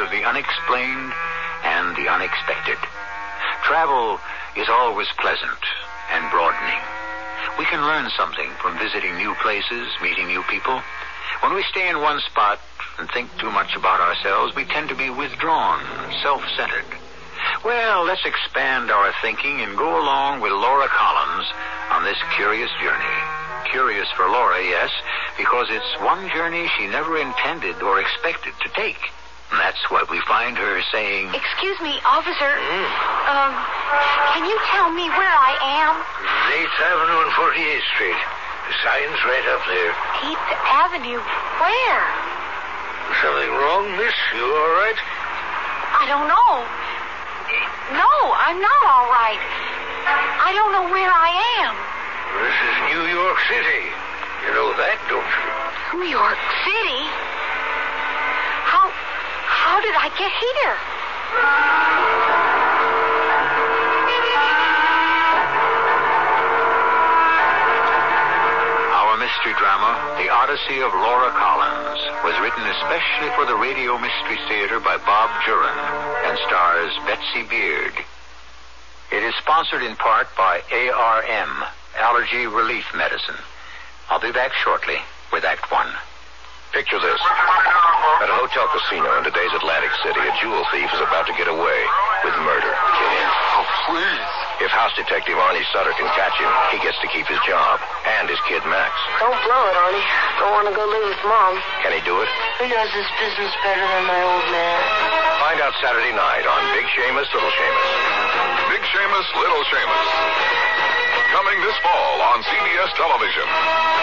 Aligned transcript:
of 0.00 0.10
the 0.10 0.24
unexplained 0.24 1.12
and 1.64 1.96
the 1.96 2.08
unexpected. 2.08 2.78
Travel 3.64 4.18
is 4.56 4.68
always 4.68 5.08
pleasant 5.18 5.62
and 6.12 6.30
broadening. 6.30 6.80
We 7.58 7.64
can 7.66 7.84
learn 7.84 8.10
something 8.16 8.50
from 8.60 8.78
visiting 8.78 9.16
new 9.16 9.34
places, 9.42 9.88
meeting 10.02 10.26
new 10.26 10.42
people. 10.44 10.80
When 11.42 11.54
we 11.54 11.62
stay 11.64 11.88
in 11.88 12.00
one 12.00 12.20
spot 12.20 12.60
and 12.98 13.10
think 13.10 13.28
too 13.38 13.50
much 13.50 13.76
about 13.76 14.00
ourselves, 14.00 14.54
we 14.54 14.64
tend 14.64 14.88
to 14.88 14.94
be 14.94 15.10
withdrawn, 15.10 15.80
self-centered. 16.22 16.84
Well, 17.64 18.04
let's 18.04 18.24
expand 18.24 18.90
our 18.90 19.12
thinking 19.22 19.60
and 19.60 19.76
go 19.76 20.00
along 20.00 20.40
with 20.40 20.52
Laura 20.52 20.88
Collins 20.88 21.48
on 21.92 22.04
this 22.04 22.18
curious 22.36 22.70
journey. 22.82 23.16
Curious 23.70 24.08
for 24.16 24.26
Laura, 24.26 24.62
yes, 24.62 24.90
because 25.36 25.68
it's 25.70 26.00
one 26.00 26.28
journey 26.30 26.68
she 26.76 26.86
never 26.86 27.18
intended 27.18 27.82
or 27.82 28.00
expected 28.00 28.54
to 28.62 28.68
take. 28.70 28.98
That's 29.50 29.82
what 29.90 30.06
we 30.10 30.20
find 30.30 30.54
her 30.56 30.78
saying. 30.94 31.34
Excuse 31.34 31.78
me, 31.82 31.98
officer. 32.06 32.54
Um, 33.26 33.52
can 34.34 34.46
you 34.46 34.54
tell 34.70 34.94
me 34.94 35.10
where 35.10 35.34
I 35.34 35.58
am? 35.82 35.94
8th 36.54 36.76
Avenue 36.86 37.18
and 37.26 37.32
48th 37.34 37.86
Street. 37.98 38.20
The 38.70 38.74
sign's 38.86 39.20
right 39.26 39.46
up 39.50 39.62
there. 39.66 39.90
8th 40.30 40.50
Avenue. 40.86 41.18
Where? 41.58 42.02
Something 43.18 43.50
wrong, 43.58 43.90
miss? 43.98 44.14
You 44.38 44.46
all 44.46 44.74
right? 44.78 44.98
I 45.98 46.06
don't 46.06 46.30
know. 46.30 46.50
No, 47.98 48.10
I'm 48.38 48.62
not 48.62 48.80
all 48.86 49.10
right. 49.10 49.42
I 50.06 50.54
don't 50.54 50.70
know 50.70 50.86
where 50.94 51.10
I 51.10 51.34
am. 51.66 51.74
This 52.38 52.54
is 52.54 52.74
New 52.94 53.04
York 53.10 53.38
City. 53.50 53.90
You 54.46 54.54
know 54.54 54.70
that, 54.78 54.96
don't 55.10 55.26
you? 55.26 55.50
New 55.98 56.06
York 56.06 56.38
City? 56.62 57.02
How 59.70 59.78
did 59.78 59.94
I 59.94 60.10
get 60.18 60.34
here? 60.34 60.74
Our 68.98 69.14
mystery 69.22 69.54
drama, 69.54 69.94
The 70.18 70.26
Odyssey 70.26 70.82
of 70.82 70.90
Laura 70.90 71.30
Collins, 71.38 72.02
was 72.26 72.34
written 72.42 72.66
especially 72.66 73.30
for 73.38 73.46
the 73.46 73.54
Radio 73.54 73.94
Mystery 73.96 74.42
Theater 74.50 74.80
by 74.80 74.98
Bob 75.06 75.30
Juhren 75.46 75.78
and 76.26 76.36
stars 76.50 76.90
Betsy 77.06 77.46
Beard. 77.46 77.94
It 79.12 79.22
is 79.22 79.34
sponsored 79.38 79.84
in 79.84 79.94
part 79.94 80.26
by 80.36 80.66
ARM, 80.66 81.62
Allergy 81.96 82.48
Relief 82.48 82.90
Medicine. 82.92 83.38
I'll 84.10 84.18
be 84.18 84.32
back 84.32 84.52
shortly 84.52 84.98
with 85.32 85.44
Act 85.44 85.70
One. 85.70 85.94
Picture 86.70 87.02
this. 87.02 87.18
At 88.22 88.30
a 88.30 88.36
hotel 88.38 88.70
casino 88.70 89.10
in 89.18 89.26
today's 89.26 89.50
Atlantic 89.58 89.90
City, 90.06 90.22
a 90.22 90.30
jewel 90.38 90.62
thief 90.70 90.86
is 90.86 91.02
about 91.02 91.26
to 91.26 91.34
get 91.34 91.50
away 91.50 91.80
with 92.22 92.30
murder. 92.46 92.70
Get 92.70 93.10
in. 93.10 93.28
Oh, 93.58 93.66
please. 93.90 94.30
If 94.62 94.70
House 94.70 94.94
Detective 94.94 95.34
Arnie 95.34 95.66
Sutter 95.74 95.90
can 95.98 96.06
catch 96.14 96.38
him, 96.38 96.46
he 96.70 96.78
gets 96.78 96.94
to 97.02 97.10
keep 97.10 97.26
his 97.26 97.42
job 97.42 97.82
and 98.06 98.30
his 98.30 98.38
kid 98.46 98.62
Max. 98.70 98.94
Don't 99.18 99.34
blow 99.34 99.62
it, 99.66 99.74
Arnie. 99.82 100.06
Don't 100.38 100.54
want 100.54 100.70
to 100.70 100.74
go 100.78 100.86
live 100.86 101.10
with 101.10 101.18
Mom. 101.26 101.58
Can 101.82 101.90
he 101.90 101.98
do 102.06 102.22
it? 102.22 102.30
Who 102.62 102.70
does 102.70 102.90
this 102.94 103.08
business 103.18 103.50
better 103.66 103.82
than 103.82 104.04
my 104.06 104.20
old 104.22 104.46
man? 104.54 104.78
Find 105.42 105.58
out 105.58 105.74
Saturday 105.82 106.14
night 106.14 106.46
on 106.46 106.60
Big 106.78 106.86
Shamus, 106.94 107.26
Little 107.34 107.50
Shamus. 107.50 107.90
Big 108.70 108.82
Shamus, 108.94 109.26
Little 109.42 109.64
Shamus. 109.74 110.08
Coming 111.34 111.58
this 111.66 111.78
fall 111.82 112.16
on 112.30 112.38
CBS 112.46 112.94
television. 112.94 113.46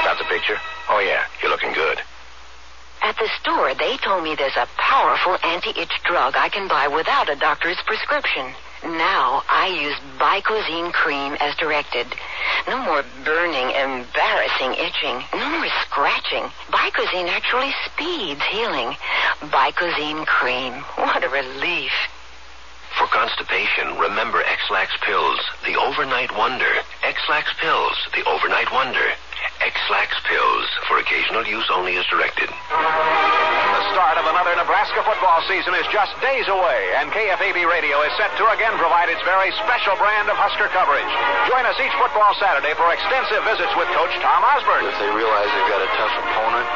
Got 0.04 0.20
the 0.20 0.28
picture? 0.28 0.60
Oh, 0.92 1.00
yeah. 1.00 1.24
You're 1.40 1.56
looking 1.56 1.72
good. 1.72 2.04
At 3.02 3.18
the 3.18 3.30
store, 3.42 3.74
they 3.74 3.98
told 3.98 4.24
me 4.24 4.36
there's 4.36 4.58
a 4.58 4.68
powerful 4.78 5.38
anti-itch 5.44 6.04
drug 6.04 6.36
I 6.36 6.50
can 6.50 6.68
buy 6.68 6.88
without 6.88 7.30
a 7.30 7.36
doctor's 7.36 7.78
prescription. 7.86 8.54
Now 8.84 9.44
I 9.50 9.68
use 9.68 9.98
Bicozene 10.20 10.94
cream 10.94 11.34
as 11.40 11.56
directed. 11.56 12.08
No 12.68 12.78
more 12.84 13.04
burning, 13.24 13.72
embarrassing 13.72 14.74
itching. 14.74 15.24
No 15.34 15.50
more 15.50 15.68
scratching. 15.82 16.44
Bicozene 16.70 17.28
actually 17.28 17.74
speeds 17.86 18.44
healing. 18.44 18.96
Bicozene 19.42 20.26
cream. 20.26 20.74
What 20.96 21.24
a 21.24 21.30
relief. 21.30 21.92
For 22.98 23.08
constipation, 23.08 23.98
remember 23.98 24.42
Ex-Lax 24.42 24.92
pills, 25.02 25.40
the 25.66 25.76
overnight 25.76 26.36
wonder. 26.36 26.72
Ex-Lax 27.04 27.54
pills, 27.60 27.96
the 28.16 28.24
overnight 28.26 28.72
wonder. 28.72 29.14
Ex-Lax 29.62 30.12
pills, 30.26 30.68
for 30.88 30.98
occasional 31.00 31.46
use 31.46 31.68
only 31.74 31.98
as 31.98 32.06
directed. 32.08 32.48
The 32.48 33.84
start 33.94 34.18
of 34.18 34.26
another 34.30 34.54
Nebraska 34.58 35.02
football 35.04 35.42
season 35.50 35.74
is 35.76 35.86
just 35.94 36.14
days 36.22 36.48
away, 36.48 36.82
and 37.02 37.12
KFAB 37.12 37.66
Radio 37.68 38.02
is 38.06 38.14
set 38.18 38.32
to 38.38 38.46
again 38.54 38.74
provide 38.78 39.10
its 39.10 39.22
very 39.26 39.52
special 39.64 39.98
brand 39.98 40.30
of 40.30 40.38
Husker 40.38 40.70
coverage. 40.74 41.10
Join 41.50 41.66
us 41.66 41.78
each 41.82 41.96
football 41.98 42.34
Saturday 42.38 42.74
for 42.78 42.90
extensive 42.94 43.42
visits 43.46 43.74
with 43.78 43.90
Coach 43.94 44.14
Tom 44.22 44.42
Osborne. 44.46 44.86
If 44.86 44.98
they 45.02 45.12
realize 45.14 45.50
they've 45.52 45.72
got 45.72 45.82
a 45.82 45.92
tough 45.98 46.16
opponent, 46.22 46.68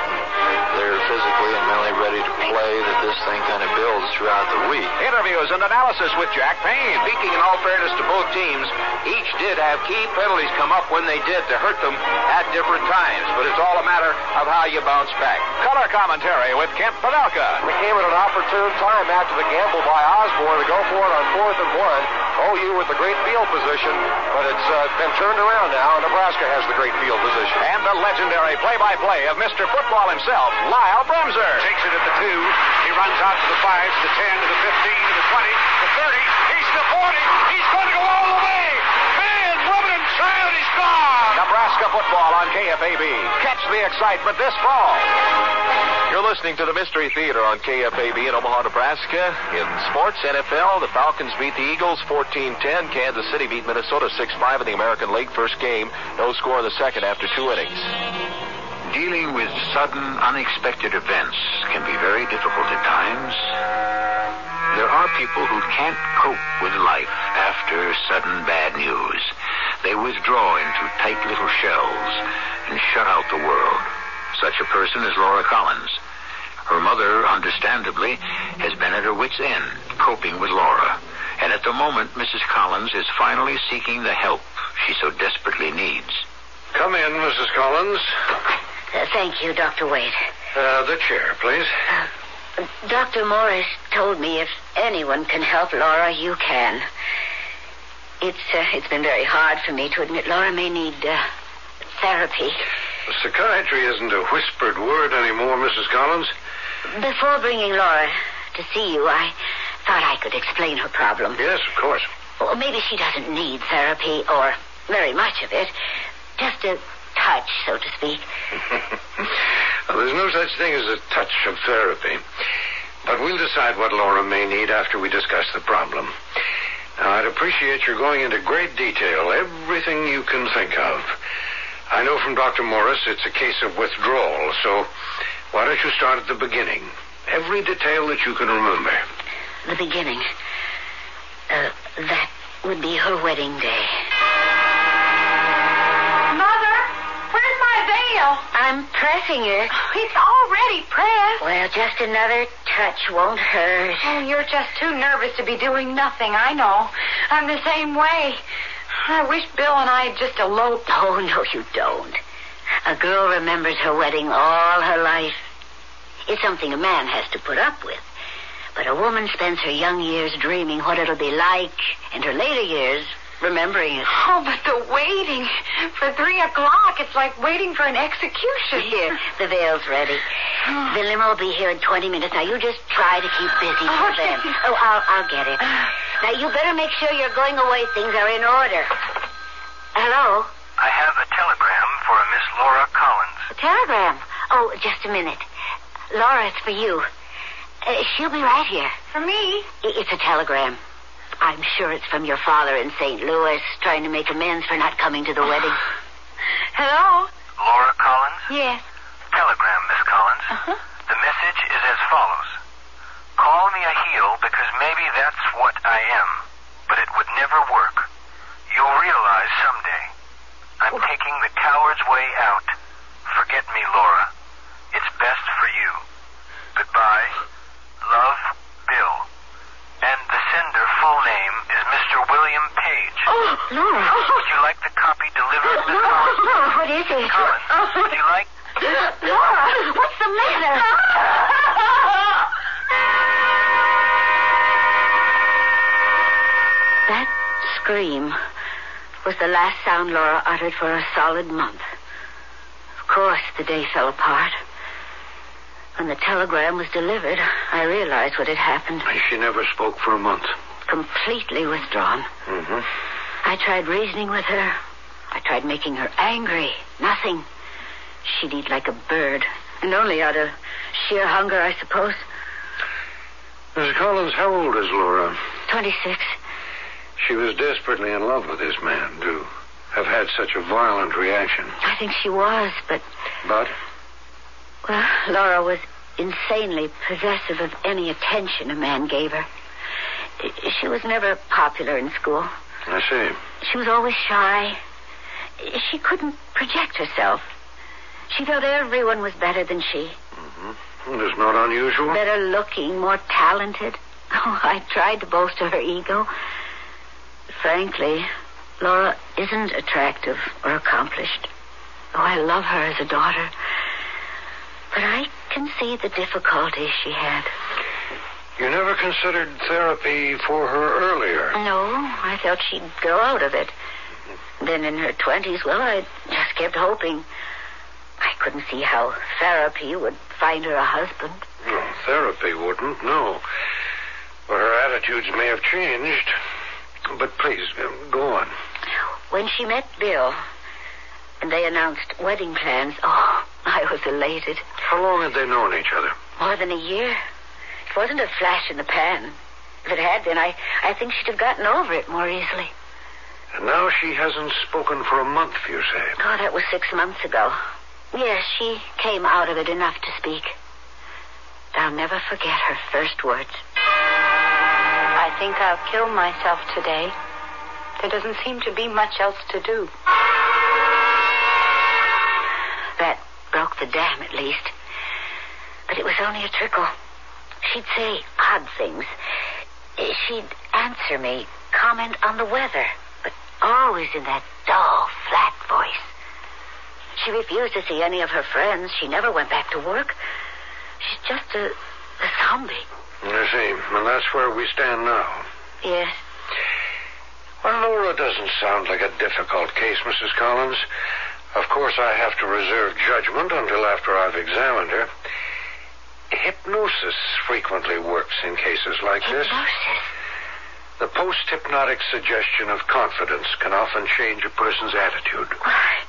they're 0.77 1.01
physically 1.07 1.51
and 1.53 1.65
mentally 1.67 1.95
ready 1.99 2.21
to 2.23 2.33
play, 2.47 2.73
that 2.81 2.97
this 3.03 3.17
thing 3.27 3.41
kind 3.47 3.61
of 3.61 3.69
builds 3.75 4.07
throughout 4.15 4.47
the 4.49 4.61
week. 4.71 4.87
Interviews 5.03 5.49
and 5.51 5.61
analysis 5.61 6.11
with 6.17 6.29
Jack 6.33 6.57
Payne. 6.63 6.97
Speaking 7.05 7.31
in 7.31 7.41
all 7.41 7.59
fairness 7.61 7.91
to 7.99 8.03
both 8.07 8.27
teams, 8.31 8.67
each 9.05 9.29
did 9.41 9.59
have 9.59 9.81
key 9.85 10.03
penalties 10.15 10.51
come 10.55 10.71
up 10.71 10.87
when 10.89 11.03
they 11.05 11.19
did 11.27 11.41
to 11.51 11.55
hurt 11.59 11.77
them 11.83 11.95
at 12.31 12.47
different 12.55 12.83
times, 12.87 13.27
but 13.35 13.45
it's 13.45 13.59
all 13.59 13.77
a 13.81 13.85
matter 13.85 14.11
of 14.39 14.45
how 14.47 14.65
you 14.69 14.79
bounce 14.87 15.11
back. 15.19 15.41
Color 15.67 15.87
commentary 15.91 16.55
with 16.55 16.71
Kent 16.79 16.95
Pavelka. 17.03 17.65
We 17.67 17.75
came 17.83 17.93
at 17.93 18.05
an 18.07 18.17
opportune 18.17 18.71
time 18.79 19.07
after 19.11 19.35
the 19.35 19.47
gamble 19.51 19.83
by 19.83 20.01
Osborne 20.01 20.59
to 20.63 20.67
go 20.67 20.79
for 20.89 21.01
it 21.03 21.11
on 21.11 21.23
fourth 21.35 21.59
and 21.59 21.71
one. 21.77 22.03
OU 22.41 22.79
with 22.79 22.89
the 22.89 22.97
great 22.97 23.17
field 23.27 23.45
position, 23.53 23.93
but 24.33 24.49
it's 24.49 24.67
uh, 24.71 24.87
been 24.97 25.13
turned 25.19 25.37
around 25.37 25.69
now, 25.75 25.99
Nebraska 26.01 26.47
has 26.57 26.63
the 26.65 26.73
great 26.79 26.95
field 27.03 27.19
position. 27.21 27.59
And 27.75 27.85
the 27.85 27.95
legendary 28.01 28.57
play-by-play 28.63 29.27
of 29.29 29.37
Mr. 29.37 29.67
Football 29.69 30.09
himself, 30.09 30.30
Lyle 30.31 31.03
Bremser. 31.03 31.51
Takes 31.59 31.83
it 31.83 31.91
at 31.91 32.03
the 32.07 32.15
two. 32.23 32.39
He 32.87 32.91
runs 32.95 33.19
out 33.19 33.35
to 33.35 33.47
the 33.51 33.59
five, 33.59 33.89
to 33.91 33.99
the 34.07 34.13
ten, 34.15 34.35
to 34.39 34.47
the 34.47 34.59
fifteen, 34.63 35.01
to 35.03 35.13
the 35.19 35.25
twenty, 35.27 35.53
the 35.83 35.89
thirty. 35.99 36.23
He's 36.55 36.69
the 36.71 36.85
forty. 36.87 37.23
He's 37.51 37.67
going 37.75 37.87
to 37.91 37.95
go 37.99 38.03
all 38.03 38.25
the 38.31 38.39
way. 38.39 38.67
Man, 39.19 39.55
rubbing 39.67 39.91
him 39.91 40.05
child, 40.15 40.51
he's 40.55 40.73
gone. 40.79 41.31
Nebraska 41.35 41.85
football 41.91 42.31
on 42.31 42.47
KFAB. 42.55 43.03
Catch 43.43 43.59
the 43.67 43.81
excitement 43.83 44.39
this 44.39 44.55
fall. 44.63 44.95
You're 46.15 46.23
listening 46.23 46.55
to 46.63 46.65
the 46.65 46.75
Mystery 46.75 47.11
Theater 47.11 47.43
on 47.43 47.59
KFAB 47.59 48.15
in 48.15 48.35
Omaha, 48.35 48.63
Nebraska. 48.63 49.35
In 49.51 49.67
sports, 49.91 50.19
NFL, 50.23 50.79
the 50.79 50.91
Falcons 50.95 51.31
beat 51.39 51.55
the 51.55 51.67
Eagles 51.75 51.99
14-10. 52.07 52.91
Kansas 52.91 53.27
City 53.31 53.47
beat 53.47 53.67
Minnesota 53.67 54.07
6-5 54.15 54.59
in 54.59 54.65
the 54.67 54.73
American 54.73 55.11
League 55.11 55.31
first 55.31 55.59
game. 55.59 55.89
No 56.17 56.31
score 56.33 56.59
in 56.59 56.65
the 56.65 56.75
second 56.79 57.03
after 57.03 57.27
two 57.35 57.51
innings. 57.51 58.50
Dealing 58.93 59.31
with 59.31 59.47
sudden, 59.71 60.03
unexpected 60.19 60.91
events 60.93 61.39
can 61.71 61.79
be 61.87 61.95
very 62.03 62.27
difficult 62.27 62.67
at 62.67 62.83
times. 62.83 63.31
There 64.75 64.91
are 64.91 65.07
people 65.15 65.47
who 65.47 65.63
can't 65.71 65.95
cope 66.19 66.43
with 66.59 66.75
life 66.83 67.07
after 67.39 67.95
sudden 68.11 68.43
bad 68.43 68.75
news. 68.75 69.23
They 69.83 69.95
withdraw 69.95 70.59
into 70.59 70.91
tight 70.99 71.23
little 71.23 71.47
shells 71.63 72.11
and 72.67 72.79
shut 72.91 73.07
out 73.07 73.23
the 73.31 73.39
world. 73.39 73.79
Such 74.43 74.59
a 74.59 74.67
person 74.67 75.03
is 75.07 75.15
Laura 75.15 75.43
Collins. 75.43 75.91
Her 76.67 76.81
mother, 76.81 77.25
understandably, 77.25 78.19
has 78.59 78.75
been 78.75 78.91
at 78.91 79.07
her 79.07 79.13
wits' 79.13 79.39
end 79.39 79.71
coping 80.03 80.37
with 80.37 80.51
Laura. 80.51 80.99
And 81.39 81.53
at 81.53 81.63
the 81.63 81.71
moment, 81.71 82.11
Mrs. 82.19 82.43
Collins 82.43 82.91
is 82.93 83.07
finally 83.17 83.55
seeking 83.69 84.03
the 84.03 84.13
help 84.13 84.41
she 84.85 84.93
so 84.99 85.11
desperately 85.11 85.71
needs. 85.71 86.11
Come 86.73 86.95
in, 86.95 87.11
Mrs. 87.23 87.47
Collins. 87.55 88.03
Uh, 88.93 89.05
thank 89.13 89.41
you, 89.41 89.53
Dr. 89.53 89.87
Wade. 89.87 90.11
Uh, 90.55 90.85
the 90.85 90.97
chair, 91.07 91.35
please. 91.39 91.65
Uh, 91.89 92.67
Dr. 92.89 93.25
Morris 93.25 93.65
told 93.91 94.19
me 94.19 94.41
if 94.41 94.49
anyone 94.75 95.23
can 95.25 95.41
help 95.41 95.71
Laura, 95.71 96.11
you 96.11 96.35
can. 96.35 96.81
It's 98.21 98.37
uh, 98.53 98.65
it's 98.73 98.87
been 98.87 99.01
very 99.01 99.23
hard 99.23 99.59
for 99.65 99.71
me 99.71 99.89
to 99.89 100.01
admit 100.01 100.27
Laura 100.27 100.51
may 100.51 100.69
need 100.69 100.93
uh, 101.05 101.23
therapy. 102.01 102.49
Psychiatry 103.23 103.81
isn't 103.85 104.11
a 104.11 104.23
whispered 104.25 104.77
word 104.77 105.13
anymore, 105.13 105.55
Mrs. 105.57 105.87
Collins. 105.89 106.27
Before 106.95 107.39
bringing 107.39 107.71
Laura 107.71 108.09
to 108.55 108.63
see 108.73 108.93
you, 108.93 109.07
I 109.07 109.31
thought 109.87 110.03
I 110.03 110.17
could 110.21 110.33
explain 110.33 110.77
her 110.77 110.89
problem. 110.89 111.35
Yes, 111.39 111.59
of 111.67 111.81
course. 111.81 112.01
Well, 112.39 112.55
maybe 112.55 112.79
she 112.89 112.97
doesn't 112.97 113.33
need 113.33 113.61
therapy 113.61 114.23
or 114.29 114.53
very 114.87 115.13
much 115.13 115.43
of 115.43 115.53
it. 115.53 115.69
Just 116.37 116.63
a 116.65 116.77
touch, 117.15 117.49
so 117.65 117.77
to 117.77 117.89
speak. 117.97 118.19
well, 119.89 119.97
there's 119.97 120.13
no 120.13 120.29
such 120.31 120.57
thing 120.57 120.73
as 120.73 120.85
a 120.85 120.97
touch 121.13 121.33
of 121.47 121.57
therapy. 121.65 122.17
But 123.05 123.19
we'll 123.19 123.37
decide 123.37 123.77
what 123.77 123.93
Laura 123.93 124.23
may 124.23 124.45
need 124.45 124.69
after 124.69 124.99
we 124.99 125.09
discuss 125.09 125.45
the 125.53 125.59
problem. 125.61 126.07
Now, 126.99 127.11
I'd 127.11 127.25
appreciate 127.25 127.87
your 127.87 127.97
going 127.97 128.21
into 128.21 128.39
great 128.41 128.75
detail, 128.75 129.31
everything 129.31 130.07
you 130.07 130.23
can 130.23 130.47
think 130.53 130.77
of. 130.77 131.01
I 131.91 132.03
know 132.03 132.19
from 132.19 132.35
Dr. 132.35 132.63
Morris 132.63 132.99
it's 133.07 133.25
a 133.25 133.31
case 133.31 133.61
of 133.63 133.77
withdrawal, 133.77 134.53
so 134.63 134.85
Why 135.51 135.65
don't 135.65 135.83
you 135.83 135.91
start 135.91 136.17
at 136.17 136.27
the 136.27 136.35
beginning? 136.35 136.81
Every 137.27 137.61
detail 137.61 138.07
that 138.07 138.25
you 138.25 138.33
can 138.35 138.47
remember. 138.47 138.93
The 139.67 139.75
beginning. 139.75 140.21
Uh, 141.49 141.69
that 141.97 142.29
would 142.63 142.81
be 142.81 142.95
her 142.95 143.21
wedding 143.21 143.59
day. 143.59 143.85
I'm 148.17 148.85
pressing 148.87 149.41
her. 149.41 149.67
It's 149.95 150.15
already 150.15 150.81
pressed. 150.89 151.41
Well, 151.41 151.69
just 151.69 151.99
another 152.01 152.45
touch 152.65 153.09
won't 153.11 153.39
hurt. 153.39 153.97
Oh, 154.05 154.19
you're 154.19 154.43
just 154.43 154.69
too 154.79 154.91
nervous 154.91 155.35
to 155.37 155.43
be 155.43 155.57
doing 155.57 155.95
nothing. 155.95 156.31
I 156.33 156.53
know. 156.53 156.89
I'm 157.29 157.47
the 157.47 157.61
same 157.63 157.95
way. 157.95 158.35
I 159.07 159.27
wish 159.27 159.43
Bill 159.55 159.73
and 159.73 159.89
I 159.89 160.05
had 160.05 160.17
just 160.17 160.39
eloped. 160.39 160.89
Oh, 160.89 161.19
no, 161.19 161.43
you 161.53 161.65
don't. 161.73 162.15
A 162.85 162.95
girl 162.95 163.29
remembers 163.29 163.77
her 163.77 163.97
wedding 163.97 164.27
all 164.27 164.81
her 164.81 165.03
life. 165.03 165.35
It's 166.27 166.41
something 166.41 166.73
a 166.73 166.77
man 166.77 167.07
has 167.07 167.29
to 167.31 167.39
put 167.39 167.57
up 167.57 167.83
with. 167.83 167.99
But 168.75 168.87
a 168.87 168.95
woman 168.95 169.27
spends 169.33 169.59
her 169.61 169.71
young 169.71 170.01
years 170.01 170.31
dreaming 170.39 170.79
what 170.79 170.97
it'll 170.97 171.15
be 171.15 171.31
like, 171.31 171.77
and 172.13 172.23
her 172.23 172.33
later 172.33 172.61
years 172.61 173.05
remembering 173.41 173.95
it. 173.97 174.05
Oh, 174.27 174.41
but 174.45 174.59
the 174.65 174.77
waiting 174.93 175.47
for 175.97 176.11
three 176.13 176.39
o'clock, 176.41 176.99
it's 176.99 177.13
like 177.15 177.33
waiting 177.41 177.73
for 177.73 177.83
an 177.83 177.95
execution. 177.95 178.81
Here, 178.81 179.17
the 179.39 179.47
veil's 179.47 179.85
ready. 179.89 180.17
The 180.93 181.01
limo 181.01 181.29
will 181.29 181.37
be 181.41 181.51
here 181.57 181.69
in 181.71 181.79
20 181.79 182.09
minutes. 182.09 182.33
Now, 182.33 182.41
you 182.43 182.59
just 182.59 182.79
try 182.89 183.19
to 183.19 183.29
keep 183.39 183.49
busy 183.59 183.81
till 183.81 184.07
Okay. 184.13 184.29
then. 184.29 184.39
Oh, 184.69 184.77
I'll, 184.77 185.03
I'll 185.07 185.29
get 185.29 185.47
it. 185.47 185.59
Now, 186.21 186.37
you 186.37 186.47
better 186.53 186.75
make 186.75 186.91
sure 187.01 187.11
your 187.13 187.33
going 187.33 187.57
away 187.57 187.81
things 187.95 188.13
are 188.13 188.29
in 188.29 188.43
order. 188.45 188.83
Hello? 189.97 190.45
I 190.77 190.87
have 190.93 191.17
a 191.17 191.25
telegram 191.33 191.87
for 192.05 192.13
a 192.13 192.25
Miss 192.29 192.45
Laura 192.61 192.85
Collins. 192.93 193.41
A 193.49 193.55
telegram. 193.57 194.15
Oh, 194.51 194.69
just 194.85 195.01
a 195.05 195.09
minute. 195.11 195.39
Laura, 196.13 196.45
it's 196.45 196.59
for 196.59 196.69
you. 196.69 197.01
Uh, 197.87 198.03
she'll 198.15 198.29
be 198.29 198.41
right 198.41 198.67
here. 198.69 198.89
For 199.11 199.19
me? 199.25 199.63
It's 199.83 200.11
a 200.13 200.17
telegram. 200.17 200.77
I'm 201.41 201.61
sure 201.75 201.91
it's 201.91 202.05
from 202.05 202.23
your 202.23 202.37
father 202.37 202.75
in 202.77 202.91
St. 202.99 203.21
Louis, 203.25 203.59
trying 203.81 204.03
to 204.03 204.09
make 204.09 204.29
amends 204.29 204.65
for 204.67 204.77
not 204.77 204.97
coming 204.97 205.25
to 205.25 205.33
the 205.33 205.41
wedding. 205.41 205.73
Hello? 206.77 207.25
Laura 207.57 207.93
Collins? 207.97 208.45
Yes. 208.53 208.81
Telegram, 209.33 209.81
Miss 209.89 210.03
Collins. 210.05 210.45
Uh-huh. 210.53 210.77
The 211.09 211.17
message 211.17 211.61
is 211.65 211.81
as 211.81 212.01
follows. 212.13 212.51
Call 213.41 213.73
me 213.73 213.81
a 213.81 213.95
heel 214.05 214.37
because 214.37 214.69
maybe 214.77 215.05
that's 215.17 215.41
what 215.57 215.73
I 215.81 215.97
am, 215.97 216.29
but 216.85 217.01
it 217.01 217.09
would 217.17 217.29
never 217.41 217.57
work. 217.73 218.05
You'll 218.77 218.97
realize 219.01 219.51
someday. 219.65 220.03
I'm 220.77 220.97
taking 221.09 221.35
the 221.41 221.53
coward's 221.57 222.05
way 222.05 222.27
out. 222.45 222.67
Forget 223.33 223.65
me, 223.73 223.81
Laura. 223.97 224.29
It's 224.93 225.11
best 225.17 225.45
for 225.57 225.69
you. 225.73 225.89
Goodbye. 226.77 227.29
Love, 228.13 228.41
Bill. 228.85 229.15
And 230.05 230.19
the 230.29 230.39
sender 230.53 230.85
full 231.01 231.21
name 231.25 231.55
is 231.65 231.81
Mr. 231.89 232.17
William 232.29 232.65
Page. 232.77 233.17
Oh, 233.25 233.57
Laura. 233.73 234.05
Would 234.05 234.47
you 234.53 234.61
like 234.61 234.77
the 234.85 234.93
copy 234.93 235.25
delivered, 235.33 235.81
Miss 235.89 235.97
Laura, 235.97 236.13
Collins? 236.13 236.45
Laura, 236.45 236.69
what 236.77 236.89
is 236.93 237.07
it? 237.09 237.25
Collins, 237.25 237.65
oh. 237.73 238.05
would 238.05 238.13
you 238.13 238.25
like... 238.29 238.47
Laura, 239.25 239.65
what's 239.97 240.17
the 240.21 240.29
matter? 240.29 240.77
That 247.09 247.27
scream 247.81 248.29
was 249.25 249.35
the 249.41 249.49
last 249.49 249.83
sound 249.83 250.13
Laura 250.13 250.43
uttered 250.45 250.73
for 250.73 250.93
a 250.93 251.03
solid 251.15 251.47
month. 251.47 251.81
Of 253.01 253.07
course, 253.07 253.41
the 253.57 253.63
day 253.63 253.85
fell 253.91 254.09
apart. 254.09 254.53
When 255.97 256.09
the 256.09 256.15
telegram 256.15 256.77
was 256.77 256.87
delivered, 256.93 257.39
I 257.73 257.83
realized 257.85 258.37
what 258.37 258.47
had 258.47 258.57
happened. 258.57 259.01
She 259.29 259.37
never 259.37 259.65
spoke 259.73 259.97
for 259.97 260.13
a 260.13 260.19
month. 260.19 260.45
Completely 260.91 261.65
withdrawn. 261.65 262.21
Mm-hmm. 262.47 263.49
I 263.49 263.55
tried 263.55 263.87
reasoning 263.87 264.29
with 264.29 264.43
her. 264.43 264.73
I 265.31 265.39
tried 265.39 265.63
making 265.63 265.95
her 265.95 266.11
angry. 266.17 266.69
Nothing. 266.99 267.45
She'd 268.25 268.53
eat 268.53 268.69
like 268.69 268.89
a 268.89 268.95
bird. 269.07 269.45
And 269.81 269.93
only 269.93 270.21
out 270.21 270.35
of 270.35 270.49
sheer 271.07 271.25
hunger, 271.25 271.61
I 271.61 271.73
suppose. 271.79 272.13
Mrs. 273.75 273.93
Collins, 273.93 274.33
how 274.33 274.53
old 274.53 274.75
is 274.75 274.91
Laura? 274.91 275.33
26. 275.69 276.19
She 277.25 277.35
was 277.35 277.55
desperately 277.55 278.11
in 278.11 278.27
love 278.27 278.49
with 278.49 278.59
this 278.59 278.75
man, 278.83 279.17
to 279.21 279.45
have 279.91 280.05
had 280.05 280.27
such 280.35 280.55
a 280.55 280.61
violent 280.61 281.15
reaction. 281.15 281.63
I 281.83 281.95
think 281.97 282.11
she 282.21 282.27
was, 282.27 282.73
but, 282.89 283.01
But 283.47 283.69
well, 284.89 285.07
Laura 285.29 285.63
was 285.63 285.79
insanely 286.17 286.91
possessive 287.07 287.61
of 287.61 287.73
any 287.85 288.09
attention 288.09 288.69
a 288.71 288.75
man 288.75 289.07
gave 289.07 289.31
her. 289.31 289.45
She 290.79 290.87
was 290.87 291.03
never 291.03 291.35
popular 291.49 291.97
in 291.97 292.09
school. 292.11 292.43
I 292.87 293.01
see. 293.09 293.35
She 293.71 293.77
was 293.77 293.87
always 293.87 294.15
shy. 294.15 294.77
She 295.89 295.99
couldn't 295.99 296.35
project 296.53 296.97
herself. 296.97 297.41
She 298.35 298.45
felt 298.45 298.63
everyone 298.63 299.21
was 299.21 299.33
better 299.35 299.63
than 299.63 299.81
she. 299.81 300.09
hmm. 300.33 301.17
that's 301.17 301.37
not 301.37 301.55
unusual. 301.65 302.13
Better 302.13 302.49
looking, 302.49 302.99
more 302.99 303.19
talented. 303.29 303.95
Oh, 304.33 304.59
I 304.63 304.79
tried 304.89 305.19
to 305.19 305.25
bolster 305.25 305.67
her 305.67 305.81
ego. 305.81 306.25
Frankly, 307.61 308.25
Laura 308.81 309.17
isn't 309.37 309.71
attractive 309.73 310.37
or 310.63 310.73
accomplished. 310.73 311.49
Oh, 312.15 312.21
I 312.21 312.37
love 312.37 312.63
her 312.63 312.81
as 312.81 312.99
a 313.01 313.05
daughter. 313.05 313.49
But 314.95 315.03
I 315.03 315.27
can 315.49 315.69
see 315.79 315.97
the 315.97 316.07
difficulties 316.09 316.89
she 317.03 317.11
had. 317.11 317.43
You 318.61 318.69
never 318.69 318.93
considered 318.93 319.49
therapy 319.67 320.35
for 320.35 320.67
her 320.67 321.11
earlier. 321.11 321.51
No, 321.65 321.81
I 321.95 322.37
felt 322.43 322.59
she'd 322.61 322.83
grow 323.01 323.19
out 323.19 323.41
of 323.41 323.55
it. 323.55 323.69
Then 324.63 324.83
in 324.83 324.99
her 324.99 325.13
twenties, 325.13 325.65
well, 325.65 325.81
I 325.81 326.05
just 326.27 326.55
kept 326.55 326.75
hoping. 326.75 327.23
I 328.19 328.33
couldn't 328.37 328.65
see 328.69 328.81
how 328.81 329.15
therapy 329.39 329.95
would 329.95 330.13
find 330.39 330.63
her 330.65 330.75
a 330.75 330.85
husband. 330.85 331.33
No, 331.65 331.83
therapy 332.05 332.53
wouldn't, 332.53 333.03
no. 333.03 333.41
But 334.47 334.59
her 334.59 334.73
attitudes 334.85 335.27
may 335.35 335.47
have 335.47 335.63
changed. 335.63 336.29
But 337.17 337.35
please, 337.39 337.67
go 338.11 338.35
on. 338.35 338.47
When 339.31 339.47
she 339.57 339.65
met 339.65 339.87
Bill 339.99 340.35
and 341.41 341.51
they 341.51 341.65
announced 341.65 342.13
wedding 342.21 342.53
plans, 342.53 342.93
oh, 343.01 343.43
I 343.65 343.87
was 343.91 344.01
elated. 344.05 344.57
How 344.75 345.01
long 345.01 345.23
had 345.23 345.33
they 345.33 345.47
known 345.47 345.73
each 345.73 345.91
other? 345.95 346.11
More 346.39 346.55
than 346.57 346.71
a 346.71 346.75
year. 346.75 347.17
It 347.91 347.97
wasn't 347.97 348.21
a 348.21 348.29
flash 348.39 348.71
in 348.71 348.77
the 348.77 348.85
pan. 348.85 349.33
If 349.85 349.91
it 349.91 349.99
had 349.99 350.23
been, 350.23 350.37
I, 350.37 350.55
I 350.81 350.93
think 350.93 351.11
she'd 351.11 351.27
have 351.27 351.37
gotten 351.37 351.65
over 351.65 351.91
it 351.91 352.07
more 352.07 352.29
easily. 352.29 352.71
And 353.53 353.65
now 353.65 353.89
she 353.99 354.13
hasn't 354.13 354.53
spoken 354.69 355.03
for 355.03 355.19
a 355.19 355.25
month, 355.25 355.55
you 355.67 355.81
say. 355.81 356.05
Oh, 356.23 356.37
that 356.39 356.53
was 356.53 356.63
six 356.71 356.87
months 356.93 357.19
ago. 357.25 357.51
Yes, 358.13 358.45
she 358.57 358.77
came 358.97 359.25
out 359.25 359.49
of 359.49 359.57
it 359.57 359.67
enough 359.67 359.99
to 359.99 360.07
speak. 360.17 360.43
I'll 361.75 361.91
never 361.91 362.21
forget 362.29 362.57
her 362.69 362.77
first 362.93 363.25
words. 363.25 363.51
I 363.75 365.35
think 365.37 365.59
I'll 365.59 365.91
kill 365.91 366.07
myself 366.15 366.59
today. 366.73 367.11
There 367.99 368.09
doesn't 368.09 368.37
seem 368.45 368.61
to 368.61 368.71
be 368.73 368.87
much 368.87 369.19
else 369.19 369.35
to 369.51 369.59
do. 369.59 369.89
That 372.99 373.19
broke 373.51 373.77
the 373.79 373.85
dam, 373.87 374.21
at 374.21 374.33
least. 374.33 374.63
But 375.89 375.99
it 375.99 376.05
was 376.05 376.15
only 376.21 376.45
a 376.45 376.49
trickle. 376.49 376.87
She'd 377.73 377.85
say 377.95 378.21
odd 378.39 378.67
things. 378.77 379.05
Eh, 379.97 380.13
She'd 380.27 380.45
answer 380.73 381.17
me, 381.19 381.45
comment 381.71 382.15
on 382.23 382.37
the 382.37 382.45
weather, 382.45 382.85
but 383.23 383.33
always 383.61 384.09
in 384.15 384.23
that 384.23 384.43
dull, 384.67 385.07
flat 385.29 385.53
voice. 385.69 386.01
She 387.23 387.31
refused 387.31 387.73
to 387.73 387.83
see 387.87 388.01
any 388.01 388.21
of 388.21 388.29
her 388.31 388.43
friends. 388.43 388.91
She 388.99 389.07
never 389.07 389.31
went 389.31 389.49
back 389.49 389.69
to 389.71 389.79
work. 389.79 390.15
She's 390.99 391.19
just 391.27 391.53
a, 391.55 391.65
a 391.67 392.29
zombie. 392.49 392.73
I 393.23 393.47
see. 393.51 393.95
And 393.95 394.05
that's 394.07 394.33
where 394.33 394.49
we 394.55 394.65
stand 394.73 395.05
now. 395.05 395.43
Yes. 395.83 396.13
Well, 397.63 397.79
Laura 397.89 398.15
doesn't 398.15 398.49
sound 398.59 398.87
like 398.89 399.01
a 399.01 399.11
difficult 399.19 399.73
case, 399.75 399.97
Mrs. 399.99 400.33
Collins. 400.37 400.77
Of 401.55 401.65
course, 401.69 401.93
I 401.99 402.13
have 402.13 402.35
to 402.39 402.47
reserve 402.47 402.95
judgment 403.07 403.51
until 403.51 403.85
after 403.85 404.17
I've 404.17 404.35
examined 404.35 404.89
her. 404.89 405.07
Hypnosis 406.31 407.15
frequently 407.47 407.99
works 407.99 408.35
in 408.45 408.55
cases 408.55 408.97
like 409.03 409.21
this. 409.23 409.47
Hypnosis? 409.47 410.01
The 410.99 411.07
post-hypnotic 411.07 411.99
suggestion 412.11 412.69
of 412.69 412.85
confidence 412.87 413.47
can 413.59 413.73
often 413.73 414.05
change 414.17 414.45
a 414.45 414.49
person's 414.49 414.93
attitude. 414.93 415.47
Why, 415.61 416.03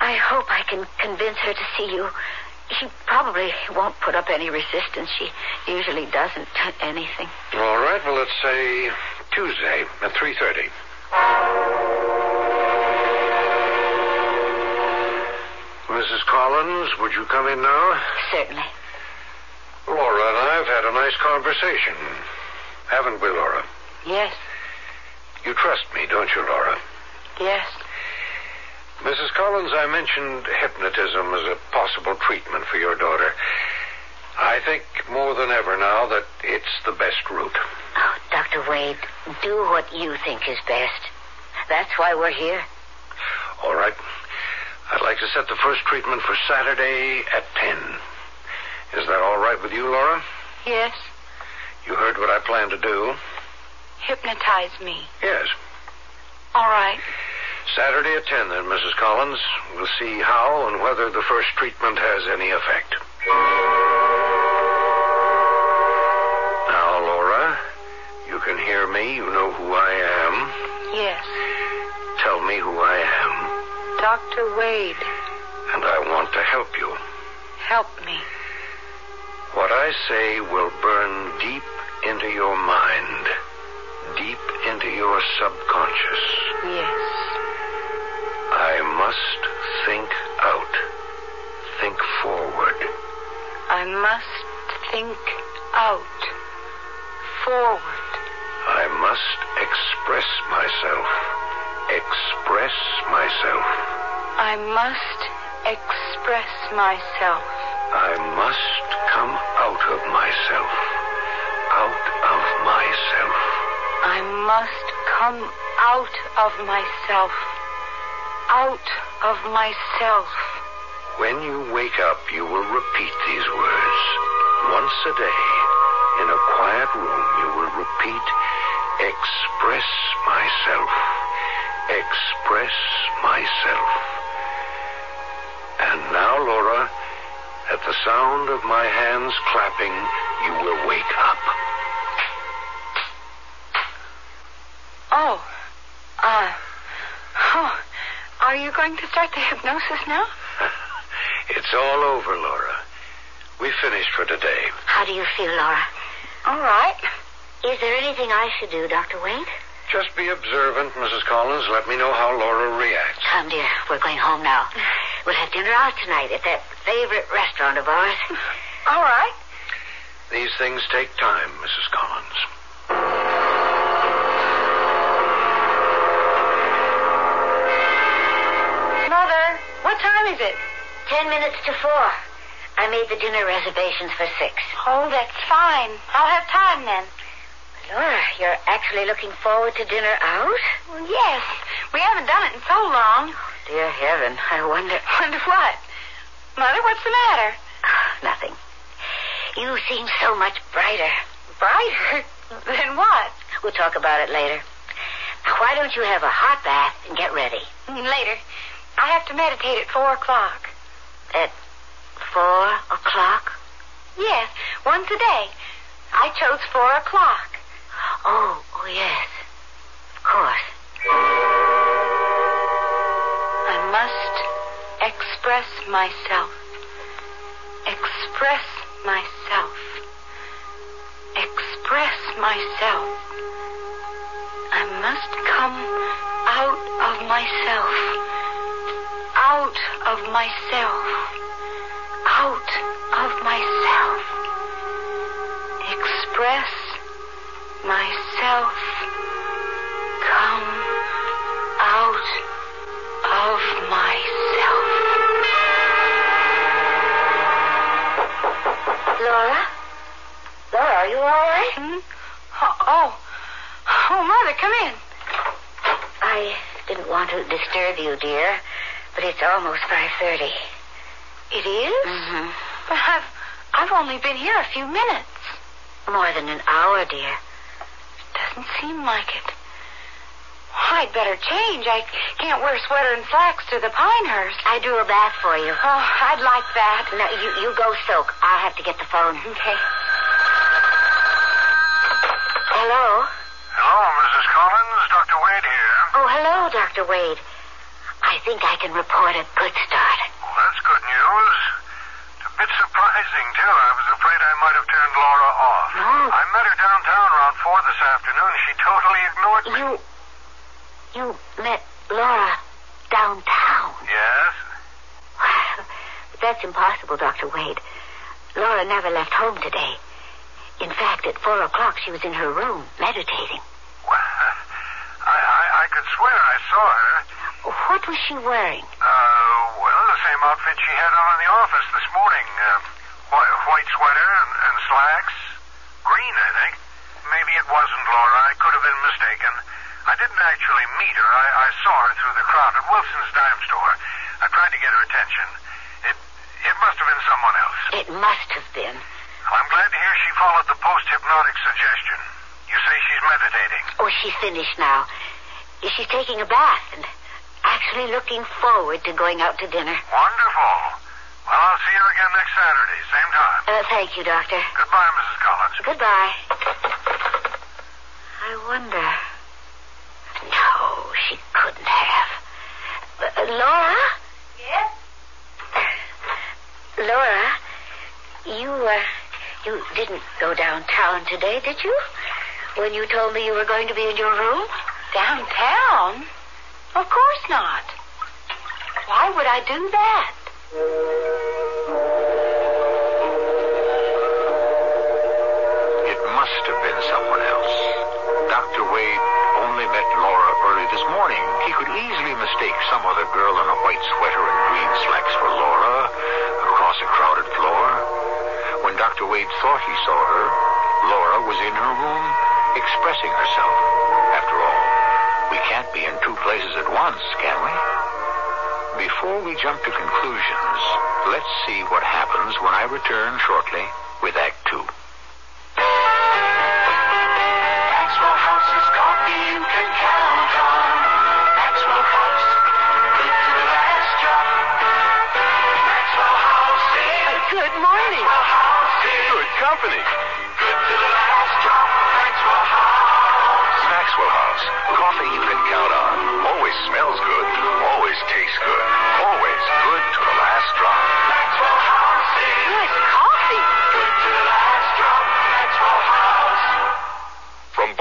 I 0.00 0.16
hope 0.16 0.46
I 0.50 0.62
can 0.62 0.86
convince 0.98 1.36
her 1.38 1.52
to 1.52 1.66
see 1.76 1.92
you. 1.94 2.08
She 2.80 2.88
probably 3.06 3.52
won't 3.76 3.98
put 4.00 4.14
up 4.14 4.30
any 4.30 4.48
resistance. 4.50 5.10
She 5.18 5.28
usually 5.70 6.06
doesn't 6.06 6.48
to 6.54 6.72
anything. 6.80 7.28
All 7.52 7.78
right, 7.78 8.00
well, 8.04 8.14
let's 8.14 8.32
say 8.42 8.90
Tuesday 9.32 9.84
at 10.02 10.12
3.30. 10.14 10.70
Mrs. 15.88 16.26
Collins? 16.26 16.74
Collins, 16.84 16.98
would 16.98 17.12
you 17.14 17.24
come 17.26 17.46
in 17.48 17.62
now? 17.62 18.02
Certainly. 18.32 18.64
Laura 19.86 20.22
and 20.28 20.38
I 20.38 20.54
have 20.56 20.66
had 20.66 20.84
a 20.84 20.92
nice 20.94 21.16
conversation. 21.20 21.94
Haven't 22.88 23.20
we, 23.20 23.28
Laura? 23.28 23.62
Yes, 24.06 24.32
You 25.46 25.54
trust 25.54 25.84
me, 25.94 26.06
don't 26.08 26.28
you, 26.34 26.42
Laura? 26.42 26.78
yes. 27.40 27.66
Mrs. 29.02 29.32
Collins, 29.34 29.70
I 29.74 29.86
mentioned 29.86 30.46
hypnotism 30.60 31.34
as 31.34 31.42
a 31.48 31.56
possible 31.72 32.14
treatment 32.16 32.64
for 32.64 32.78
your 32.78 32.94
daughter. 32.94 33.32
I 34.38 34.60
think 34.64 34.82
more 35.10 35.34
than 35.34 35.50
ever 35.50 35.76
now 35.76 36.06
that 36.06 36.24
it's 36.42 36.72
the 36.86 36.92
best 36.92 37.28
route. 37.30 37.56
Oh, 37.96 38.16
Dr. 38.30 38.64
Wade, 38.70 38.96
do 39.42 39.56
what 39.68 39.92
you 39.94 40.16
think 40.24 40.48
is 40.48 40.58
best. 40.66 41.00
That's 41.68 41.90
why 41.98 42.14
we're 42.14 42.30
here. 42.32 42.62
All 43.62 43.74
right. 43.74 43.94
I'd 44.92 45.02
like 45.02 45.18
to 45.18 45.28
set 45.28 45.48
the 45.48 45.56
first 45.56 45.80
treatment 45.82 46.22
for 46.22 46.36
Saturday 46.48 47.22
at 47.36 47.44
10. 47.56 47.76
Is 48.96 49.06
that 49.08 49.20
all 49.20 49.38
right 49.38 49.60
with 49.62 49.72
you, 49.72 49.90
Laura? 49.90 50.22
Yes. 50.66 50.94
You 51.86 51.94
heard 51.94 52.16
what 52.18 52.30
I 52.30 52.38
plan 52.46 52.70
to 52.70 52.78
do. 52.78 53.14
Hypnotize 54.06 54.78
me. 54.82 55.02
Yes. 55.22 55.48
All 56.54 56.68
right. 56.68 56.98
Saturday 57.74 58.14
at 58.14 58.26
10, 58.26 58.48
then, 58.50 58.64
Mrs. 58.64 58.94
Collins. 58.96 59.40
We'll 59.74 59.88
see 59.98 60.20
how 60.20 60.68
and 60.68 60.80
whether 60.82 61.10
the 61.10 61.22
first 61.22 61.48
treatment 61.56 61.98
has 61.98 62.22
any 62.30 62.50
effect. 62.50 62.94
Now, 66.68 67.00
Laura, 67.02 67.58
you 68.28 68.38
can 68.40 68.58
hear 68.58 68.86
me. 68.86 69.16
You 69.16 69.26
know 69.26 69.50
who 69.52 69.72
I 69.74 69.90
am. 70.22 70.34
Yes. 70.94 71.24
Tell 72.22 72.40
me 72.46 72.58
who 72.58 72.78
I 72.78 72.98
am, 73.02 73.34
Dr. 74.00 74.56
Wade, 74.56 74.96
and 75.74 75.82
I 75.84 75.98
want 76.14 76.32
to 76.32 76.42
help 76.42 76.68
you. 76.78 76.94
help 77.66 77.88
me. 78.06 78.18
What 79.54 79.70
I 79.70 79.92
say 80.08 80.40
will 80.40 80.72
burn 80.82 81.38
deep 81.38 81.62
into 82.10 82.26
your 82.34 82.56
mind, 82.58 83.24
deep 84.18 84.42
into 84.66 84.88
your 84.88 85.22
subconscious. 85.38 86.22
Yes. 86.66 87.00
I 88.50 88.82
must 88.98 89.40
think 89.86 90.10
out, 90.42 90.74
think 91.80 91.94
forward. 92.20 92.78
I 93.70 93.86
must 93.94 94.44
think 94.90 95.22
out. 95.74 96.18
Forward. 97.46 98.10
I 98.66 98.90
must 98.98 99.38
express 99.62 100.26
myself, 100.50 101.08
express 101.94 102.74
myself. 103.06 103.66
I 104.34 104.58
must 104.74 105.20
express 105.62 106.50
myself. 106.74 107.63
I 107.94 108.10
must 108.34 108.82
come 109.14 109.30
out 109.30 109.82
of 109.86 110.00
myself, 110.10 110.72
out 111.78 112.06
of 112.26 112.42
myself. 112.66 113.38
I 114.02 114.18
must 114.50 114.86
come 115.14 115.38
out 115.78 116.14
of 116.42 116.52
myself. 116.66 117.30
Out 118.50 118.88
of 119.22 119.38
myself. 119.54 120.26
When 121.22 121.38
you 121.46 121.70
wake 121.70 121.94
up, 122.10 122.18
you 122.34 122.42
will 122.42 122.66
repeat 122.66 123.14
these 123.30 123.46
words. 123.46 124.02
Once 124.74 124.96
a 125.06 125.14
day, 125.14 125.42
in 126.18 126.26
a 126.34 126.40
quiet 126.58 126.90
room, 126.98 127.24
you 127.46 127.48
will 127.62 127.72
repeat, 127.78 128.26
express 129.06 129.86
myself, 130.26 130.90
express 131.94 132.74
myself. 133.22 133.90
And 135.78 136.00
now, 136.10 136.42
Laura, 136.42 136.90
at 137.72 137.80
the 137.86 137.94
sound 138.04 138.50
of 138.50 138.62
my 138.64 138.84
hands 138.84 139.32
clapping, 139.52 139.94
you 140.44 140.52
will 140.64 140.88
wake 140.88 141.14
up. 141.18 141.38
Oh. 145.12 145.38
Uh. 146.22 146.52
Oh. 147.54 147.80
Are 148.42 148.56
you 148.56 148.72
going 148.72 148.96
to 148.96 149.06
start 149.08 149.30
the 149.32 149.40
hypnosis 149.40 150.00
now? 150.06 150.26
It's 151.50 151.74
all 151.74 152.00
over, 152.16 152.36
Laura. 152.36 152.74
We 153.60 153.70
finished 153.82 154.10
for 154.16 154.24
today. 154.24 154.64
How 154.86 155.04
do 155.04 155.12
you 155.12 155.24
feel, 155.36 155.52
Laura? 155.52 155.78
All 156.46 156.58
right. 156.58 156.96
Is 157.64 157.78
there 157.80 157.96
anything 157.96 158.30
I 158.32 158.50
should 158.58 158.70
do, 158.70 158.88
Dr. 158.88 159.20
Wade? 159.22 159.46
Just 159.92 160.16
be 160.16 160.28
observant, 160.28 160.92
Mrs. 160.94 161.22
Collins. 161.24 161.64
Let 161.70 161.86
me 161.86 161.96
know 161.96 162.12
how 162.12 162.36
Laura 162.38 162.76
reacts. 162.78 163.22
Come, 163.30 163.48
dear. 163.50 163.68
We're 163.90 164.00
going 164.00 164.18
home 164.18 164.42
now. 164.42 164.66
We'll 165.26 165.34
have 165.34 165.50
dinner 165.52 165.72
out 165.72 165.94
tonight 166.04 166.32
at 166.32 166.44
that 166.44 166.60
favorite 166.84 167.24
restaurant 167.32 167.78
of 167.78 167.88
ours. 167.88 168.16
All 168.92 169.00
right. 169.00 169.32
These 170.30 170.50
things 170.58 170.82
take 170.92 171.08
time, 171.16 171.48
Mrs. 171.64 171.88
Collins. 171.96 172.38
Mother, 179.08 179.44
what 179.80 179.96
time 180.00 180.26
is 180.34 180.40
it? 180.40 180.56
Ten 181.08 181.30
minutes 181.30 181.56
to 181.64 181.72
four. 181.80 182.06
I 182.76 182.90
made 182.90 183.08
the 183.08 183.16
dinner 183.16 183.46
reservations 183.46 184.12
for 184.12 184.28
six. 184.38 184.60
Oh, 184.84 185.08
that's 185.08 185.32
fine. 185.48 185.90
I'll 186.12 186.28
have 186.28 186.44
time 186.52 186.84
then. 186.84 187.04
Laura, 187.92 188.20
you're 188.40 188.56
actually 188.66 189.06
looking 189.06 189.30
forward 189.40 189.74
to 189.76 189.84
dinner 189.84 190.16
out? 190.20 190.60
Well, 190.90 191.08
yes. 191.08 191.42
We 191.94 192.00
haven't 192.00 192.26
done 192.26 192.44
it 192.50 192.54
in 192.56 192.60
so 192.68 192.80
long. 192.92 193.32
Dear 193.66 193.88
heaven, 193.88 194.36
I 194.50 194.66
wonder. 194.66 194.98
Wonder 195.20 195.38
what? 195.46 195.74
Mother, 196.58 196.82
what's 196.82 197.02
the 197.02 197.10
matter? 197.10 197.56
Nothing. 198.22 198.52
You 199.56 199.78
seem 199.88 200.06
so 200.20 200.36
much 200.36 200.60
brighter. 200.72 201.08
Brighter? 201.58 202.24
Than 202.66 202.96
what? 202.96 203.32
We'll 203.62 203.72
talk 203.72 203.96
about 203.96 204.20
it 204.20 204.30
later. 204.30 204.60
Now, 205.46 205.54
why 205.60 205.74
don't 205.74 205.96
you 205.96 206.02
have 206.02 206.22
a 206.22 206.28
hot 206.28 206.62
bath 206.62 206.94
and 207.08 207.16
get 207.16 207.32
ready? 207.32 207.62
Mm, 207.88 208.04
later. 208.04 208.36
I 208.98 209.08
have 209.08 209.26
to 209.26 209.34
meditate 209.34 209.78
at 209.78 209.90
four 209.90 210.12
o'clock. 210.12 210.68
At 211.34 211.50
four 212.32 212.68
o'clock? 212.92 213.52
Yes, 214.18 214.48
once 214.84 215.06
a 215.06 215.18
day. 215.18 215.48
I 216.12 216.28
chose 216.38 216.60
four 216.70 216.92
o'clock. 216.92 217.56
Oh, 218.24 218.62
oh 218.74 218.86
yes. 218.86 219.28
Of 220.16 220.24
course. 220.24 221.63
I 223.74 223.90
must 223.90 224.36
express 225.02 225.66
myself. 225.90 226.54
Express 227.90 228.62
myself. 229.02 229.74
Express 231.34 232.14
myself. 232.38 233.10
I 234.70 234.82
must 235.02 235.32
come 235.50 235.74
out 236.54 236.86
of 237.02 237.26
myself. 237.26 237.94
Out 239.34 239.78
of 240.06 240.18
myself. 240.30 241.02
Out 242.30 242.70
of 243.10 243.30
myself. 243.42 244.22
Express 245.90 246.70
myself. 247.82 248.70
Come 250.30 250.62
out 251.82 252.53
of 253.34 253.58
myself. 253.90 254.86
Laura? 259.26 259.60
Laura, 260.72 260.94
are 261.02 261.08
you 261.08 261.18
all 261.18 261.46
right? 261.50 261.72
Hmm? 261.74 261.98
Oh, 262.62 262.76
oh, 262.86 263.10
oh, 264.10 264.22
Mother, 264.22 264.54
come 264.60 264.72
in. 264.86 264.94
I 266.22 266.54
didn't 266.86 267.08
want 267.08 267.30
to 267.30 267.42
disturb 267.44 267.98
you, 267.98 268.16
dear, 268.16 268.60
but 269.16 269.24
it's 269.24 269.42
almost 269.42 269.82
5.30. 269.82 270.50
It 271.52 271.66
is? 271.66 272.06
Mm-hmm. 272.06 272.50
But 272.88 272.98
I've, 273.02 273.28
I've 273.74 273.92
only 273.92 274.18
been 274.18 274.36
here 274.36 274.58
a 274.58 274.64
few 274.72 274.86
minutes. 274.86 275.28
More 276.06 276.32
than 276.34 276.48
an 276.48 276.60
hour, 276.68 277.04
dear. 277.04 277.34
Doesn't 278.34 278.66
seem 278.80 279.04
like 279.04 279.28
it. 279.34 279.54
I'd 280.74 281.12
better 281.14 281.36
change. 281.38 281.86
I 281.86 282.02
can't 282.38 282.62
wear 282.62 282.78
sweater 282.86 283.14
and 283.14 283.24
flax 283.30 283.62
to 283.70 283.78
the 283.78 283.90
Pinehurst. 283.94 284.58
I 284.66 284.82
drew 284.82 284.98
a 284.98 285.06
bath 285.06 285.34
for 285.38 285.54
you. 285.56 285.70
Oh, 285.70 286.02
I'd 286.30 286.42
like 286.42 286.66
that. 286.74 287.02
No, 287.14 287.26
you, 287.38 287.50
you 287.62 287.70
go 287.78 287.94
soak. 288.10 288.34
I'll 288.42 288.62
have 288.66 288.74
to 288.76 288.82
get 288.82 288.98
the 288.98 289.06
phone. 289.06 289.38
Okay. 289.54 289.78
Hello? 292.74 293.26
Hello, 293.74 294.06
Mrs. 294.22 294.46
Collins. 294.50 295.02
Dr. 295.14 295.38
Wade 295.44 295.66
here. 295.66 295.94
Oh, 296.18 296.26
hello, 296.30 296.56
Dr. 296.74 297.04
Wade. 297.06 297.38
I 298.24 298.40
think 298.42 298.64
I 298.64 298.74
can 298.82 298.90
report 298.96 299.38
a 299.38 299.46
good 299.54 299.74
start. 299.86 300.20
Well, 300.42 300.56
that's 300.58 300.80
good 300.82 301.04
news. 301.06 301.58
It's 302.38 302.48
a 302.50 302.52
bit 302.58 302.70
surprising, 302.80 303.46
too. 303.54 303.74
I 303.74 303.90
was 303.94 304.08
afraid 304.14 304.40
I 304.42 304.54
might 304.58 304.76
have 304.78 304.88
turned 304.90 305.14
Laura 305.14 305.50
off. 305.54 305.88
No. 305.94 306.18
I 306.34 306.42
met 306.50 306.64
her 306.66 306.76
downtown 306.80 307.28
around 307.30 307.54
four 307.62 307.78
this 307.86 308.00
afternoon. 308.00 308.52
She 308.66 308.72
totally 308.80 309.22
ignored 309.28 309.66
me. 309.70 309.80
You. 309.84 310.13
You 311.14 311.30
met 311.62 311.78
Laura 312.10 312.58
downtown. 313.08 313.94
Yes? 314.02 314.54
Well, 315.38 315.86
that's 316.42 316.64
impossible, 316.64 317.16
Dr. 317.16 317.46
Wade. 317.54 317.78
Laura 318.56 318.84
never 318.84 319.10
left 319.10 319.30
home 319.30 319.54
today. 319.62 319.94
In 320.82 320.90
fact, 320.90 321.24
at 321.26 321.38
four 321.38 321.62
o'clock, 321.62 321.98
she 322.02 322.10
was 322.10 322.18
in 322.26 322.32
her 322.34 322.50
room, 322.50 322.82
meditating. 322.98 323.62
I, 324.10 325.38
I, 325.38 325.64
I 325.82 325.86
could 325.94 326.02
swear 326.18 326.34
I 326.34 326.58
saw 326.66 326.82
her. 326.82 327.14
What 327.94 328.02
was 328.10 328.18
she 328.26 328.34
wearing? 328.34 328.82
Uh, 328.98 329.62
well, 329.78 330.02
the 330.10 330.20
same 330.26 330.40
outfit 330.42 330.74
she 330.82 330.94
had 330.98 331.14
on 331.14 331.26
in 331.38 331.38
the 331.46 331.50
office 331.62 331.88
this 331.94 332.08
morning. 332.10 332.46
Uh, 332.58 332.82
white, 333.30 333.54
white 333.70 333.88
sweater 333.94 334.28
and, 334.42 334.50
and 334.66 334.76
slacks. 334.90 335.36
Green, 336.02 336.34
I 336.34 336.50
think. 336.58 336.74
Maybe 337.30 337.54
it 337.54 337.66
wasn't 337.70 338.02
Laura. 338.10 338.50
I 338.50 338.54
could 338.58 338.74
have 338.74 338.82
been 338.82 339.02
mistaken. 339.06 339.54
I 340.04 340.14
didn't 340.20 340.42
actually 340.44 340.86
meet 341.00 341.16
her. 341.16 341.30
I, 341.32 341.46
I 341.64 341.68
saw 341.80 341.94
her 342.04 342.12
through 342.20 342.36
the 342.36 342.46
crowd 342.46 342.72
at 342.76 342.84
Wilson's 342.88 343.32
dime 343.32 343.60
store. 343.64 343.92
I 344.44 344.46
tried 344.52 344.72
to 344.76 344.80
get 344.80 344.90
her 344.92 345.02
attention. 345.08 345.46
It 346.12 346.16
it 346.68 346.76
must 346.80 346.96
have 347.00 347.08
been 347.08 347.24
someone 347.24 347.56
else. 347.64 347.80
It 348.04 348.08
must 348.12 348.48
have 348.56 348.68
been. 348.76 348.96
I'm 348.96 349.68
glad 349.72 349.88
to 349.88 349.98
hear 349.98 350.14
she 350.24 350.32
followed 350.36 350.66
the 350.68 350.78
post-hypnotic 350.80 351.56
suggestion. 351.60 352.18
You 352.68 352.76
say 352.80 352.96
she's 353.00 353.22
meditating. 353.28 353.84
Oh, 354.00 354.10
she's 354.20 354.36
finished 354.40 354.76
now. 354.80 355.04
She's 355.84 356.08
taking 356.08 356.40
a 356.40 356.48
bath 356.48 356.84
and 356.96 357.04
actually 357.64 358.08
looking 358.12 358.44
forward 358.60 359.04
to 359.04 359.12
going 359.12 359.40
out 359.40 359.58
to 359.60 359.66
dinner. 359.68 359.96
Wonderful. 360.12 360.74
Well, 361.44 361.60
I'll 361.60 361.80
see 361.84 361.92
her 361.92 362.08
again 362.12 362.32
next 362.32 362.52
Saturday, 362.56 363.00
same 363.12 363.30
time. 363.36 363.60
Uh, 363.68 363.82
thank 363.92 364.16
you, 364.16 364.24
Doctor. 364.24 364.60
Goodbye, 364.76 365.12
Mrs. 365.12 365.38
Collins. 365.44 365.78
Goodbye. 365.84 366.32
I 368.44 368.52
wonder. 368.68 369.08
No, 370.50 371.12
she 371.28 371.36
couldn't 371.52 371.84
have. 371.84 372.30
Uh, 373.20 373.33
Laura? 373.48 373.94
Yes? 374.58 374.90
Laura, 376.98 377.52
you, 378.46 378.70
uh, 378.70 379.00
you 379.66 379.82
didn't 379.94 380.22
go 380.40 380.54
downtown 380.54 381.24
today, 381.26 381.60
did 381.64 381.82
you? 381.84 381.94
When 382.76 382.94
you 382.94 383.06
told 383.06 383.34
me 383.34 383.44
you 383.44 383.52
were 383.52 383.66
going 383.66 383.88
to 383.88 383.94
be 383.94 384.08
in 384.08 384.16
your 384.16 384.32
room? 384.32 384.66
Downtown? 385.12 386.24
Of 386.96 387.10
course 387.10 387.44
not. 387.50 387.84
Why 389.06 389.30
would 389.36 389.46
I 389.46 389.60
do 389.68 389.90
that? 389.90 390.32
Easily 401.94 402.34
mistake 402.34 402.74
some 402.90 403.06
other 403.06 403.26
girl 403.30 403.54
in 403.54 403.66
a 403.70 403.78
white 403.86 404.04
sweater 404.18 404.42
and 404.42 404.58
green 404.70 404.92
slacks 405.06 405.34
for 405.38 405.46
Laura 405.46 406.10
across 406.66 406.98
a 406.98 407.08
crowded 407.08 407.48
floor. 407.54 407.86
When 408.82 408.98
Dr. 408.98 409.30
Wade 409.30 409.50
thought 409.62 409.82
he 409.86 409.96
saw 410.02 410.18
her, 410.18 410.46
Laura 411.06 411.38
was 411.46 411.58
in 411.62 411.70
her 411.70 411.92
room 412.02 412.26
expressing 412.74 413.30
herself. 413.30 413.76
After 414.34 414.56
all, 414.58 414.84
we 415.54 415.58
can't 415.70 415.90
be 415.94 416.02
in 416.02 416.14
two 416.26 416.34
places 416.42 416.74
at 416.82 416.90
once, 416.90 417.22
can 417.38 417.58
we? 417.62 417.74
Before 419.06 419.38
we 419.46 419.54
jump 419.62 419.78
to 419.78 419.90
conclusions, 419.90 420.80
let's 421.30 421.52
see 421.66 421.78
what 421.94 422.02
happens 422.02 422.58
when 422.58 422.74
I 422.74 422.90
return 422.90 423.38
shortly 423.46 423.86
with 424.22 424.34
Act 424.34 424.53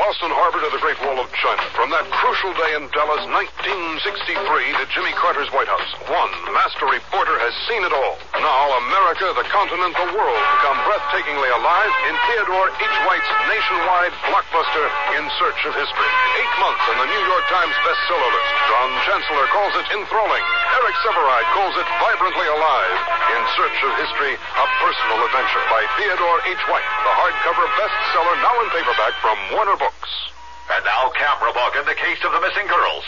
Boston 0.03 0.35
Harbor 0.35 0.59
to 0.59 0.67
the 0.67 0.83
Great 0.83 0.99
Wall 1.07 1.15
of 1.15 1.31
China, 1.31 1.63
from 1.79 1.87
that 1.95 2.03
crucial 2.11 2.51
day 2.59 2.75
in 2.75 2.91
Dallas, 2.91 3.23
1963, 4.03 4.35
to 4.75 4.83
Jimmy 4.91 5.15
Carter's 5.15 5.47
White 5.55 5.71
House, 5.71 5.91
one 6.11 6.27
master 6.51 6.91
reporter 6.91 7.39
has 7.39 7.55
seen 7.71 7.79
it 7.87 7.95
all. 7.95 8.19
Now, 8.35 8.83
America, 8.83 9.31
the 9.31 9.47
continent, 9.47 9.95
the 9.95 10.11
world 10.11 10.43
become 10.59 10.75
breathtakingly 10.83 11.47
alive 11.55 11.93
in 12.11 12.19
Theodore 12.27 12.67
H. 12.83 12.97
White's 13.07 13.31
nationwide 13.47 14.11
blockbuster, 14.27 14.85
In 15.15 15.23
Search 15.39 15.63
of 15.63 15.71
History. 15.71 16.11
Eight 16.35 16.53
months 16.59 16.83
on 16.91 16.99
the 16.99 17.07
New 17.07 17.23
York 17.23 17.45
Times 17.47 17.75
bestseller 17.87 18.27
list. 18.27 18.51
John 18.67 18.91
Chancellor 19.07 19.47
calls 19.55 19.73
it 19.79 19.87
enthralling. 19.87 20.43
Eric 20.83 20.95
Sevareid 20.99 21.47
calls 21.55 21.79
it 21.79 21.87
vibrantly 22.03 22.47
alive. 22.51 22.97
In 23.39 23.41
Search 23.55 23.79
of 23.87 23.91
History, 23.95 24.35
a 24.35 24.65
personal 24.83 25.23
adventure 25.23 25.63
by 25.71 25.87
Theodore 25.95 26.43
H. 26.43 26.63
White, 26.67 26.89
the 27.07 27.13
hardcover 27.23 27.65
bestseller 27.79 28.35
now 28.43 28.55
in 28.59 28.67
paperback 28.75 29.15
from 29.23 29.39
Warner 29.55 29.79
Books. 29.79 30.02
And 30.71 30.85
now, 30.85 31.11
Camera 31.11 31.51
Bug 31.53 31.75
in 31.75 31.85
the 31.85 31.95
case 31.95 32.23
of 32.23 32.31
the 32.31 32.41
missing 32.41 32.67
girls. 32.67 33.03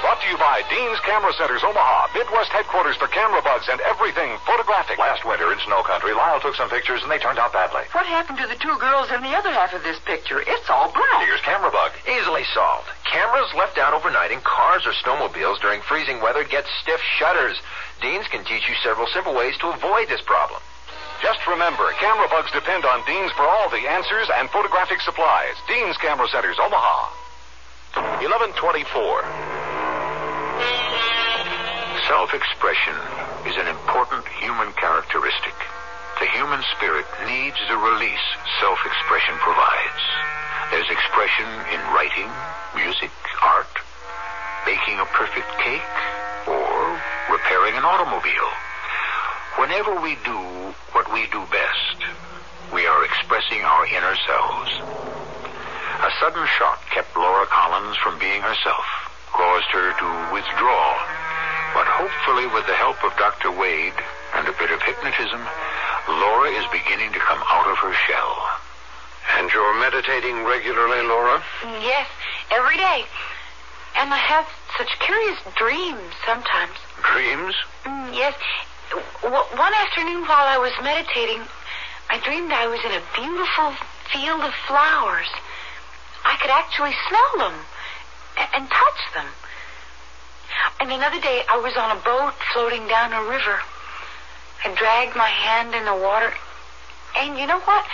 Brought 0.00 0.20
to 0.22 0.28
you 0.30 0.38
by 0.38 0.62
Dean's 0.70 1.00
Camera 1.00 1.32
Centers, 1.34 1.62
Omaha, 1.62 2.14
Midwest 2.14 2.50
headquarters 2.50 2.96
for 2.96 3.06
camera 3.08 3.42
bugs 3.42 3.68
and 3.68 3.80
everything 3.82 4.36
photographic. 4.46 4.98
Last 4.98 5.24
winter 5.24 5.52
in 5.52 5.58
Snow 5.60 5.82
Country, 5.82 6.14
Lyle 6.14 6.40
took 6.40 6.54
some 6.54 6.70
pictures 6.70 7.02
and 7.02 7.10
they 7.10 7.18
turned 7.18 7.38
out 7.38 7.52
badly. 7.52 7.82
What 7.92 8.06
happened 8.06 8.38
to 8.38 8.46
the 8.46 8.54
two 8.56 8.76
girls 8.78 9.10
in 9.10 9.22
the 9.22 9.34
other 9.34 9.50
half 9.50 9.74
of 9.74 9.82
this 9.82 9.98
picture? 10.06 10.40
It's 10.40 10.70
all 10.70 10.90
brown. 10.90 11.26
Here's 11.26 11.40
Camera 11.42 11.70
Bug. 11.70 11.92
Easily 12.08 12.44
solved. 12.54 12.88
Cameras 13.04 13.52
left 13.54 13.78
out 13.78 13.94
overnight 13.94 14.30
in 14.30 14.40
cars 14.40 14.86
or 14.86 14.92
snowmobiles 14.92 15.60
during 15.60 15.80
freezing 15.82 16.20
weather 16.20 16.44
get 16.44 16.64
stiff 16.82 17.00
shutters. 17.18 17.58
Dean's 18.00 18.28
can 18.28 18.44
teach 18.44 18.68
you 18.68 18.74
several 18.82 19.06
simple 19.08 19.34
ways 19.34 19.58
to 19.58 19.68
avoid 19.68 20.08
this 20.08 20.22
problem. 20.22 20.60
Just 21.22 21.42
remember, 21.48 21.90
camera 21.98 22.28
bugs 22.30 22.50
depend 22.52 22.84
on 22.84 23.02
Dean's 23.04 23.32
for 23.32 23.42
all 23.42 23.68
the 23.70 23.90
answers 23.90 24.30
and 24.38 24.48
photographic 24.50 25.00
supplies. 25.00 25.58
Dean's 25.66 25.96
Camera 25.98 26.28
Centers, 26.28 26.58
Omaha. 26.62 27.10
1124. 28.22 29.26
Self 32.06 32.30
expression 32.32 32.94
is 33.50 33.58
an 33.58 33.66
important 33.66 34.22
human 34.38 34.70
characteristic. 34.78 35.58
The 36.22 36.30
human 36.30 36.62
spirit 36.78 37.06
needs 37.26 37.58
the 37.66 37.76
release 37.76 38.26
self 38.62 38.78
expression 38.86 39.34
provides. 39.42 40.04
There's 40.70 40.90
expression 40.90 41.50
in 41.74 41.80
writing, 41.90 42.30
music, 42.78 43.10
art, 43.42 43.74
baking 44.64 45.02
a 45.02 45.06
perfect 45.10 45.50
cake, 45.58 45.98
or 46.46 46.94
repairing 47.26 47.74
an 47.74 47.82
automobile. 47.82 48.50
Whenever 49.58 50.00
we 50.00 50.14
do 50.24 50.38
what 50.94 51.12
we 51.12 51.26
do 51.34 51.42
best, 51.50 51.98
we 52.72 52.86
are 52.86 53.04
expressing 53.04 53.58
our 53.62 53.86
inner 53.90 54.14
selves. 54.22 54.70
A 55.98 56.10
sudden 56.20 56.46
shock 56.56 56.78
kept 56.94 57.16
Laura 57.16 57.44
Collins 57.46 57.96
from 57.96 58.20
being 58.20 58.40
herself, 58.40 58.86
caused 59.34 59.66
her 59.74 59.98
to 59.98 60.08
withdraw. 60.32 60.94
But 61.74 61.90
hopefully, 61.90 62.46
with 62.54 62.70
the 62.70 62.78
help 62.78 63.02
of 63.02 63.18
Dr. 63.18 63.50
Wade 63.50 63.98
and 64.38 64.46
a 64.46 64.54
bit 64.62 64.70
of 64.70 64.80
hypnotism, 64.80 65.42
Laura 66.06 66.50
is 66.54 66.64
beginning 66.70 67.12
to 67.12 67.18
come 67.18 67.42
out 67.50 67.66
of 67.66 67.78
her 67.78 67.92
shell. 68.06 68.38
And 69.38 69.50
you're 69.50 69.80
meditating 69.80 70.44
regularly, 70.44 71.02
Laura? 71.02 71.42
Yes, 71.82 72.06
every 72.52 72.76
day. 72.76 73.04
And 73.98 74.14
I 74.14 74.22
have 74.22 74.46
such 74.78 74.98
curious 75.00 75.38
dreams 75.56 76.14
sometimes. 76.24 76.78
Dreams? 77.02 77.54
Mm, 77.84 78.14
yes. 78.14 78.38
One 78.92 79.74
afternoon 79.74 80.22
while 80.26 80.46
I 80.46 80.58
was 80.58 80.72
meditating, 80.82 81.42
I 82.10 82.18
dreamed 82.20 82.52
I 82.52 82.66
was 82.66 82.80
in 82.84 82.92
a 82.92 83.02
beautiful 83.14 83.72
field 84.12 84.40
of 84.40 84.54
flowers. 84.66 85.28
I 86.24 86.36
could 86.40 86.50
actually 86.50 86.94
smell 87.08 87.48
them 87.48 87.60
and 88.54 88.70
touch 88.70 89.00
them. 89.14 89.26
And 90.80 90.92
another 90.92 91.20
day, 91.20 91.42
I 91.48 91.58
was 91.58 91.76
on 91.76 91.96
a 91.96 92.00
boat 92.00 92.34
floating 92.52 92.88
down 92.88 93.12
a 93.12 93.22
river. 93.28 93.60
I 94.64 94.74
dragged 94.74 95.16
my 95.16 95.28
hand 95.28 95.74
in 95.74 95.84
the 95.84 95.94
water, 95.94 96.32
and 97.16 97.38
you 97.38 97.46
know 97.46 97.60
what? 97.60 97.84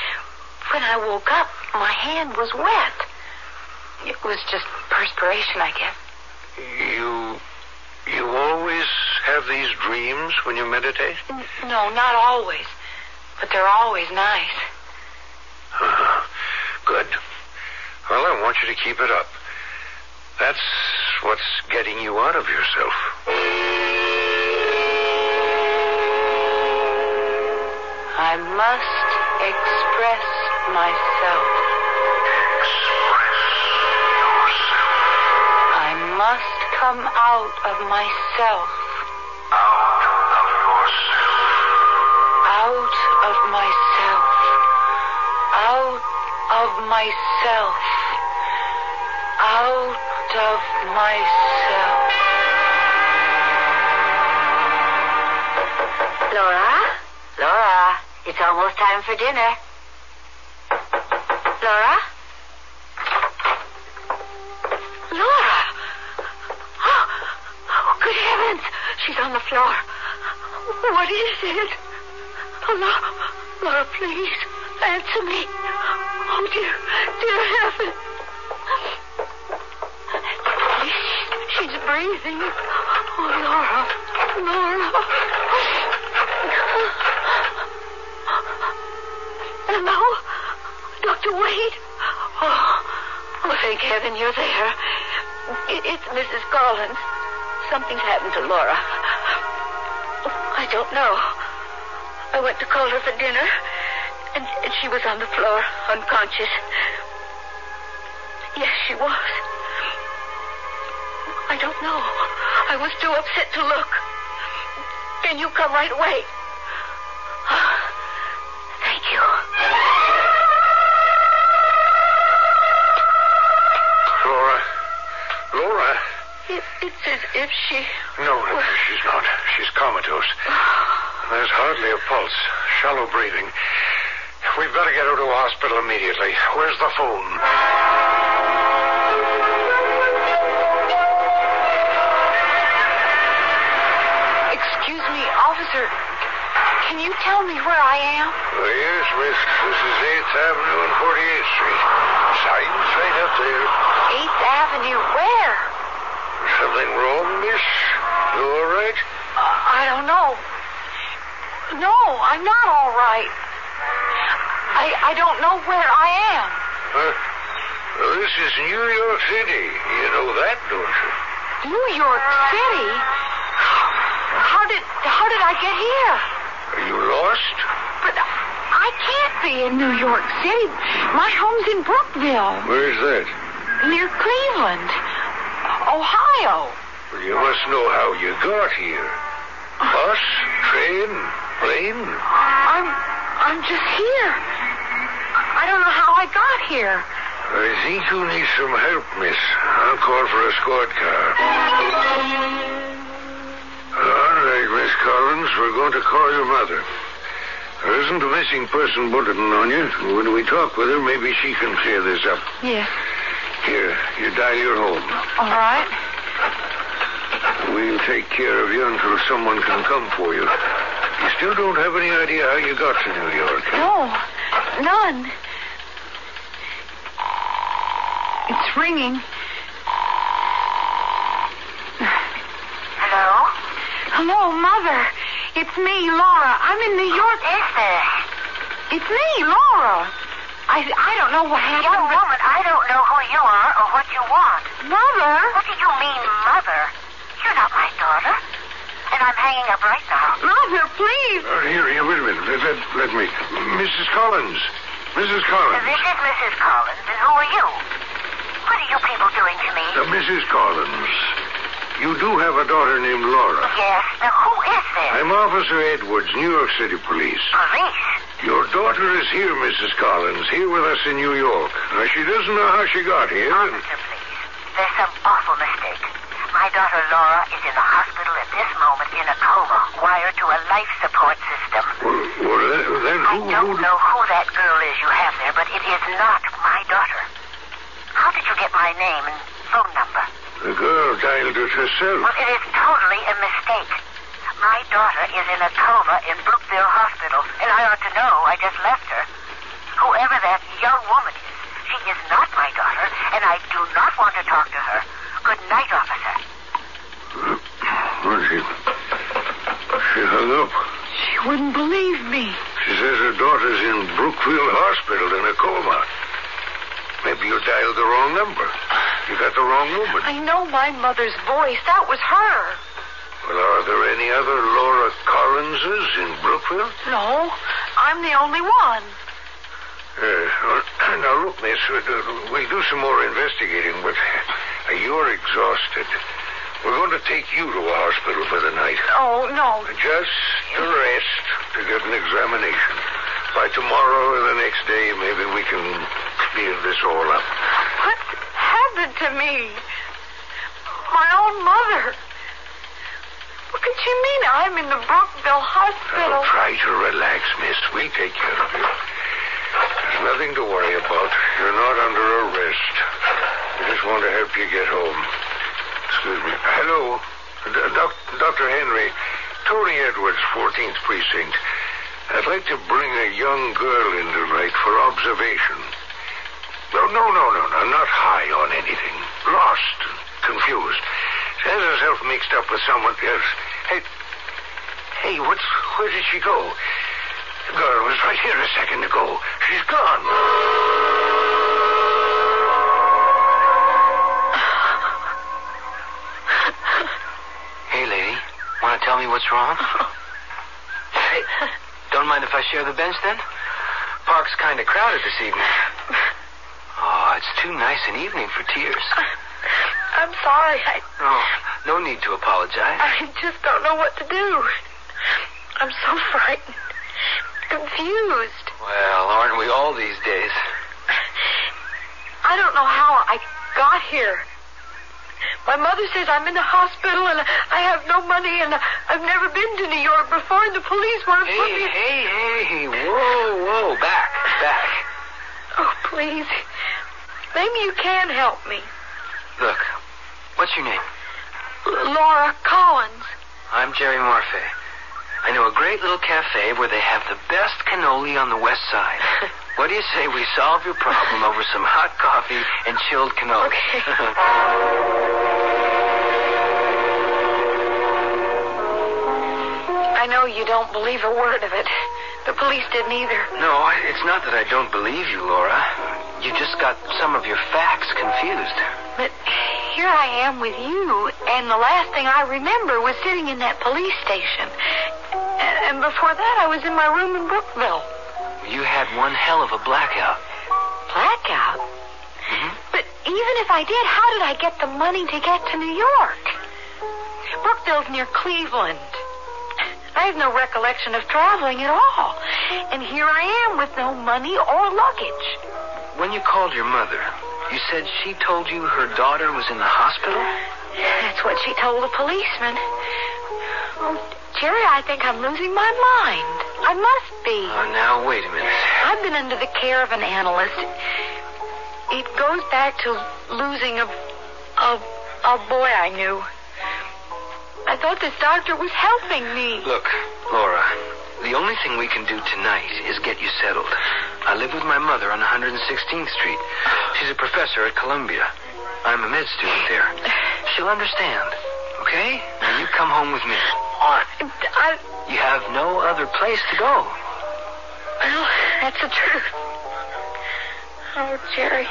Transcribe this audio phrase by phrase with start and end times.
[0.72, 2.94] When I woke up, my hand was wet.
[4.06, 5.96] It was just perspiration, I guess.
[6.58, 7.40] You.
[8.06, 8.84] You always
[9.24, 11.16] have these dreams when you meditate?
[11.30, 12.66] N- No, not always.
[13.40, 14.54] But they're always nice.
[15.80, 16.22] Uh,
[16.86, 17.06] good.
[18.10, 19.26] Well, I want you to keep it up.
[20.38, 20.60] That's
[21.22, 22.92] what's getting you out of yourself.
[28.16, 29.08] I must
[29.42, 30.24] express
[30.70, 31.46] myself.
[32.60, 33.40] Express
[34.20, 35.00] yourself.
[35.74, 38.68] I must come out of myself.
[40.04, 41.44] Out of yourself.
[42.44, 42.82] Out
[43.24, 44.24] of myself.
[45.54, 46.02] Out
[46.54, 47.74] of myself.
[49.40, 49.98] Out
[50.34, 50.60] of
[50.94, 52.00] myself.
[56.34, 56.72] Laura?
[57.38, 59.56] Laura, it's almost time for dinner.
[61.62, 61.94] Laura?
[61.94, 62.13] Laura!
[69.48, 69.74] Floor.
[70.92, 71.70] What is it?
[72.66, 73.12] Oh, Laura,
[73.62, 74.32] Laura, please,
[74.82, 75.44] answer me.
[76.32, 76.72] Oh, dear,
[77.20, 77.92] dear heaven.
[81.52, 82.40] She's breathing.
[82.40, 83.84] Oh, Laura,
[84.48, 84.88] Laura.
[89.68, 90.00] Hello?
[91.02, 91.32] Dr.
[91.36, 91.76] Wade?
[92.40, 92.82] Oh,
[93.44, 94.72] oh, thank heaven you're there.
[95.68, 96.42] It's Mrs.
[96.50, 96.98] Collins.
[97.70, 98.93] Something's happened to Laura.
[100.56, 101.12] I don't know.
[102.32, 103.48] I went to call her for dinner,
[104.34, 106.50] and, and she was on the floor, unconscious.
[108.56, 109.26] Yes, she was.
[111.50, 112.00] I don't know.
[112.70, 113.90] I was too upset to look.
[115.22, 116.22] Can you come right away?
[117.50, 117.78] Ah,
[118.82, 119.22] thank you.
[124.26, 124.58] Laura.
[125.54, 125.98] Laura.
[126.48, 127.86] It, it's as if she.
[128.44, 129.24] No, she's not.
[129.56, 130.30] She's comatose.
[131.30, 132.38] There's hardly a pulse.
[132.82, 133.48] Shallow breathing.
[134.60, 136.36] We've got to get her to a hospital immediately.
[136.54, 137.26] Where's the phone?
[144.52, 145.88] Excuse me, officer.
[146.86, 148.28] Can you tell me where I am?
[148.28, 149.38] Oh, yes, miss.
[149.64, 151.82] This is 8th Avenue and 48th Street.
[152.44, 153.64] Sign's right up there.
[154.22, 155.00] 8th Avenue.
[155.16, 155.54] Where?
[156.60, 157.64] Something wrong, miss?
[158.38, 158.98] You all right?
[159.34, 160.36] Uh, I don't know.
[161.80, 163.30] No, I'm not all right.
[164.78, 166.08] I I don't know where I
[166.38, 166.48] am.
[166.94, 167.12] Huh?
[167.98, 169.64] Well, this is New York City.
[169.70, 171.10] You know that, don't you?
[171.74, 172.88] New York City?
[174.50, 176.14] How did how did I get here?
[176.74, 177.56] Are you lost?
[178.06, 180.66] But I can't be in New York City.
[181.14, 183.26] My home's in Brookville, Where's that?
[183.90, 184.90] near Cleveland,
[185.90, 186.70] Ohio.
[187.12, 189.06] Well, you must know how you got here.
[189.78, 190.22] Bus,
[190.70, 191.10] train,
[191.64, 191.96] plane?
[191.96, 192.86] I'm
[193.40, 194.32] I'm just here.
[195.56, 197.00] I don't know how I got here.
[197.00, 199.36] I think you need some help, miss.
[199.36, 201.24] I'll call for a squad car.
[203.94, 206.80] All right, Miss Collins, we're going to call your mother.
[207.84, 209.86] There isn't a missing person bulletin on you.
[210.16, 212.40] When we talk with her, maybe she can clear this up.
[212.62, 212.88] Yeah.
[213.64, 215.04] Here, you dial your home.
[215.38, 215.88] All right.
[217.72, 220.48] We'll take care of you until someone can come for you.
[221.24, 223.64] You still don't have any idea how you got to New York.
[223.72, 224.12] No,
[224.84, 225.24] none.
[228.52, 229.16] It's ringing.
[233.00, 233.32] Hello?
[234.12, 235.00] Hello, Mother.
[235.56, 236.52] It's me, Laura.
[236.60, 237.40] I'm in New York.
[237.40, 239.00] Is this?
[239.00, 240.04] It's me, Laura.
[240.68, 241.88] I I don't know what happened.
[241.88, 244.60] Young but- woman, I don't know who you are or what you want.
[244.92, 245.36] Mother?
[245.56, 246.82] What do you mean, mother?
[247.40, 248.43] You're not my daughter.
[249.14, 250.42] And I'm hanging up right now.
[250.42, 251.42] Mother, please.
[251.46, 252.42] Uh, here, here, wait a minute.
[252.50, 253.30] Let, let, let me.
[253.78, 254.06] Mrs.
[254.10, 254.58] Collins.
[255.14, 255.42] Mrs.
[255.46, 255.86] Collins.
[255.86, 256.54] This is Mrs.
[256.58, 257.66] Collins, and who are you?
[258.66, 259.86] What are you people doing to me?
[259.94, 260.42] Uh, Mrs.
[260.50, 261.14] Collins.
[262.02, 263.62] You do have a daughter named Laura.
[263.78, 264.02] Yes.
[264.18, 265.10] Now, who is this?
[265.14, 267.44] I'm Officer Edwards, New York City Police.
[267.54, 268.02] Police?
[268.42, 269.94] Your daughter is here, Mrs.
[269.94, 271.70] Collins, here with us in New York.
[271.94, 273.54] Now, she doesn't know how she got here.
[273.54, 274.26] Officer, please.
[274.74, 276.02] There's some awful mistake.
[276.50, 280.46] My daughter Laura is in the hospital at this moment in a coma, wired to
[280.46, 281.82] a life support system.
[281.98, 282.14] Well,
[282.46, 283.82] well then, then I who, don't who...
[283.82, 287.22] know who that girl is you have there, but it is not my daughter.
[288.14, 289.38] How did you get my name and
[289.74, 290.22] phone number?
[290.62, 292.22] The girl dialed it herself.
[292.22, 293.90] Well, it is totally a mistake.
[294.62, 298.46] My daughter is in a coma in Brookville Hospital, and I ought to know.
[298.46, 299.24] I just left her.
[300.06, 301.58] Whoever that young woman is,
[301.90, 305.02] she is not my daughter, and I do not want to talk to her.
[305.42, 306.36] Good night, officer.
[308.22, 308.83] Well, she...
[310.14, 310.70] She hung up.
[311.10, 312.46] She wouldn't believe me.
[312.86, 316.06] She says her daughter's in Brookfield Hospital in a coma.
[317.26, 318.62] Maybe you dialed the wrong number.
[319.26, 320.22] You got the wrong woman.
[320.22, 321.82] I know my mother's voice.
[321.90, 322.54] That was her.
[323.50, 326.94] Well, are there any other Laura Collinses in Brookfield?
[327.10, 327.50] No,
[327.98, 329.04] I'm the only one.
[330.14, 336.06] Uh, now, look, miss, we'll do some more investigating, but uh, you're exhausted.
[336.84, 339.00] We're going to take you to a hospital for the night.
[339.16, 339.88] Oh, no.
[339.96, 340.36] Just
[340.76, 342.94] to rest, to get an examination.
[343.56, 345.80] By tomorrow or the next day, maybe we can
[346.52, 347.40] clear this all up.
[348.04, 348.20] What
[348.52, 349.72] happened to me?
[351.08, 352.12] My own mother.
[353.72, 356.36] What could she mean I'm in the Brookville hospital?
[356.36, 357.80] Now, try to relax, miss.
[357.96, 358.84] We'll take care of you.
[358.84, 361.30] There's nothing to worry about.
[361.64, 362.94] You're not under arrest.
[363.80, 365.43] We just want to help you get home.
[366.24, 366.56] Excuse me.
[366.80, 367.20] Hello.
[368.40, 368.64] Dr.
[368.64, 369.12] Henry.
[369.68, 371.52] Tony Edwards, 14th Precinct.
[372.32, 375.76] I'd like to bring a young girl in tonight for observation.
[376.96, 377.80] No, no, no, no, no.
[377.92, 379.16] Not high on anything.
[379.52, 380.00] Lost,
[380.48, 381.04] confused.
[381.60, 383.50] She has herself mixed up with someone else.
[383.92, 384.00] Hey,
[385.28, 385.68] hey, what's,
[386.00, 386.72] where did she go?
[387.68, 389.36] The girl was right here a second ago.
[389.68, 390.24] She's gone.
[398.94, 399.74] Want to tell me what's wrong?
[401.18, 401.42] hey,
[402.14, 403.34] don't mind if I share the bench then?
[404.22, 405.66] Park's kind of crowded this evening.
[407.02, 409.02] Oh, it's too nice an evening for tears.
[410.22, 410.78] I'm sorry.
[410.86, 411.42] I, Oh,
[411.90, 413.02] no need to apologize.
[413.02, 414.62] I just don't know what to do.
[415.82, 416.78] I'm so frightened,
[417.74, 418.66] confused.
[418.78, 420.54] Well, aren't we all these days?
[422.46, 423.42] I don't know how I
[423.74, 424.38] got here.
[425.66, 427.40] My mother says I'm in the hospital and
[427.72, 428.76] I have no money and
[429.08, 431.88] I've never been to New York before and the police want to put Hey, me...
[431.88, 434.28] hey, hey, hey, whoa, whoa, back,
[434.60, 434.88] back.
[435.80, 436.46] Oh, please.
[437.56, 438.78] Maybe you can help me.
[439.60, 439.80] Look,
[440.56, 441.00] what's your name?
[441.86, 443.24] Laura Collins.
[443.72, 444.64] I'm Jerry Morphe.
[445.44, 448.80] I know a great little cafe where they have the best cannoli on the west
[448.90, 449.20] side.
[449.76, 453.68] what do you say we solve your problem over some hot coffee and chilled cannoli?
[453.72, 455.30] I
[460.44, 461.88] know you don't believe a word of it.
[462.44, 463.40] The police didn't either.
[463.64, 465.80] no, it's not that I don't believe you, Laura.
[466.44, 468.76] You just got some of your facts confused.
[469.16, 469.32] But
[469.96, 473.80] here I am with you, and the last thing I remember was sitting in that
[473.80, 474.68] police station.
[475.32, 478.04] And, and before that, I was in my room in Brookville.
[478.68, 480.36] You had one hell of a blackout.
[481.08, 481.80] Blackout?
[481.80, 482.72] Mm-hmm.
[482.92, 485.94] But even if I did, how did I get the money to get to New
[485.96, 486.44] York?
[487.64, 489.00] Brookville's near Cleveland.
[490.16, 492.38] I have no recollection of traveling at all.
[492.92, 495.46] And here I am with no money or luggage.
[496.16, 497.18] When you called your mother,
[497.72, 500.38] you said she told you her daughter was in the hospital?
[500.96, 502.78] That's what she told the policeman.
[503.98, 504.14] Oh,
[504.60, 506.56] Jerry, I think I'm losing my mind.
[506.86, 507.66] I must be.
[507.66, 508.70] Oh, now, wait a minute.
[509.02, 510.78] I've been under the care of an analyst.
[512.14, 513.10] It goes back to
[513.50, 514.06] losing a,
[514.78, 514.90] a,
[515.42, 516.38] a boy I knew.
[517.86, 519.80] I thought this doctor was helping me.
[519.84, 520.08] Look,
[520.52, 520.82] Laura,
[521.44, 523.90] the only thing we can do tonight is get you settled.
[524.48, 526.60] I live with my mother on 116th Street.
[527.20, 528.44] She's a professor at Columbia.
[529.04, 530.08] I'm a med student there.
[530.74, 531.52] She'll understand,
[532.00, 532.40] okay?
[532.60, 533.56] Now you come home with me.
[533.56, 534.96] I,
[535.28, 537.04] You have no other place to go.
[538.24, 538.48] well,
[538.80, 539.48] that's the truth.
[541.16, 541.86] Oh, Jerry,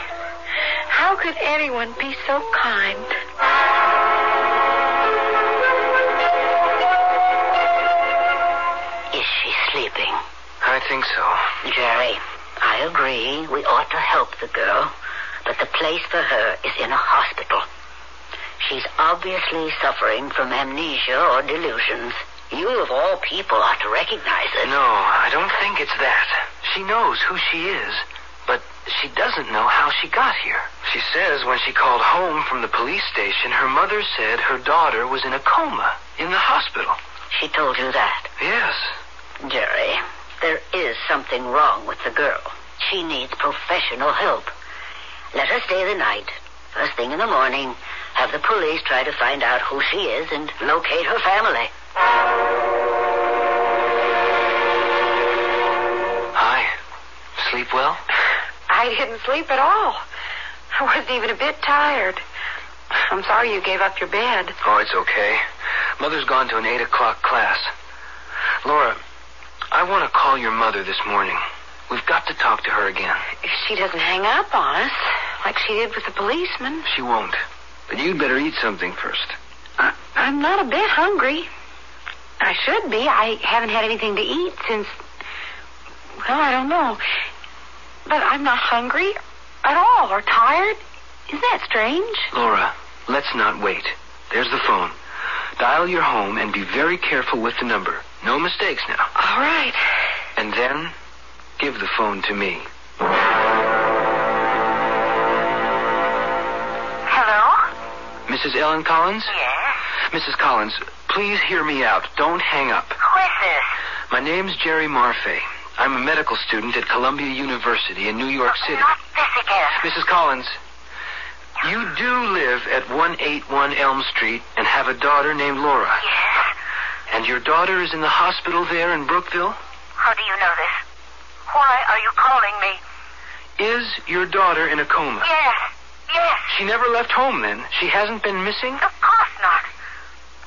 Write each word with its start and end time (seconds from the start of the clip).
how 0.89 1.15
could 1.15 1.37
anyone 1.41 1.93
be 1.99 2.13
so 2.27 2.41
kind? 2.57 3.05
Think 11.03 11.15
so. 11.15 11.71
Jerry, 11.75 12.15
I 12.61 12.87
agree. 12.87 13.47
We 13.47 13.65
ought 13.65 13.89
to 13.91 13.97
help 13.97 14.39
the 14.39 14.47
girl. 14.47 14.91
But 15.45 15.59
the 15.59 15.65
place 15.65 16.01
for 16.09 16.21
her 16.21 16.55
is 16.63 16.71
in 16.79 16.91
a 16.91 16.95
hospital. 16.95 17.59
She's 18.69 18.85
obviously 18.97 19.71
suffering 19.81 20.29
from 20.29 20.53
amnesia 20.53 21.19
or 21.19 21.41
delusions. 21.41 22.13
You, 22.51 22.81
of 22.81 22.91
all 22.91 23.17
people, 23.17 23.57
ought 23.57 23.81
to 23.81 23.89
recognize 23.89 24.51
it. 24.55 24.69
No, 24.69 24.79
I 24.79 25.27
don't 25.31 25.51
think 25.59 25.81
it's 25.81 25.97
that. 25.99 26.27
She 26.73 26.83
knows 26.83 27.19
who 27.27 27.35
she 27.51 27.67
is, 27.67 27.93
but 28.47 28.61
she 29.01 29.09
doesn't 29.09 29.51
know 29.51 29.67
how 29.67 29.91
she 29.99 30.07
got 30.07 30.35
here. 30.45 30.61
She 30.93 31.01
says 31.11 31.43
when 31.43 31.59
she 31.65 31.73
called 31.73 32.01
home 32.01 32.43
from 32.47 32.61
the 32.61 32.71
police 32.71 33.03
station, 33.11 33.51
her 33.51 33.67
mother 33.67 34.01
said 34.15 34.39
her 34.39 34.59
daughter 34.59 35.07
was 35.07 35.25
in 35.25 35.33
a 35.33 35.43
coma 35.43 35.91
in 36.19 36.29
the 36.31 36.39
hospital. 36.39 36.93
She 37.41 37.49
told 37.49 37.77
you 37.77 37.91
that? 37.91 38.27
Yes. 38.39 38.75
Jerry, 39.51 39.99
there 40.43 40.59
is 40.73 40.97
something 41.07 41.45
wrong 41.47 41.87
with 41.87 41.97
the 42.03 42.11
girl. 42.11 42.41
She 42.91 43.01
needs 43.01 43.31
professional 43.39 44.11
help. 44.11 44.43
Let 45.33 45.47
her 45.47 45.61
stay 45.61 45.85
the 45.87 45.97
night. 45.97 46.27
First 46.73 46.93
thing 46.97 47.11
in 47.11 47.19
the 47.19 47.27
morning, 47.27 47.73
have 48.15 48.33
the 48.33 48.39
police 48.39 48.81
try 48.83 49.05
to 49.05 49.13
find 49.13 49.41
out 49.41 49.61
who 49.61 49.81
she 49.89 49.97
is 49.97 50.29
and 50.33 50.51
locate 50.61 51.05
her 51.05 51.19
family. 51.19 51.69
Hi. 56.35 56.67
Sleep 57.49 57.73
well? 57.73 57.97
I 58.69 58.93
didn't 58.99 59.21
sleep 59.21 59.49
at 59.49 59.59
all. 59.59 59.95
I 60.77 60.83
wasn't 60.83 61.11
even 61.11 61.29
a 61.29 61.35
bit 61.35 61.61
tired. 61.61 62.19
I'm 63.11 63.23
sorry 63.23 63.53
you 63.53 63.61
gave 63.61 63.79
up 63.79 63.97
your 64.01 64.09
bed. 64.09 64.51
Oh, 64.67 64.77
it's 64.79 64.93
okay. 64.93 65.39
Mother's 66.01 66.25
gone 66.25 66.49
to 66.49 66.57
an 66.57 66.65
8 66.65 66.81
o'clock 66.81 67.21
class. 67.21 67.59
Laura, 68.65 68.97
I 69.73 69.89
want 69.89 70.05
to 70.05 70.09
call 70.11 70.37
your 70.37 70.51
mother 70.51 70.83
this 70.83 70.99
morning. 71.07 71.35
We've 71.89 72.05
got 72.05 72.27
to 72.27 72.33
talk 72.35 72.63
to 72.65 72.69
her 72.69 72.87
again. 72.87 73.15
If 73.43 73.49
she 73.67 73.75
doesn't 73.75 73.99
hang 73.99 74.21
up 74.21 74.53
on 74.53 74.83
us, 74.83 74.91
like 75.43 75.57
she 75.57 75.73
did 75.73 75.95
with 75.95 76.05
the 76.05 76.11
policeman, 76.11 76.83
She 76.95 77.01
won't. 77.01 77.33
But 77.89 77.97
you'd 77.97 78.19
better 78.19 78.37
eat 78.37 78.53
something 78.61 78.93
first. 78.93 79.25
I, 79.79 79.93
I'm 80.15 80.39
not 80.41 80.63
a 80.63 80.69
bit 80.69 80.87
hungry. 80.89 81.45
I 82.39 82.53
should 82.53 82.91
be. 82.91 83.07
I 83.07 83.39
haven't 83.41 83.69
had 83.69 83.83
anything 83.83 84.15
to 84.15 84.21
eat 84.21 84.53
since. 84.67 84.87
Well, 86.29 86.39
I 86.39 86.51
don't 86.51 86.69
know. 86.69 86.97
But 88.05 88.21
I'm 88.21 88.43
not 88.43 88.59
hungry 88.59 89.11
at 89.63 89.75
all 89.75 90.09
or 90.11 90.21
tired. 90.21 90.77
Isn't 91.29 91.41
that 91.41 91.63
strange? 91.65 92.17
Laura, 92.35 92.71
let's 93.09 93.33
not 93.33 93.59
wait. 93.59 93.85
There's 94.31 94.51
the 94.51 94.59
phone. 94.59 94.91
Dial 95.57 95.87
your 95.87 96.03
home 96.03 96.37
and 96.37 96.53
be 96.53 96.63
very 96.63 96.97
careful 96.97 97.41
with 97.41 97.57
the 97.59 97.65
number. 97.65 98.01
No 98.25 98.39
mistakes 98.39 98.81
now. 98.87 99.05
All 99.15 99.39
right. 99.39 99.73
And 100.37 100.53
then 100.53 100.89
give 101.59 101.79
the 101.79 101.87
phone 101.97 102.21
to 102.23 102.33
me. 102.33 102.61
Hello? 107.09 108.35
Mrs. 108.35 108.55
Ellen 108.55 108.83
Collins? 108.83 109.23
Yes? 109.27 109.75
Mrs. 110.11 110.37
Collins, 110.37 110.73
please 111.09 111.39
hear 111.41 111.63
me 111.63 111.83
out. 111.83 112.07
Don't 112.15 112.41
hang 112.41 112.71
up. 112.71 112.85
Who 112.93 113.19
is 113.19 113.29
this? 113.41 113.63
My 114.11 114.19
name's 114.19 114.55
Jerry 114.57 114.87
Marfay. 114.87 115.39
I'm 115.77 115.95
a 115.95 115.99
medical 115.99 116.35
student 116.37 116.77
at 116.77 116.87
Columbia 116.87 117.27
University 117.27 118.07
in 118.07 118.17
New 118.17 118.27
York 118.27 118.55
City. 118.57 118.79
Not 118.79 118.99
this 119.15 119.43
again. 119.43 119.67
Mrs. 119.81 120.05
Collins, 120.05 120.45
you 121.67 121.87
do 121.97 122.25
live 122.31 122.61
at 122.67 122.87
181 122.89 123.73
Elm 123.73 124.03
Street 124.15 124.43
and 124.55 124.67
have 124.67 124.87
a 124.87 124.93
daughter 124.93 125.33
named 125.33 125.57
Laura. 125.57 125.91
Yes? 126.03 126.32
And 127.13 127.27
your 127.27 127.39
daughter 127.39 127.81
is 127.81 127.93
in 127.93 128.01
the 128.01 128.09
hospital 128.09 128.65
there 128.65 128.91
in 128.93 129.05
Brookville? 129.05 129.53
How 129.93 130.13
do 130.13 130.21
you 130.23 130.35
know 130.41 130.53
this? 130.57 130.75
Why 131.53 131.77
are 131.87 131.99
you 131.99 132.09
calling 132.17 132.55
me? 132.59 132.73
Is 133.77 133.85
your 134.07 134.25
daughter 134.25 134.67
in 134.67 134.79
a 134.79 134.85
coma? 134.85 135.21
Yes. 135.21 135.59
Yes. 136.11 136.39
She 136.57 136.65
never 136.65 136.85
left 136.89 137.11
home 137.11 137.41
then. 137.41 137.61
She 137.79 137.87
hasn't 137.87 138.23
been 138.23 138.43
missing? 138.43 138.73
Of 138.73 138.93
course 138.97 139.35
not. 139.45 139.61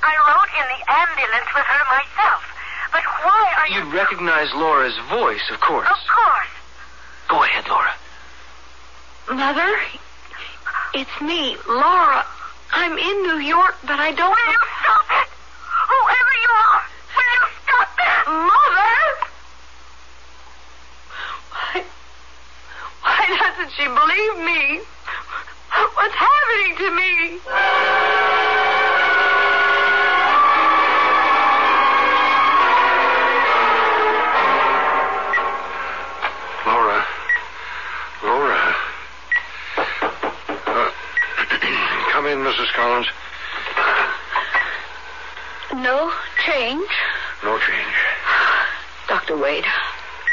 I 0.02 0.14
rode 0.26 0.50
in 0.58 0.66
the 0.74 0.82
ambulance 0.90 1.48
with 1.54 1.64
her 1.64 1.84
myself. 1.86 2.42
But 2.90 3.04
why 3.22 3.54
are 3.58 3.68
you... 3.68 3.84
You'd 3.84 3.94
recognize 3.94 4.52
Laura's 4.54 4.98
voice, 5.08 5.46
of 5.52 5.60
course. 5.60 5.86
Of 5.86 6.02
course. 6.10 6.52
Go 7.28 7.42
ahead, 7.44 7.68
Laura. 7.68 7.94
Mother? 9.30 9.70
It's 10.94 11.20
me, 11.20 11.56
Laura. 11.68 12.26
I'm 12.72 12.98
in 12.98 13.22
New 13.22 13.38
York, 13.38 13.76
but 13.82 14.00
I 14.00 14.10
don't. 14.12 14.34
Will 14.34 14.52
you 14.52 14.58
stop 14.82 15.06
it? 15.22 15.35
Whoever 15.96 16.34
you 16.42 16.50
are, 16.52 16.82
will 17.16 17.24
you 17.32 17.40
stop 17.64 17.88
that? 17.96 18.24
Mother! 18.28 18.96
Why, 21.52 21.84
why 23.02 23.22
doesn't 23.40 23.72
she 23.72 23.86
believe 23.88 24.36
me? 24.44 24.84
What's 25.94 26.14
happening 26.14 26.76
to 26.76 26.90
me? 26.94 27.40
Laura. 36.66 37.00
Laura. 38.22 38.74
Uh, 40.66 40.90
come 42.12 42.26
in, 42.26 42.38
Mrs. 42.40 42.72
Collins. 42.74 43.06
No 45.86 46.10
change. 46.44 46.90
No 47.44 47.56
change. 47.60 47.96
Dr. 49.06 49.36
Wade, 49.36 49.64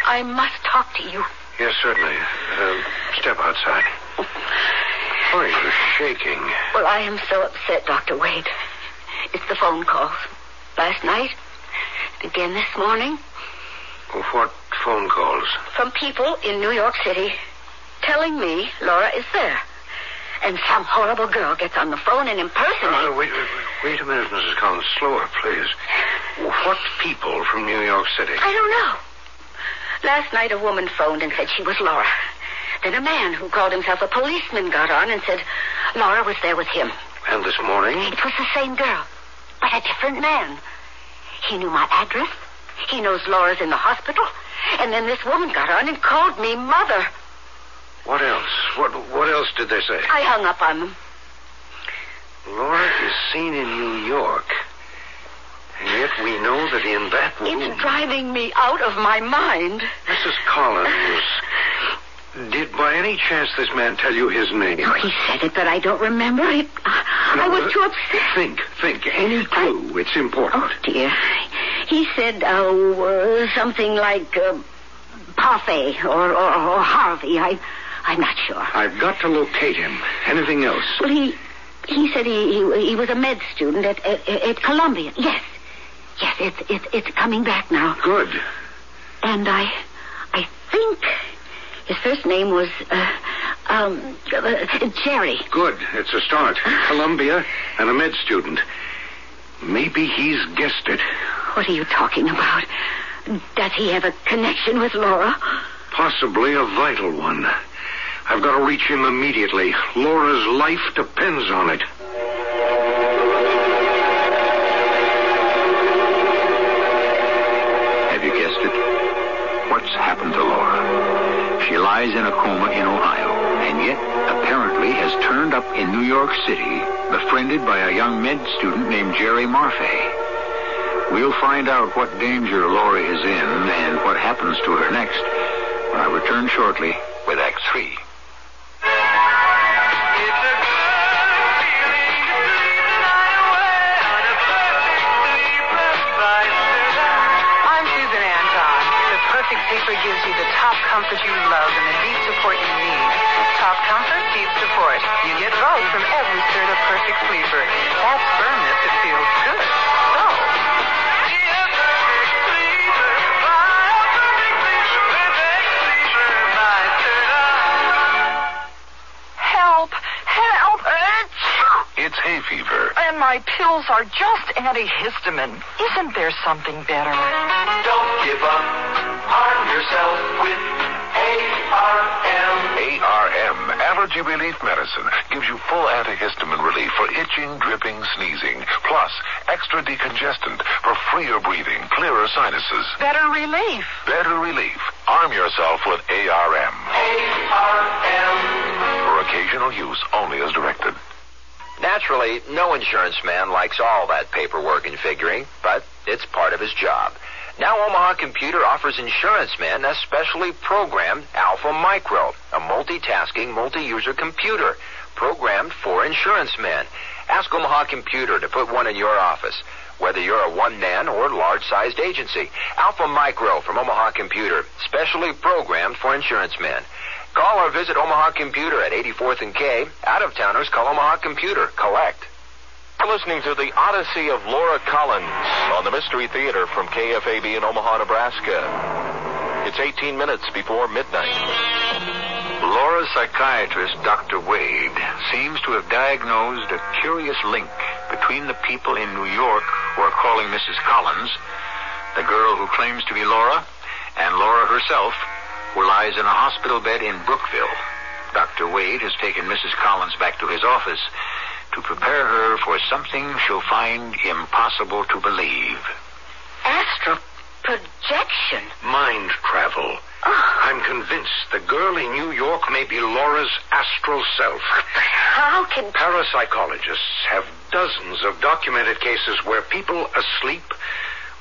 I 0.04 0.24
must 0.24 0.56
talk 0.64 0.92
to 0.96 1.04
you. 1.04 1.24
Yes, 1.60 1.76
certainly. 1.84 2.16
Uh, 2.58 2.82
step 3.20 3.38
outside. 3.38 3.84
Why 4.18 5.46
are 5.46 5.48
you 5.48 5.72
shaking? 5.96 6.40
Well, 6.74 6.88
I 6.88 7.02
am 7.02 7.20
so 7.30 7.44
upset, 7.44 7.86
Dr. 7.86 8.18
Wade. 8.18 8.48
It's 9.32 9.48
the 9.48 9.54
phone 9.54 9.84
calls. 9.84 10.16
Last 10.76 11.04
night, 11.04 11.30
again 12.24 12.56
this 12.56 12.76
morning, 12.76 13.20
What 14.32 14.52
phone 14.84 15.08
calls? 15.08 15.48
from 15.76 15.92
people 15.92 16.36
in 16.44 16.62
New 16.62 16.72
York 16.72 16.96
City 17.04 17.32
telling 18.02 18.40
me 18.40 18.70
Laura 18.82 19.10
is 19.16 19.26
there. 19.34 19.60
And 20.44 20.58
some 20.68 20.84
horrible 20.84 21.28
girl 21.28 21.56
gets 21.56 21.78
on 21.78 21.92
the 21.92 21.98
phone 21.98 22.28
and 22.28 22.40
impersonates. 22.40 22.84
Uh, 23.08 23.14
wait, 23.16 23.32
wait, 23.32 23.38
wait, 23.38 23.63
wait 23.84 24.00
a 24.00 24.06
minute, 24.06 24.28
Mrs. 24.30 24.56
Collins. 24.56 24.86
Slower, 24.98 25.28
please. 25.42 25.68
What 26.66 26.78
people 27.00 27.44
from 27.46 27.66
New 27.66 27.82
York 27.82 28.08
City? 28.18 28.34
I 28.40 28.52
don't 28.54 28.72
know. 28.72 30.10
Last 30.10 30.34
night 30.34 30.52
a 30.52 30.58
woman 30.58 30.88
phoned 30.88 31.22
and 31.22 31.32
said 31.34 31.50
she 31.50 31.64
was 31.64 31.80
Laura. 31.80 32.08
Then 32.84 32.96
a 32.96 33.02
man 33.02 33.34
who 33.34 33.50
called 33.50 33.72
himself 33.72 34.02
a 34.02 34.08
policeman 34.08 34.70
got 34.70 34.90
on 34.90 35.10
and 35.10 35.22
said 35.26 35.42
Laura 35.96 36.24
was 36.24 36.36
there 36.42 36.56
with 36.56 36.68
him. 36.68 36.92
And 37.30 37.44
this 37.46 37.60
morning? 37.64 37.98
It 38.00 38.24
was 38.24 38.34
the 38.38 38.48
same 38.54 38.76
girl, 38.76 39.06
but 39.62 39.74
a 39.74 39.82
different 39.82 40.20
man. 40.20 40.58
He 41.48 41.58
knew 41.58 41.70
my 41.70 41.88
address. 41.92 42.30
He 42.90 43.00
knows 43.02 43.22
Laura's 43.28 43.62
in 43.62 43.70
the 43.70 43.78
hospital. 43.78 44.26
And 44.80 44.92
then 44.92 45.06
this 45.06 45.24
woman 45.26 45.54
got 45.54 45.70
on 45.70 45.88
and 45.88 46.02
called 46.02 46.40
me 46.40 46.56
mother. 46.56 47.06
What 48.06 48.22
else? 48.22 48.50
What 48.76 48.92
What 49.12 49.30
else 49.30 49.48
did 49.56 49.70
they 49.70 49.82
say? 49.82 50.00
I 50.12 50.22
hung 50.22 50.46
up 50.46 50.62
on 50.62 50.80
them. 50.80 50.96
Laura 52.48 52.86
is 53.06 53.14
seen 53.32 53.54
in 53.54 53.68
New 53.80 54.06
York. 54.06 54.46
And 55.80 55.90
yet 56.00 56.12
we 56.24 56.40
know 56.40 56.70
that 56.72 56.86
in 56.86 57.10
that 57.10 57.40
room... 57.40 57.62
It's 57.62 57.82
driving 57.82 58.32
me 58.32 58.54
out 58.56 58.82
of 58.82 58.96
my 58.98 59.20
mind. 59.20 59.82
Mrs. 60.08 60.34
Collins, 60.46 61.24
did 62.52 62.72
by 62.74 62.96
any 62.96 63.18
chance 63.18 63.50
this 63.58 63.70
man 63.76 63.98
tell 63.98 64.14
you 64.14 64.30
his 64.30 64.52
name? 64.52 64.80
Oh, 64.82 64.94
he 64.94 65.12
said 65.28 65.44
it, 65.44 65.54
but 65.54 65.68
I 65.68 65.80
don't 65.80 66.02
remember 66.02 66.44
it. 66.44 66.68
I, 66.86 67.46
I 67.46 67.48
was 67.48 67.72
too 67.72 67.82
upset. 67.82 68.36
Think, 68.36 68.62
think. 68.82 69.08
Any 69.14 69.46
clue. 69.46 69.98
It's 69.98 70.16
important. 70.16 70.64
Oh, 70.64 70.72
dear. 70.84 71.12
He 71.88 72.08
said, 72.16 72.44
oh, 72.46 73.04
uh, 73.04 73.48
something 73.56 73.96
like 73.96 74.38
uh, 74.38 74.58
Parfait 75.36 76.04
or, 76.06 76.32
or, 76.32 76.54
or 76.54 76.80
Harvey. 76.80 77.40
I, 77.40 77.60
I'm 78.06 78.20
not 78.20 78.36
sure. 78.48 78.66
I've 78.74 79.00
got 79.00 79.20
to 79.22 79.28
locate 79.28 79.76
him. 79.76 79.98
Anything 80.26 80.66
else? 80.66 80.86
Well, 81.00 81.10
he 81.10 81.36
he 81.88 82.12
said 82.14 82.26
he 82.26 82.54
he, 82.54 82.90
he 82.90 82.96
was 82.96 83.10
a 83.10 83.16
med 83.16 83.40
student 83.56 83.86
at, 83.86 84.04
at 84.06 84.28
at 84.28 84.62
Columbia. 84.62 85.12
Yes, 85.18 85.44
yes, 86.22 86.36
it's 86.40 86.70
it's 86.70 86.86
it's 86.94 87.16
coming 87.16 87.44
back 87.44 87.70
now. 87.72 87.96
Good. 88.04 88.30
And 89.24 89.48
I 89.48 89.72
I 90.34 90.48
think 90.72 91.00
his 91.86 91.98
first 91.98 92.26
name 92.26 92.50
was 92.52 92.70
uh, 92.92 93.12
um 93.68 94.18
uh, 94.34 94.90
Jerry. 95.04 95.40
Good. 95.52 95.78
It's 95.94 96.14
a 96.14 96.22
start. 96.22 96.58
Columbia 96.88 97.46
and 97.80 97.90
a 97.90 97.94
med 97.94 98.14
student. 98.24 98.60
Maybe 99.62 100.08
he's 100.08 100.44
guessed 100.56 100.88
it. 100.90 101.00
What 101.54 101.70
are 101.70 101.72
you 101.72 101.86
talking 101.86 102.30
about? 102.30 102.66
Does 103.56 103.72
he 103.74 103.90
have 103.92 104.04
a 104.04 104.12
connection 104.26 104.80
with 104.80 104.94
Laura? 104.94 105.36
Possibly 105.92 106.54
a 106.54 106.66
vital 106.66 107.12
one. 107.18 107.48
I've 108.26 108.42
got 108.42 108.58
to 108.58 108.64
reach 108.64 108.88
him 108.88 109.06
immediately. 109.06 109.74
Laura's 109.96 110.46
life 110.48 110.96
depends 110.96 111.52
on 111.52 111.70
it. 111.70 111.82
Have 118.12 118.24
you 118.24 118.32
guessed 118.32 118.60
it? 118.60 119.72
What's 119.72 119.90
happened 119.90 120.34
to 120.34 120.44
Laura? 120.44 121.64
She 121.68 121.78
lies 121.78 122.12
in 122.12 122.26
a 122.26 122.32
coma 122.32 122.72
in 122.72 122.88
Ohio, 122.88 123.30
and 123.68 123.86
yet 123.86 124.00
apparently 124.40 124.92
has 124.92 125.12
turned 125.26 125.54
up 125.54 125.66
in 125.76 125.92
New 125.92 126.08
York 126.08 126.32
City, 126.48 126.80
befriended 127.12 127.66
by 127.66 127.78
a 127.80 127.96
young 127.96 128.22
med 128.22 128.40
student 128.58 128.90
named 128.90 129.16
Jerry 129.16 129.46
Marfay. 129.46 131.12
We'll 131.12 131.40
find 131.42 131.68
out 131.68 131.96
what 131.96 132.10
danger 132.20 132.68
Laura 132.68 133.02
is 133.02 133.20
in 133.20 133.70
and 133.84 133.98
what 133.98 134.18
happens 134.18 134.58
to 134.66 134.72
her 134.72 134.92
next 134.92 135.22
when 135.92 136.02
I 136.02 136.10
return 136.12 136.48
shortly 136.48 136.96
with 137.28 137.38
Act 137.38 137.62
3. 137.72 137.98
Top 150.74 151.06
comfort 151.06 151.22
you 151.22 151.34
love 151.54 151.70
and 151.70 151.86
the 151.86 151.98
deep 152.02 152.20
support 152.34 152.58
you 152.58 152.74
need. 152.82 153.10
Top 153.62 153.78
comfort, 153.86 154.26
deep 154.34 154.50
support. 154.58 154.98
You 155.30 155.34
get 155.38 155.54
both 155.54 155.86
from 155.94 156.02
every 156.02 156.42
third 156.50 156.70
of 156.70 156.80
perfect 156.90 157.20
sleeper. 157.30 157.62
That's 158.02 158.26
firmness 158.42 158.80
that 158.82 158.96
feels 159.06 159.30
good. 159.46 159.68
So. 160.18 160.26
Help! 169.38 169.92
Help! 170.26 170.82
It's 171.98 172.18
hay 172.18 172.42
fever. 172.50 172.94
And 172.98 173.20
my 173.20 173.44
pills 173.46 173.86
are 173.90 174.06
just 174.06 174.48
antihistamine. 174.58 175.62
Isn't 175.78 176.16
there 176.16 176.34
something 176.44 176.82
better? 176.90 177.14
Don't 177.86 178.26
give 178.26 178.42
up. 178.42 179.03
Arm 179.30 179.68
yourself 179.70 180.20
with 180.44 180.62
ARM. 181.74 182.24
ARM, 183.04 183.82
Allergy 183.82 184.22
Relief 184.22 184.56
Medicine, 184.64 185.08
gives 185.30 185.48
you 185.48 185.58
full 185.70 185.86
antihistamine 185.88 186.64
relief 186.64 186.92
for 186.96 187.12
itching, 187.12 187.58
dripping, 187.60 188.02
sneezing, 188.16 188.64
plus 188.88 189.12
extra 189.48 189.84
decongestant 189.84 190.62
for 190.84 190.96
freer 191.12 191.40
breathing, 191.40 191.82
clearer 191.92 192.28
sinuses. 192.28 192.86
Better 193.00 193.28
relief. 193.30 193.86
Better 194.06 194.40
relief. 194.40 194.80
Arm 195.08 195.32
yourself 195.32 195.82
with 195.86 196.02
ARM. 196.10 196.76
ARM. 197.52 198.34
For 199.06 199.20
occasional 199.22 199.72
use 199.74 200.02
only 200.14 200.40
as 200.42 200.52
directed. 200.54 200.96
Naturally, 201.82 202.42
no 202.52 202.74
insurance 202.74 203.16
man 203.26 203.52
likes 203.52 203.80
all 203.80 204.08
that 204.08 204.32
paperwork 204.32 204.88
and 204.88 204.98
figuring, 204.98 205.46
but 205.62 205.84
it's 206.08 206.26
part 206.28 206.54
of 206.54 206.60
his 206.60 206.74
job. 206.74 207.12
Now 207.60 207.86
Omaha 207.86 208.16
Computer 208.16 208.66
offers 208.66 208.98
insurance 208.98 209.52
men 209.60 209.86
a 209.86 209.94
specially 209.94 210.54
programmed 210.54 211.24
Alpha 211.36 211.72
Micro, 211.72 212.34
a 212.52 212.60
multitasking, 212.60 213.54
multi-user 213.54 214.14
computer 214.14 214.76
programmed 215.14 215.72
for 215.72 216.04
insurance 216.04 216.58
men. 216.58 216.86
Ask 217.30 217.54
Omaha 217.54 217.86
Computer 217.86 218.40
to 218.40 218.48
put 218.50 218.74
one 218.74 218.88
in 218.88 218.96
your 218.96 219.20
office, 219.20 219.62
whether 220.00 220.20
you're 220.20 220.44
a 220.44 220.56
one-man 220.56 221.08
or 221.08 221.30
large-sized 221.30 222.00
agency. 222.00 222.50
Alpha 222.76 223.08
Micro 223.08 223.62
from 223.62 223.78
Omaha 223.78 224.12
Computer, 224.12 224.66
specially 224.84 225.32
programmed 225.34 225.96
for 225.98 226.16
insurance 226.16 226.60
men. 226.60 226.82
Call 227.36 227.60
or 227.60 227.70
visit 227.70 227.96
Omaha 227.96 228.32
Computer 228.32 228.82
at 228.82 228.94
84th 228.94 229.42
and 229.44 229.54
K. 229.54 229.86
Out-of-towners 230.06 230.70
call 230.70 230.88
Omaha 230.88 231.18
Computer. 231.18 231.68
Collect. 231.76 232.26
You're 233.00 233.12
listening 233.12 233.42
to 233.44 233.56
the 233.56 233.72
Odyssey 233.76 234.30
of 234.30 234.46
Laura 234.46 234.80
Collins 234.80 235.26
on 235.76 235.84
the 235.84 235.92
Mystery 235.92 236.28
Theater 236.28 236.68
from 236.68 236.88
KFAB 236.88 237.58
in 237.58 237.64
Omaha, 237.64 237.98
Nebraska. 237.98 238.64
It's 239.68 239.80
18 239.80 240.18
minutes 240.18 240.44
before 240.54 240.88
midnight. 240.88 241.34
Laura's 242.64 243.10
psychiatrist, 243.14 243.96
Dr. 244.04 244.40
Wade, 244.40 244.96
seems 245.32 245.60
to 245.62 245.72
have 245.72 245.90
diagnosed 245.90 246.72
a 246.72 246.80
curious 247.02 247.38
link 247.46 247.70
between 248.10 248.48
the 248.48 248.58
people 248.68 248.96
in 248.96 249.14
New 249.14 249.26
York 249.26 249.64
who 249.96 250.02
are 250.02 250.12
calling 250.12 250.48
Mrs. 250.48 250.78
Collins, 250.88 251.32
the 252.16 252.24
girl 252.24 252.56
who 252.56 252.68
claims 252.68 253.04
to 253.06 253.14
be 253.14 253.26
Laura, 253.26 253.66
and 254.18 254.36
Laura 254.38 254.66
herself, 254.68 255.14
who 255.74 255.86
lies 255.86 256.14
in 256.14 256.26
a 256.26 256.40
hospital 256.40 256.80
bed 256.80 257.02
in 257.02 257.20
Brookville. 257.26 257.76
Dr. 258.34 258.68
Wade 258.68 259.02
has 259.02 259.14
taken 259.22 259.46
Mrs. 259.46 259.74
Collins 259.78 260.16
back 260.18 260.40
to 260.40 260.48
his 260.48 260.64
office 260.64 261.02
to 261.74 261.82
prepare 261.82 262.26
her 262.26 262.58
for 262.60 262.78
something 262.90 263.26
she'll 263.46 263.62
find 263.62 264.16
impossible 264.26 265.04
to 265.06 265.20
believe. 265.20 265.80
Astral 266.66 267.18
projection. 267.64 268.64
Mind 268.84 269.32
travel. 269.44 269.98
I'm 270.26 270.82
convinced 270.84 271.52
the 271.52 271.60
girl 271.60 271.98
in 271.98 272.14
New 272.14 272.32
York 272.32 272.62
may 272.72 272.86
be 272.86 273.00
Laura's 273.00 273.52
astral 273.72 274.24
self. 274.38 274.62
How 274.94 275.66
can. 275.66 275.92
Parapsychologists 275.92 277.26
have 277.30 277.46
dozens 277.72 278.24
of 278.24 278.40
documented 278.40 279.00
cases 279.02 279.44
where 279.46 279.62
people 279.64 280.08
asleep 280.16 280.64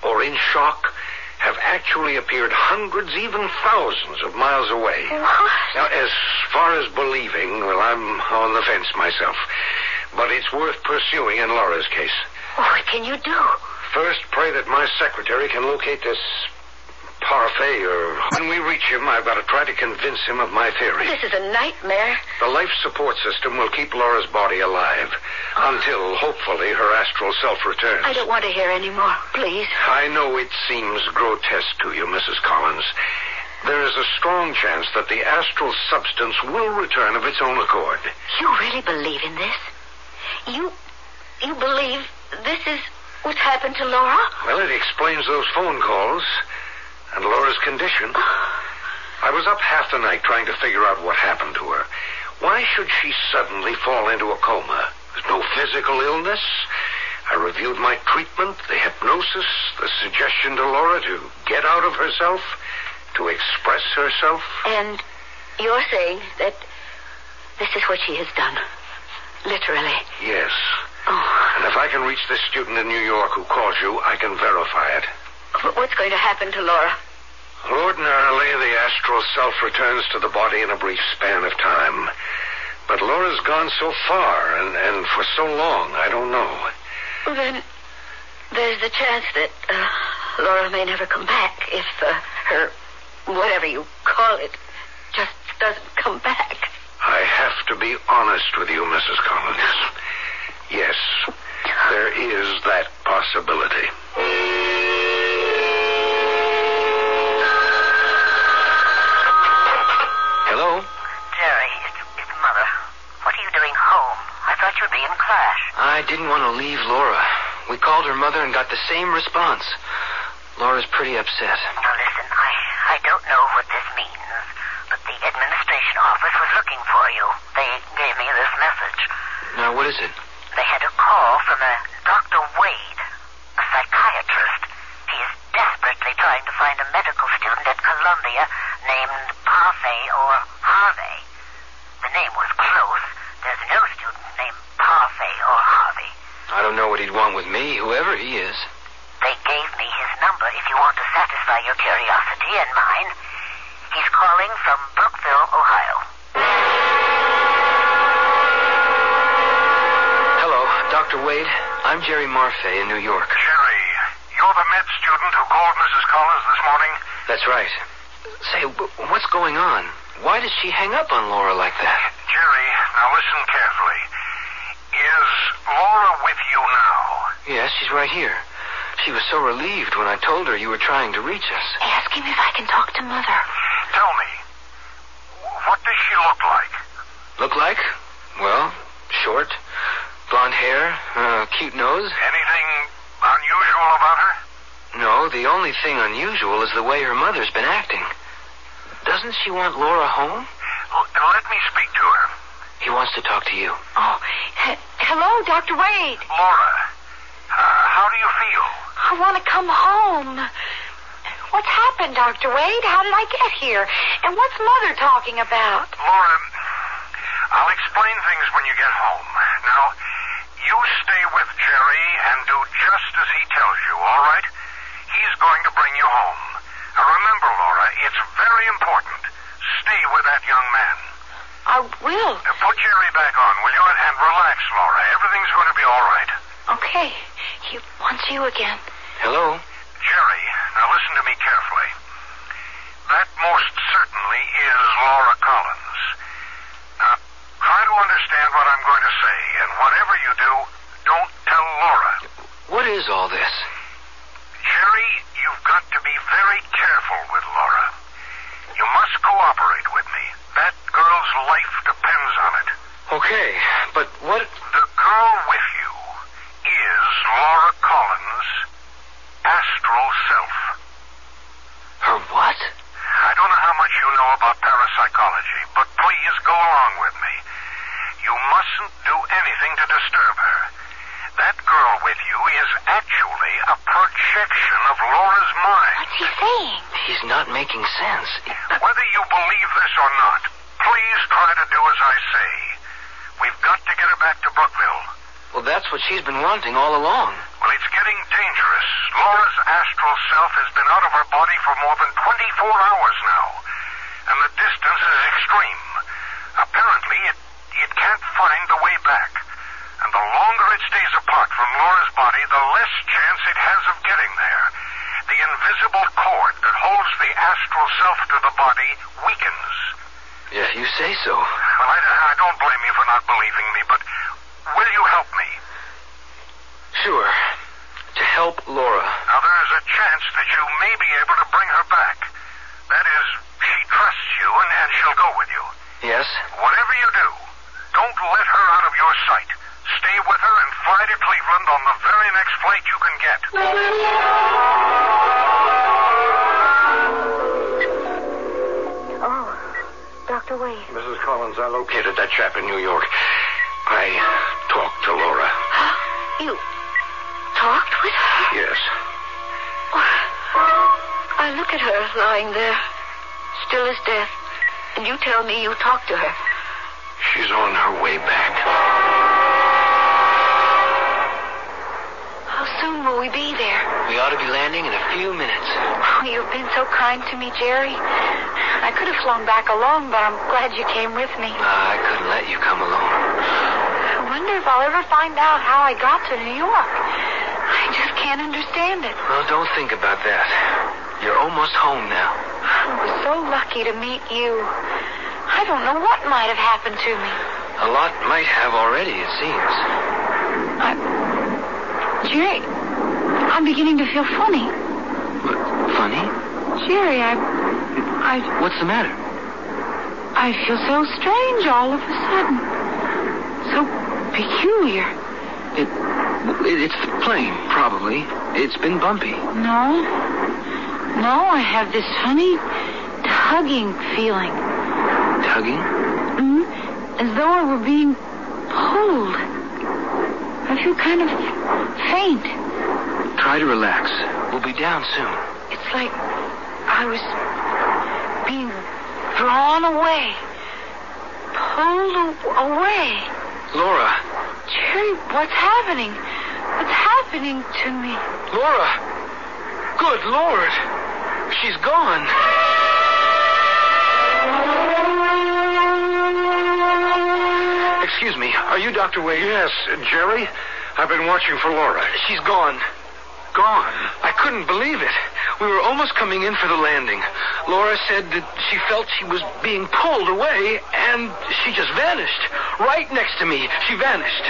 or 0.03 0.23
in 0.23 0.37
shock 0.53 0.93
have 1.39 1.59
actually 1.63 2.17
appeared 2.17 2.53
hundreds, 2.53 3.11
even 3.19 3.49
thousands 3.67 4.23
of 4.25 4.35
miles 4.35 4.71
away. 4.71 5.07
What? 5.11 5.51
Now, 5.75 5.87
as 5.87 6.11
far 6.53 6.79
as 6.79 6.87
believing, 6.95 7.67
well, 7.67 7.81
I'm 7.81 8.21
on 8.21 8.55
the 8.55 8.63
fence 8.63 8.87
myself. 8.97 9.37
But 10.17 10.31
it's 10.31 10.53
worth 10.53 10.83
pursuing 10.85 11.39
in 11.39 11.49
Laura's 11.49 11.87
case. 11.89 12.15
Oh, 12.59 12.63
what 12.63 12.87
can 12.87 13.05
you 13.05 13.17
do? 13.17 13.41
First, 13.95 14.21
pray 14.31 14.53
that 14.53 14.69
my 14.69 14.89
secretary 14.99 15.49
can 15.49 15.65
locate 15.65 16.03
this 16.03 16.19
parfait, 17.23 17.81
or 17.87 18.19
when 18.37 18.49
we 18.49 18.59
reach 18.59 18.83
him, 18.91 19.09
I've 19.09 19.25
got 19.25 19.41
to 19.41 19.47
try 19.47 19.65
to 19.65 19.73
convince 19.73 20.21
him 20.27 20.41
of 20.41 20.53
my 20.53 20.71
theory. 20.79 21.07
This 21.07 21.25
is 21.25 21.33
a 21.33 21.53
nightmare. 21.53 22.19
The 22.41 22.49
life 22.49 22.71
support 22.83 23.17
system 23.25 23.57
will 23.57 23.71
keep 23.71 23.95
Laura's 23.95 24.27
body 24.31 24.61
alive 24.61 25.11
until, 25.57 26.17
hopefully, 26.17 26.73
her 26.73 26.91
astral 26.99 27.33
self 27.41 27.65
returns. 27.65 28.05
I 28.05 28.13
don't 28.13 28.29
want 28.29 28.45
to 28.45 28.51
hear 28.51 28.71
any 28.71 28.91
more. 28.91 29.15
Please. 29.35 29.69
I 29.87 30.09
know 30.09 30.37
it 30.37 30.51
seems 30.69 31.01
grotesque 31.15 31.79
to 31.83 31.93
you, 31.93 32.07
Mrs. 32.07 32.43
Collins. 32.43 32.85
There 33.65 33.83
is 33.87 33.95
a 33.97 34.05
strong 34.19 34.55
chance 34.55 34.87
that 34.95 35.09
the 35.09 35.23
astral 35.23 35.73
substance 35.89 36.35
will 36.43 36.75
return 36.75 37.15
of 37.15 37.25
its 37.25 37.39
own 37.41 37.59
accord. 37.59 38.01
You 38.41 38.51
really 38.59 38.83
believe 38.83 39.23
in 39.23 39.35
this? 39.37 39.55
You. 40.47 40.73
You 41.43 41.55
believe 41.55 42.07
this 42.45 42.61
is 42.67 42.81
what's 43.23 43.39
happened 43.39 43.75
to 43.77 43.85
Laura? 43.85 44.19
Well, 44.47 44.61
it 44.61 44.71
explains 44.71 45.27
those 45.27 45.47
phone 45.55 45.81
calls 45.81 46.23
and 47.17 47.25
Laura's 47.25 47.59
condition. 47.59 48.13
I 49.23 49.31
was 49.31 49.47
up 49.47 49.61
half 49.61 49.91
the 49.91 49.99
night 49.99 50.23
trying 50.23 50.47
to 50.47 50.55
figure 50.55 50.85
out 50.85 51.03
what 51.05 51.17
happened 51.17 51.55
to 51.57 51.65
her. 51.71 51.85
Why 52.41 52.65
should 52.75 52.89
she 53.01 53.13
suddenly 53.31 53.75
fall 53.75 54.09
into 54.09 54.31
a 54.31 54.37
coma? 54.37 54.91
There's 55.15 55.27
no 55.27 55.43
physical 55.55 56.01
illness. 56.01 56.41
I 57.31 57.37
reviewed 57.37 57.79
my 57.79 57.97
treatment, 58.07 58.57
the 58.69 58.75
hypnosis, 58.75 59.47
the 59.81 59.89
suggestion 60.03 60.57
to 60.57 60.63
Laura 60.63 61.01
to 61.01 61.21
get 61.47 61.65
out 61.65 61.85
of 61.85 61.95
herself, 61.95 62.41
to 63.15 63.29
express 63.29 63.83
herself. 63.95 64.43
And 64.67 64.99
you're 65.61 65.85
saying 65.91 66.21
that 66.39 66.55
this 67.59 67.69
is 67.77 67.83
what 67.85 68.01
she 68.01 68.17
has 68.17 68.27
done. 68.35 68.59
Literally. 69.45 69.99
Yes. 70.23 70.51
Oh. 71.07 71.55
And 71.59 71.67
if 71.67 71.77
I 71.77 71.89
can 71.89 72.07
reach 72.07 72.23
this 72.29 72.41
student 72.51 72.79
in 72.79 72.89
New 72.89 73.03
York 73.03 73.31
who 73.35 73.45
calls 73.45 73.75
you, 73.83 73.99
I 74.01 74.17
can 74.17 74.37
verify 74.39 74.97
it. 74.99 75.05
But 75.63 75.77
what's 75.77 75.95
going 75.95 76.11
to 76.11 76.17
happen 76.17 76.53
to 76.53 76.63
Laura? 76.63 76.93
Ordinarily, 77.71 78.51
the 78.59 78.75
astral 78.79 79.23
self 79.35 79.55
returns 79.63 80.05
to 80.13 80.19
the 80.19 80.29
body 80.29 80.63
in 80.63 80.71
a 80.71 80.77
brief 80.77 80.99
span 81.15 81.45
of 81.45 81.53
time. 81.59 82.11
But 82.89 83.01
Laura's 83.01 83.39
gone 83.47 83.71
so 83.79 83.93
far 84.09 84.59
and, 84.59 84.77
and 84.77 85.07
for 85.07 85.25
so 85.37 85.47
long, 85.47 85.93
I 85.93 86.09
don't 86.09 86.31
know. 86.31 87.35
Then 87.35 87.63
there's 88.53 88.81
the 88.81 88.91
chance 88.91 89.25
that 89.35 89.51
uh, 89.71 90.43
Laura 90.43 90.71
may 90.71 90.85
never 90.85 91.07
come 91.07 91.27
back 91.27 91.69
if 91.73 91.87
uh, 92.03 92.13
her, 92.47 92.71
whatever 93.27 93.67
you 93.67 93.87
call 94.05 94.37
it, 94.39 94.51
just 95.15 95.33
doesn't 95.61 95.97
come 95.97 96.19
back. 96.19 96.69
I 97.05 97.19
have 97.27 97.67
to 97.67 97.77
be 97.77 97.97
honest 98.09 98.57
with 98.59 98.71
you, 98.71 98.83
Mrs. 98.85 99.19
Collins. 99.27 99.79
Yes, 100.71 100.95
there 101.91 102.09
is 102.15 102.63
that 102.65 102.89
possibility. 103.05 103.89
Hello? 110.47 110.79
Jerry, 110.79 111.73
it's, 111.91 112.01
it's 112.23 112.35
Mother. 112.39 112.69
What 113.27 113.35
are 113.35 113.43
you 113.43 113.51
doing 113.51 113.75
home? 113.75 114.19
I 114.47 114.55
thought 114.63 114.75
you'd 114.79 114.95
be 114.95 115.03
in 115.03 115.15
class. 115.19 115.59
I 115.77 116.07
didn't 116.07 116.29
want 116.31 116.47
to 116.47 116.53
leave 116.55 116.79
Laura. 116.87 117.25
We 117.71 117.79
called 117.83 118.07
her 118.07 118.15
mother 118.15 118.45
and 118.45 118.55
got 118.55 118.71
the 118.71 118.79
same 118.89 119.11
response. 119.13 119.65
Laura's 120.61 120.87
pretty 120.93 121.17
upset. 121.17 121.59
Now 121.83 121.95
listen, 121.99 122.27
I, 122.31 122.53
I 122.95 122.97
don't 123.03 123.25
know 123.27 123.43
what 123.59 123.67
this 123.67 123.87
means, 123.97 124.29
but 124.93 125.01
the 125.09 125.17
administration 125.25 125.97
office 125.99 126.32
was 126.43 126.59
looking 126.59 126.83
for 126.91 127.07
you. 127.15 127.27
They 127.55 127.71
gave 127.95 128.15
me 128.19 128.27
this 128.27 128.53
message. 128.59 129.01
Now, 129.63 129.71
what 129.79 129.87
is 129.87 129.95
it? 130.03 130.11
They 130.59 130.67
had 130.67 130.83
a 130.83 130.91
call 130.99 131.39
from 131.47 131.63
a 131.63 131.75
Dr. 132.03 132.43
Wade, 132.59 133.01
a 133.55 133.63
psychiatrist. 133.63 134.63
He 135.07 135.19
is 135.23 135.33
desperately 135.55 136.19
trying 136.19 136.43
to 136.43 136.55
find 136.59 136.75
a 136.83 136.87
medical 136.91 137.31
student 137.39 137.63
at 137.63 137.79
Columbia 137.79 138.43
named 138.91 139.31
Parfait 139.47 140.05
or 140.19 140.35
Harvey. 140.67 141.19
The 142.03 142.11
name 142.11 142.35
was 142.35 142.51
close. 142.59 143.05
There's 143.47 143.65
no 143.71 143.81
student 143.95 144.27
named 144.35 144.59
Parfait 144.83 145.39
or 145.47 145.59
Harvey. 145.63 146.11
I 146.51 146.59
don't 146.67 146.75
know 146.75 146.91
what 146.91 146.99
he'd 146.99 147.15
want 147.15 147.39
with 147.39 147.47
me, 147.47 147.79
whoever 147.79 148.19
he 148.19 148.43
is. 148.43 148.59
They 149.23 149.39
gave 149.47 149.71
me 149.79 149.87
his 149.87 150.13
number 150.19 150.51
if 150.59 150.67
you 150.67 150.75
want 150.75 150.99
to 150.99 151.07
satisfy 151.15 151.63
your 151.71 151.79
curiosity 151.79 152.53
and 152.59 152.71
mine. 152.75 153.11
He's 153.95 154.11
calling 154.11 154.51
from 154.67 154.79
Brookville, 154.99 155.47
Ohio. 155.55 156.03
Hello, 160.41 160.65
Dr. 161.13 161.27
Wade. 161.27 161.47
I'm 161.85 162.01
Jerry 162.09 162.25
Marfay 162.25 162.81
in 162.81 162.89
New 162.89 162.97
York. 162.97 163.29
Jerry, 163.29 163.85
you're 164.33 164.57
the 164.57 164.65
med 164.73 164.87
student 164.97 165.33
who 165.37 165.45
called 165.45 165.77
Mrs. 165.77 166.05
Collins 166.09 166.45
this 166.49 166.63
morning? 166.65 166.93
That's 167.29 167.47
right. 167.53 167.73
Say, 168.49 168.63
what's 169.13 169.29
going 169.29 169.61
on? 169.61 169.85
Why 170.25 170.41
did 170.41 170.49
she 170.63 170.71
hang 170.71 170.95
up 170.95 171.13
on 171.13 171.29
Laura 171.29 171.53
like 171.53 171.77
that? 171.85 172.01
Jerry, 172.33 172.69
now 172.97 173.13
listen 173.13 173.45
carefully. 173.45 174.01
Is 174.97 175.29
Laura 175.69 176.13
with 176.25 176.41
you 176.49 176.61
now? 176.65 177.61
Yes, 177.61 177.69
she's 177.77 177.93
right 177.93 178.09
here. 178.09 178.37
She 179.05 179.13
was 179.13 179.23
so 179.29 179.37
relieved 179.37 179.93
when 180.01 180.09
I 180.09 180.17
told 180.17 180.49
her 180.49 180.57
you 180.57 180.71
were 180.71 180.81
trying 180.81 181.13
to 181.13 181.21
reach 181.21 181.45
us. 181.53 181.67
Ask 181.83 182.09
him 182.17 182.25
if 182.25 182.41
I 182.41 182.57
can 182.57 182.65
talk 182.73 182.89
to 182.97 183.03
Mother. 183.05 183.41
Tell 183.93 184.13
me, 184.17 184.33
what 185.69 185.77
does 185.85 185.99
she 186.09 186.17
look 186.25 186.41
like? 186.41 186.73
Look 187.37 187.57
like? 187.61 187.85
Well, 190.63 190.71
short, 190.71 190.95
hair, 190.95 190.99
uh, 191.17 191.47
cute 191.59 191.75
nose. 191.75 192.11
Anything 192.11 192.69
unusual 193.23 193.91
about 193.99 194.19
her? 194.19 194.35
No, 194.99 195.29
the 195.29 195.47
only 195.49 195.73
thing 195.83 195.99
unusual 195.99 196.63
is 196.63 196.71
the 196.75 196.83
way 196.83 197.03
her 197.03 197.15
mother's 197.15 197.51
been 197.51 197.65
acting. 197.65 198.03
Doesn't 199.05 199.35
she 199.43 199.51
want 199.51 199.79
Laura 199.79 200.07
home? 200.07 200.47
L- 200.95 201.07
let 201.35 201.45
me 201.51 201.57
speak 201.71 201.91
to 201.95 202.01
her. 202.01 202.31
He 202.81 202.91
wants 202.91 203.15
to 203.15 203.23
talk 203.23 203.45
to 203.47 203.57
you. 203.57 203.73
Oh, 203.97 204.21
he- 204.65 204.79
hello, 204.99 205.43
Dr. 205.45 205.77
Wade. 205.77 206.19
Laura, 206.29 206.73
uh, 207.51 207.89
how 207.91 208.09
do 208.09 208.17
you 208.17 208.31
feel? 208.39 208.65
I 209.03 209.21
want 209.21 209.37
to 209.37 209.51
come 209.51 209.69
home. 209.69 210.49
What's 211.51 211.67
happened? 211.67 211.83
happened, 212.03 212.17
Dr. 212.17 212.51
Wade? 212.51 212.83
How 212.83 213.03
did 213.03 213.15
I 213.15 213.25
get 213.31 213.53
here? 213.63 213.87
And 214.25 214.35
what's 214.35 214.59
Mother 214.59 214.95
talking 214.99 215.39
about? 215.39 215.87
Laura, 215.95 216.37
I'll 217.55 217.71
explain 217.71 218.17
things 218.27 218.47
when 218.59 218.65
you 218.67 218.75
get 218.75 218.91
home. 218.91 219.29
Now, 219.63 219.95
you 219.95 220.02
stay 221.03 221.23
with 221.35 221.51
Jerry 221.59 222.07
and 222.33 222.39
do 222.47 222.59
just 222.77 223.13
as 223.19 223.29
he 223.39 223.43
tells 223.53 223.79
you, 223.89 223.95
all 223.99 224.23
right? 224.27 224.47
He's 225.13 225.35
going 225.39 225.63
to 225.67 225.73
bring 225.75 225.95
you 225.97 226.09
home. 226.09 226.43
Now, 226.97 227.05
remember, 227.07 227.49
Laura, 227.49 227.87
it's 228.07 228.21
very 228.37 228.67
important. 228.75 229.23
Stay 229.83 230.03
with 230.13 230.25
that 230.27 230.43
young 230.45 230.67
man. 230.73 230.97
I 231.63 231.79
will. 232.03 232.35
Now, 232.43 232.55
put 232.59 232.75
Jerry 232.79 233.11
back 233.15 233.35
on, 233.39 233.55
will 233.63 233.75
you? 233.75 233.85
And, 233.87 233.99
and 234.03 234.15
relax, 234.19 234.59
Laura. 234.75 235.01
Everything's 235.15 235.53
going 235.55 235.71
to 235.71 235.79
be 235.79 235.87
all 235.87 236.05
right. 236.05 236.31
Okay. 236.79 237.09
He 237.71 237.79
wants 238.03 238.25
you 238.31 238.43
again. 238.45 238.79
Hello? 239.23 239.57
Jerry, 240.03 240.45
now 240.75 240.87
listen 240.91 241.15
to 241.15 241.25
me 241.25 241.35
carefully. 241.39 241.91
That 243.09 243.29
most 243.39 243.71
certainly 243.95 244.43
is 244.67 244.81
Laura 244.99 245.37
Collins. 245.39 245.82
Now, 248.13 248.19
try 248.19 248.37
to 248.37 248.45
understand 248.45 248.49
what 248.53 248.67
I'm 248.69 248.85
going 248.85 249.05
to 249.09 249.15
say, 249.25 249.41
and 249.65 249.71
whatever 249.81 250.15
you 250.21 250.33
do, 250.37 250.53
don't 251.09 251.33
tell 251.49 251.65
Laura. 251.81 252.15
What 252.69 252.85
is 252.85 253.09
all 253.09 253.29
this? 253.33 253.53
Jerry, 254.61 255.13
you've 255.41 255.65
got 255.65 255.81
to 255.81 256.01
be 256.05 256.13
very 256.29 256.61
careful 256.77 257.23
with 257.33 257.45
Laura. 257.49 257.87
You 258.77 258.85
must 258.93 259.17
cooperate 259.25 259.89
with 259.97 260.05
me. 260.13 260.25
That 260.61 260.77
girl's 260.93 261.33
life 261.49 261.73
depends 261.89 262.35
on 262.37 262.53
it. 262.61 262.69
Okay, 263.17 263.51
but 263.97 264.09
what? 264.29 264.45
The 264.45 264.85
girl 264.93 265.33
with 265.49 265.67
you 265.81 265.91
is 266.69 267.05
Laura 267.33 267.73
Collins' 267.81 268.53
astral 269.41 270.09
self. 270.29 270.55
Her 272.05 272.19
what? 272.29 272.61
I 272.61 273.33
don't 273.41 273.49
know 273.49 273.63
how 273.65 273.77
much 273.81 273.93
you 273.97 274.09
know 274.21 274.31
about 274.37 274.61
parapsychology, 274.61 275.61
but 275.73 275.89
please 275.97 276.37
go 276.45 276.53
along 276.53 276.93
with 277.01 277.17
me. 277.17 277.52
You 278.33 278.41
mustn't 278.49 278.97
do 279.05 279.13
anything 279.29 279.73
to 279.77 279.85
disturb 279.93 280.35
her. 280.41 280.61
That 281.37 281.53
girl 281.69 281.95
with 282.01 282.17
you 282.17 282.39
is 282.65 282.71
actually 282.89 283.57
a 283.69 283.77
projection 283.85 284.81
of 284.89 284.97
Laura's 285.05 285.53
mind. 285.61 285.97
What's 286.01 286.17
he 286.17 286.29
saying? 286.41 286.81
He's 287.13 287.25
not 287.29 287.53
making 287.53 287.85
sense. 288.01 288.33
Whether 288.81 289.07
you 289.13 289.21
believe 289.29 289.69
this 289.77 289.95
or 290.01 290.11
not, 290.17 290.49
please 290.81 291.21
try 291.29 291.51
to 291.61 291.67
do 291.77 291.77
as 291.77 292.01
I 292.01 292.17
say. 292.33 292.53
We've 293.45 293.61
got 293.61 293.85
to 293.85 293.93
get 294.01 294.09
her 294.09 294.21
back 294.25 294.41
to 294.49 294.51
Brookville. 294.57 295.05
Well, 295.53 295.67
that's 295.69 295.93
what 295.93 296.01
she's 296.09 296.25
been 296.25 296.41
wanting 296.41 296.73
all 296.73 296.97
along. 296.97 297.37
Well, 297.61 297.73
it's 297.77 297.91
getting 297.93 298.17
dangerous. 298.33 298.89
Laura's 299.13 299.59
astral 299.69 300.17
self 300.33 300.57
has 300.57 300.73
been 300.73 300.89
out 300.89 301.05
of 301.05 301.13
her 301.21 301.29
body 301.29 301.59
for 301.69 301.77
more 301.85 302.01
than 302.01 302.09
24 302.17 302.65
hours 302.65 303.19
now, 303.29 303.47
and 304.33 304.37
the 304.41 304.51
distance 304.57 305.03
is 305.05 305.21
extreme. 305.37 305.85
Apparently, 306.57 307.21
it, 307.29 307.37
it 307.83 307.93
can't 307.99 308.25
find 308.39 308.63
the 308.71 308.81
way 308.81 308.97
back. 309.03 309.43
And 310.03 310.11
the 310.11 310.23
longer 310.23 310.69
it 310.75 310.83
stays 310.87 311.13
apart 311.19 311.51
from 311.51 311.69
Laura's 311.79 312.13
body, 312.15 312.43
the 312.47 312.65
less 312.75 312.95
chance 313.07 313.43
it 313.47 313.59
has 313.59 313.83
of 313.91 313.97
getting 314.03 314.33
there. 314.39 314.65
The 315.31 315.39
invisible 315.39 316.09
cord 316.19 316.55
that 316.63 316.77
holds 316.83 317.13
the 317.23 317.33
astral 317.39 317.89
self 318.03 318.19
to 318.35 318.39
the 318.43 318.55
body 318.59 318.91
weakens. 319.27 319.75
Yeah, 320.51 320.69
you 320.75 320.87
say 320.99 321.15
so. 321.23 321.35
Well, 321.35 321.91
I, 321.91 321.99
I 322.03 322.35
don't 322.37 322.59
blame 322.59 322.83
you 322.83 322.95
for 322.99 323.07
not 323.07 323.23
believing 323.25 323.69
me, 323.79 323.83
but 323.87 324.01
will 324.75 324.91
you 324.91 325.05
help 325.11 325.31
me? 325.39 325.51
Sure. 327.07 327.31
To 328.19 328.25
help 328.37 328.61
Laura. 328.69 329.07
Now, 329.07 329.41
there's 329.41 329.73
a 329.79 329.83
chance 329.87 330.25
that 330.35 330.49
you 330.51 330.63
may 330.83 330.95
be 330.99 331.11
able 331.25 331.37
to 331.41 331.47
bring 331.49 331.71
her 331.73 331.87
back. 331.89 332.19
That 332.91 333.07
is, 333.07 333.27
she 333.65 333.79
trusts 333.89 334.31
you 334.43 334.51
and, 334.51 334.71
and 334.83 334.89
she'll 334.99 335.19
go 335.19 335.31
with 335.41 335.49
you. 335.49 335.65
Yes? 336.13 336.27
Whatever 336.59 336.93
you 337.01 337.09
do, 337.17 337.29
don't 338.03 338.35
let 338.35 338.47
her 338.51 338.67
out 338.75 338.85
of 338.91 338.95
your 338.99 339.15
sight. 339.31 339.51
Stay 340.03 340.19
with 340.27 340.41
her 340.43 340.57
and 340.59 340.71
fly 340.83 341.03
to 341.07 341.17
Cleveland 341.23 341.67
on 341.71 341.83
the 341.87 341.97
very 342.03 342.31
next 342.35 342.55
flight 342.59 342.83
you 342.91 342.99
can 342.99 343.17
get. 343.23 343.41
Oh, 349.23 349.55
Dr. 350.27 350.59
Wade. 350.59 350.83
Mrs. 350.91 351.19
Collins, 351.23 351.59
I 351.63 351.69
located 351.71 352.19
that 352.19 352.31
chap 352.35 352.59
in 352.59 352.67
New 352.67 352.83
York. 352.83 353.07
I 353.87 354.11
talked 354.67 355.05
to 355.07 355.13
Laura. 355.15 355.47
You 356.43 356.59
talked 357.55 357.95
with 358.03 358.17
her? 358.19 358.57
Yes. 358.57 358.79
Oh, 359.95 360.11
I 361.39 361.55
look 361.55 361.71
at 361.71 361.79
her 361.79 362.01
lying 362.19 362.51
there, 362.51 362.75
still 363.69 363.87
as 363.87 363.97
death, 364.05 364.31
and 364.97 365.07
you 365.07 365.17
tell 365.19 365.45
me 365.45 365.63
you 365.63 365.75
talked 365.75 366.09
to 366.09 366.17
her. 366.17 366.35
She's 367.33 367.49
on 367.49 367.73
her 367.73 367.93
way 368.05 368.21
back. 368.29 368.53
How 372.45 372.69
soon 372.77 373.09
will 373.09 373.17
we 373.25 373.33
be 373.33 373.57
there? 373.57 373.81
We 374.13 374.21
ought 374.21 374.37
to 374.37 374.41
be 374.41 374.53
landing 374.53 374.85
in 374.85 374.93
a 374.93 375.05
few 375.17 375.33
minutes. 375.33 375.65
Oh, 375.65 376.29
you've 376.29 376.53
been 376.53 376.69
so 376.77 376.85
kind 376.93 377.25
to 377.33 377.35
me, 377.41 377.49
Jerry. 377.57 377.97
I 378.85 378.93
could 378.93 379.09
have 379.09 379.17
flown 379.25 379.49
back 379.49 379.73
alone, 379.73 380.13
but 380.13 380.21
I'm 380.21 380.37
glad 380.53 380.77
you 380.77 380.85
came 380.93 381.17
with 381.17 381.33
me. 381.41 381.49
Uh, 381.57 381.65
I 381.65 381.97
couldn't 382.05 382.29
let 382.29 382.45
you 382.53 382.61
come 382.61 382.85
alone. 382.85 383.01
I 383.01 384.29
wonder 384.29 384.53
if 384.53 384.69
I'll 384.69 384.85
ever 384.85 385.01
find 385.09 385.33
out 385.41 385.65
how 385.65 385.81
I 385.81 385.97
got 385.97 386.21
to 386.29 386.37
New 386.37 386.61
York. 386.61 386.93
I 386.93 387.97
just 387.97 388.13
can't 388.21 388.45
understand 388.45 389.09
it. 389.09 389.17
Well, 389.33 389.49
don't 389.49 389.73
think 389.73 389.97
about 389.97 390.21
that. 390.29 390.45
You're 391.25 391.41
almost 391.41 391.73
home 391.81 392.13
now. 392.13 392.29
I 392.61 392.93
was 393.01 393.13
so 393.25 393.41
lucky 393.49 393.89
to 393.89 393.97
meet 393.97 394.21
you. 394.29 394.61
I 395.63 395.65
don't 395.65 395.85
know 395.85 395.95
what 395.95 396.19
might 396.27 396.51
have 396.51 396.59
happened 396.59 396.99
to 396.99 397.13
me. 397.23 397.31
A 397.87 397.89
lot 397.95 398.11
might 398.27 398.51
have 398.51 398.75
already, 398.75 399.15
it 399.15 399.31
seems. 399.39 399.71
Jerry, 402.35 402.59
I'm 403.47 403.65
beginning 403.65 403.97
to 403.99 404.07
feel 404.11 404.25
funny. 404.25 404.67
What, 404.67 405.55
funny? 405.95 406.19
Jerry, 406.89 407.23
I. 407.23 407.39
I. 407.39 408.61
What's 408.61 408.77
the 408.81 408.87
matter? 408.87 409.15
I 410.35 410.51
feel 410.67 410.79
so 410.83 411.07
strange 411.15 411.67
all 411.71 411.95
of 411.95 412.03
a 412.03 412.15
sudden. 412.27 412.59
So 413.71 413.87
peculiar. 414.35 415.07
It, 415.79 415.87
it 416.67 416.91
it's 416.91 416.99
the 417.07 417.23
plane, 417.23 417.55
probably. 417.71 418.27
It's 418.61 418.77
been 418.79 418.99
bumpy. 418.99 419.31
No. 419.31 420.03
No, 421.23 421.47
I 421.47 421.63
have 421.63 421.93
this 421.93 422.07
funny 422.25 422.59
tugging 423.23 423.95
feeling. 424.17 424.72
Tugging? 425.53 425.77
hmm 425.77 426.63
As 427.21 427.29
though 427.37 427.53
I 427.53 427.63
were 427.65 427.85
being 427.85 428.15
pulled. 428.73 429.37
I 429.37 430.81
feel 430.83 430.95
kind 430.97 431.21
of 431.21 431.29
faint. 432.09 432.41
Try 433.39 433.59
to 433.59 433.67
relax. 433.67 434.09
We'll 434.51 434.65
be 434.65 434.73
down 434.73 435.05
soon. 435.13 435.29
It's 435.69 435.89
like 435.93 436.09
I 436.89 437.05
was 437.05 437.21
being 438.49 438.73
drawn 439.37 439.85
away. 439.85 440.33
Pulled 441.53 442.17
a- 442.17 442.33
away. 442.73 443.21
Laura. 443.77 444.09
Jerry, 444.73 445.13
what's 445.37 445.53
happening? 445.53 446.13
What's 446.81 446.97
happening 446.97 447.61
to 447.61 447.89
me? 447.93 448.17
Laura! 448.57 448.89
Good 450.01 450.25
Lord! 450.33 450.73
She's 451.61 451.77
gone. 451.85 452.25
Excuse 458.23 458.39
me. 458.39 458.55
Are 458.55 458.79
you 458.79 458.93
Dr. 458.93 459.21
Wade? 459.21 459.43
Yes, 459.43 459.73
Jerry. 460.09 460.47
I've 460.97 461.09
been 461.09 461.27
watching 461.27 461.59
for 461.59 461.71
Laura. 461.71 462.07
She's 462.29 462.39
gone. 462.47 462.79
Gone. 463.53 463.95
I 464.23 464.31
couldn't 464.39 464.69
believe 464.71 465.03
it. 465.03 465.11
We 465.61 465.67
were 465.67 465.83
almost 465.83 466.15
coming 466.15 466.45
in 466.45 466.55
for 466.55 466.69
the 466.69 466.77
landing. 466.77 467.21
Laura 467.67 467.99
said 468.07 468.31
that 468.31 468.47
she 468.71 468.79
felt 468.87 469.11
she 469.19 469.27
was 469.27 469.43
being 469.67 469.91
pulled 469.91 470.31
away, 470.31 470.79
and 470.95 471.35
she 471.67 471.75
just 471.75 471.91
vanished. 471.99 472.47
Right 472.79 473.11
next 473.11 473.43
to 473.43 473.45
me. 473.45 473.67
She 473.91 473.99
vanished. 473.99 474.47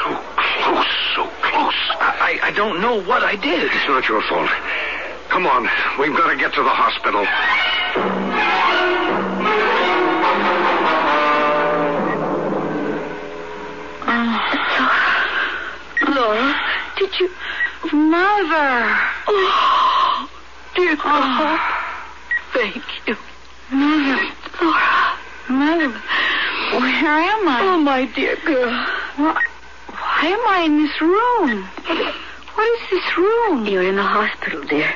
So 0.00 0.16
close, 0.64 0.88
so 1.20 1.28
close. 1.52 1.80
I, 2.00 2.40
I 2.48 2.50
don't 2.56 2.80
know 2.80 3.04
what 3.04 3.20
I 3.22 3.36
did. 3.36 3.76
It's 3.76 3.88
not 3.92 4.08
your 4.08 4.24
fault. 4.24 4.48
Come 5.28 5.44
on. 5.44 5.68
We've 6.00 6.16
got 6.16 6.32
to 6.32 6.36
get 6.40 6.56
to 6.56 6.64
the 6.64 6.72
hospital. 6.72 7.28
Laura, 16.16 16.58
did 16.96 17.20
you. 17.20 17.30
Mother. 17.92 18.98
Oh, 19.28 20.30
dear 20.74 20.96
God. 20.96 21.04
Ah. 21.04 22.08
Thank 22.54 22.82
you. 23.06 23.16
Mother. 23.70 24.32
Laura. 24.62 25.18
Mother. 25.50 26.00
Where 26.72 27.18
am 27.20 27.48
I? 27.48 27.60
Oh, 27.60 27.78
my 27.80 28.06
dear 28.06 28.36
girl. 28.46 28.70
Why, 29.16 29.42
why 29.90 30.22
am 30.24 30.48
I 30.48 30.62
in 30.64 30.78
this 30.78 30.98
room? 31.02 31.68
What 32.54 32.80
is 32.80 32.90
this 32.90 33.18
room? 33.18 33.66
You're 33.66 33.86
in 33.86 33.96
the 33.96 34.02
hospital, 34.02 34.62
dear. 34.62 34.94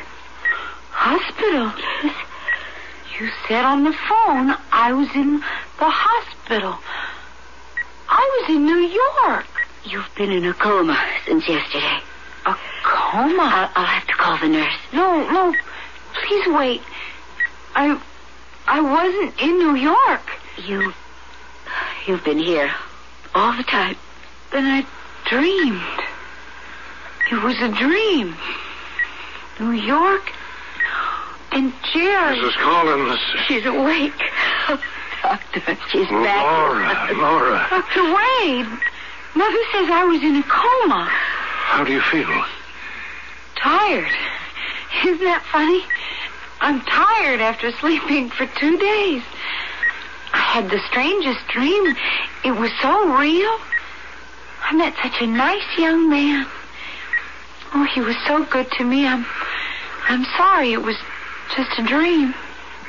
Hospital, 0.90 1.70
Liz. 2.02 2.14
You 3.18 3.28
said 3.46 3.66
on 3.66 3.84
the 3.84 3.92
phone 3.92 4.56
I 4.72 4.94
was 4.94 5.14
in 5.14 5.40
the 5.40 5.90
hospital. 5.90 6.78
I 8.08 8.40
was 8.40 8.56
in 8.56 8.64
New 8.64 8.78
York. 8.78 9.59
You've 9.84 10.10
been 10.16 10.30
in 10.30 10.44
a 10.44 10.54
coma 10.54 10.98
since 11.26 11.48
yesterday. 11.48 11.98
A 12.46 12.56
coma? 12.82 13.42
I'll, 13.42 13.70
I'll 13.74 13.86
have 13.86 14.06
to 14.06 14.14
call 14.14 14.38
the 14.38 14.48
nurse. 14.48 14.74
No, 14.92 15.28
no. 15.30 15.54
Please 16.14 16.46
wait. 16.48 16.82
I 17.74 18.00
I 18.66 18.80
wasn't 18.80 19.40
in 19.40 19.58
New 19.58 19.74
York. 19.74 20.22
You 20.58 20.92
you've 22.06 22.24
been 22.24 22.38
here 22.38 22.70
all 23.34 23.56
the 23.56 23.62
time. 23.62 23.96
Then 24.52 24.64
I 24.64 24.86
dreamed. 25.28 25.80
It 27.30 27.42
was 27.42 27.56
a 27.60 27.68
dream. 27.68 28.36
New 29.60 29.72
York 29.72 30.32
and 31.52 31.72
Jerry. 31.92 32.36
Mrs. 32.36 32.54
Collins. 32.56 33.20
She's 33.46 33.64
awake. 33.66 34.12
Oh, 34.68 34.80
doctor, 35.22 35.76
she's 35.90 36.08
back. 36.08 36.42
Laura, 36.44 37.20
Laura. 37.20 37.66
Dr. 37.70 38.02
Wade, 38.02 38.66
Mother 39.34 39.64
says 39.72 39.90
I 39.90 40.04
was 40.04 40.22
in 40.22 40.36
a 40.36 40.42
coma. 40.42 41.08
How 41.08 41.84
do 41.84 41.92
you 41.92 42.00
feel? 42.00 42.44
Tired. 43.56 44.12
Isn't 45.04 45.24
that 45.24 45.44
funny? 45.52 45.84
I'm 46.60 46.80
tired 46.82 47.40
after 47.40 47.70
sleeping 47.72 48.28
for 48.30 48.46
two 48.46 48.76
days. 48.76 49.22
I 50.32 50.38
had 50.38 50.68
the 50.68 50.80
strangest 50.88 51.46
dream. 51.48 51.96
It 52.44 52.52
was 52.52 52.70
so 52.82 53.16
real. 53.18 53.58
I 54.62 54.74
met 54.74 54.94
such 55.02 55.22
a 55.22 55.26
nice 55.26 55.78
young 55.78 56.10
man. 56.10 56.46
Oh, 57.72 57.84
he 57.84 58.00
was 58.00 58.16
so 58.26 58.44
good 58.44 58.70
to 58.72 58.84
me. 58.84 59.06
I'm 59.06 59.24
I'm 60.08 60.24
sorry 60.36 60.72
it 60.72 60.82
was 60.82 60.96
just 61.56 61.78
a 61.78 61.82
dream. 61.82 62.34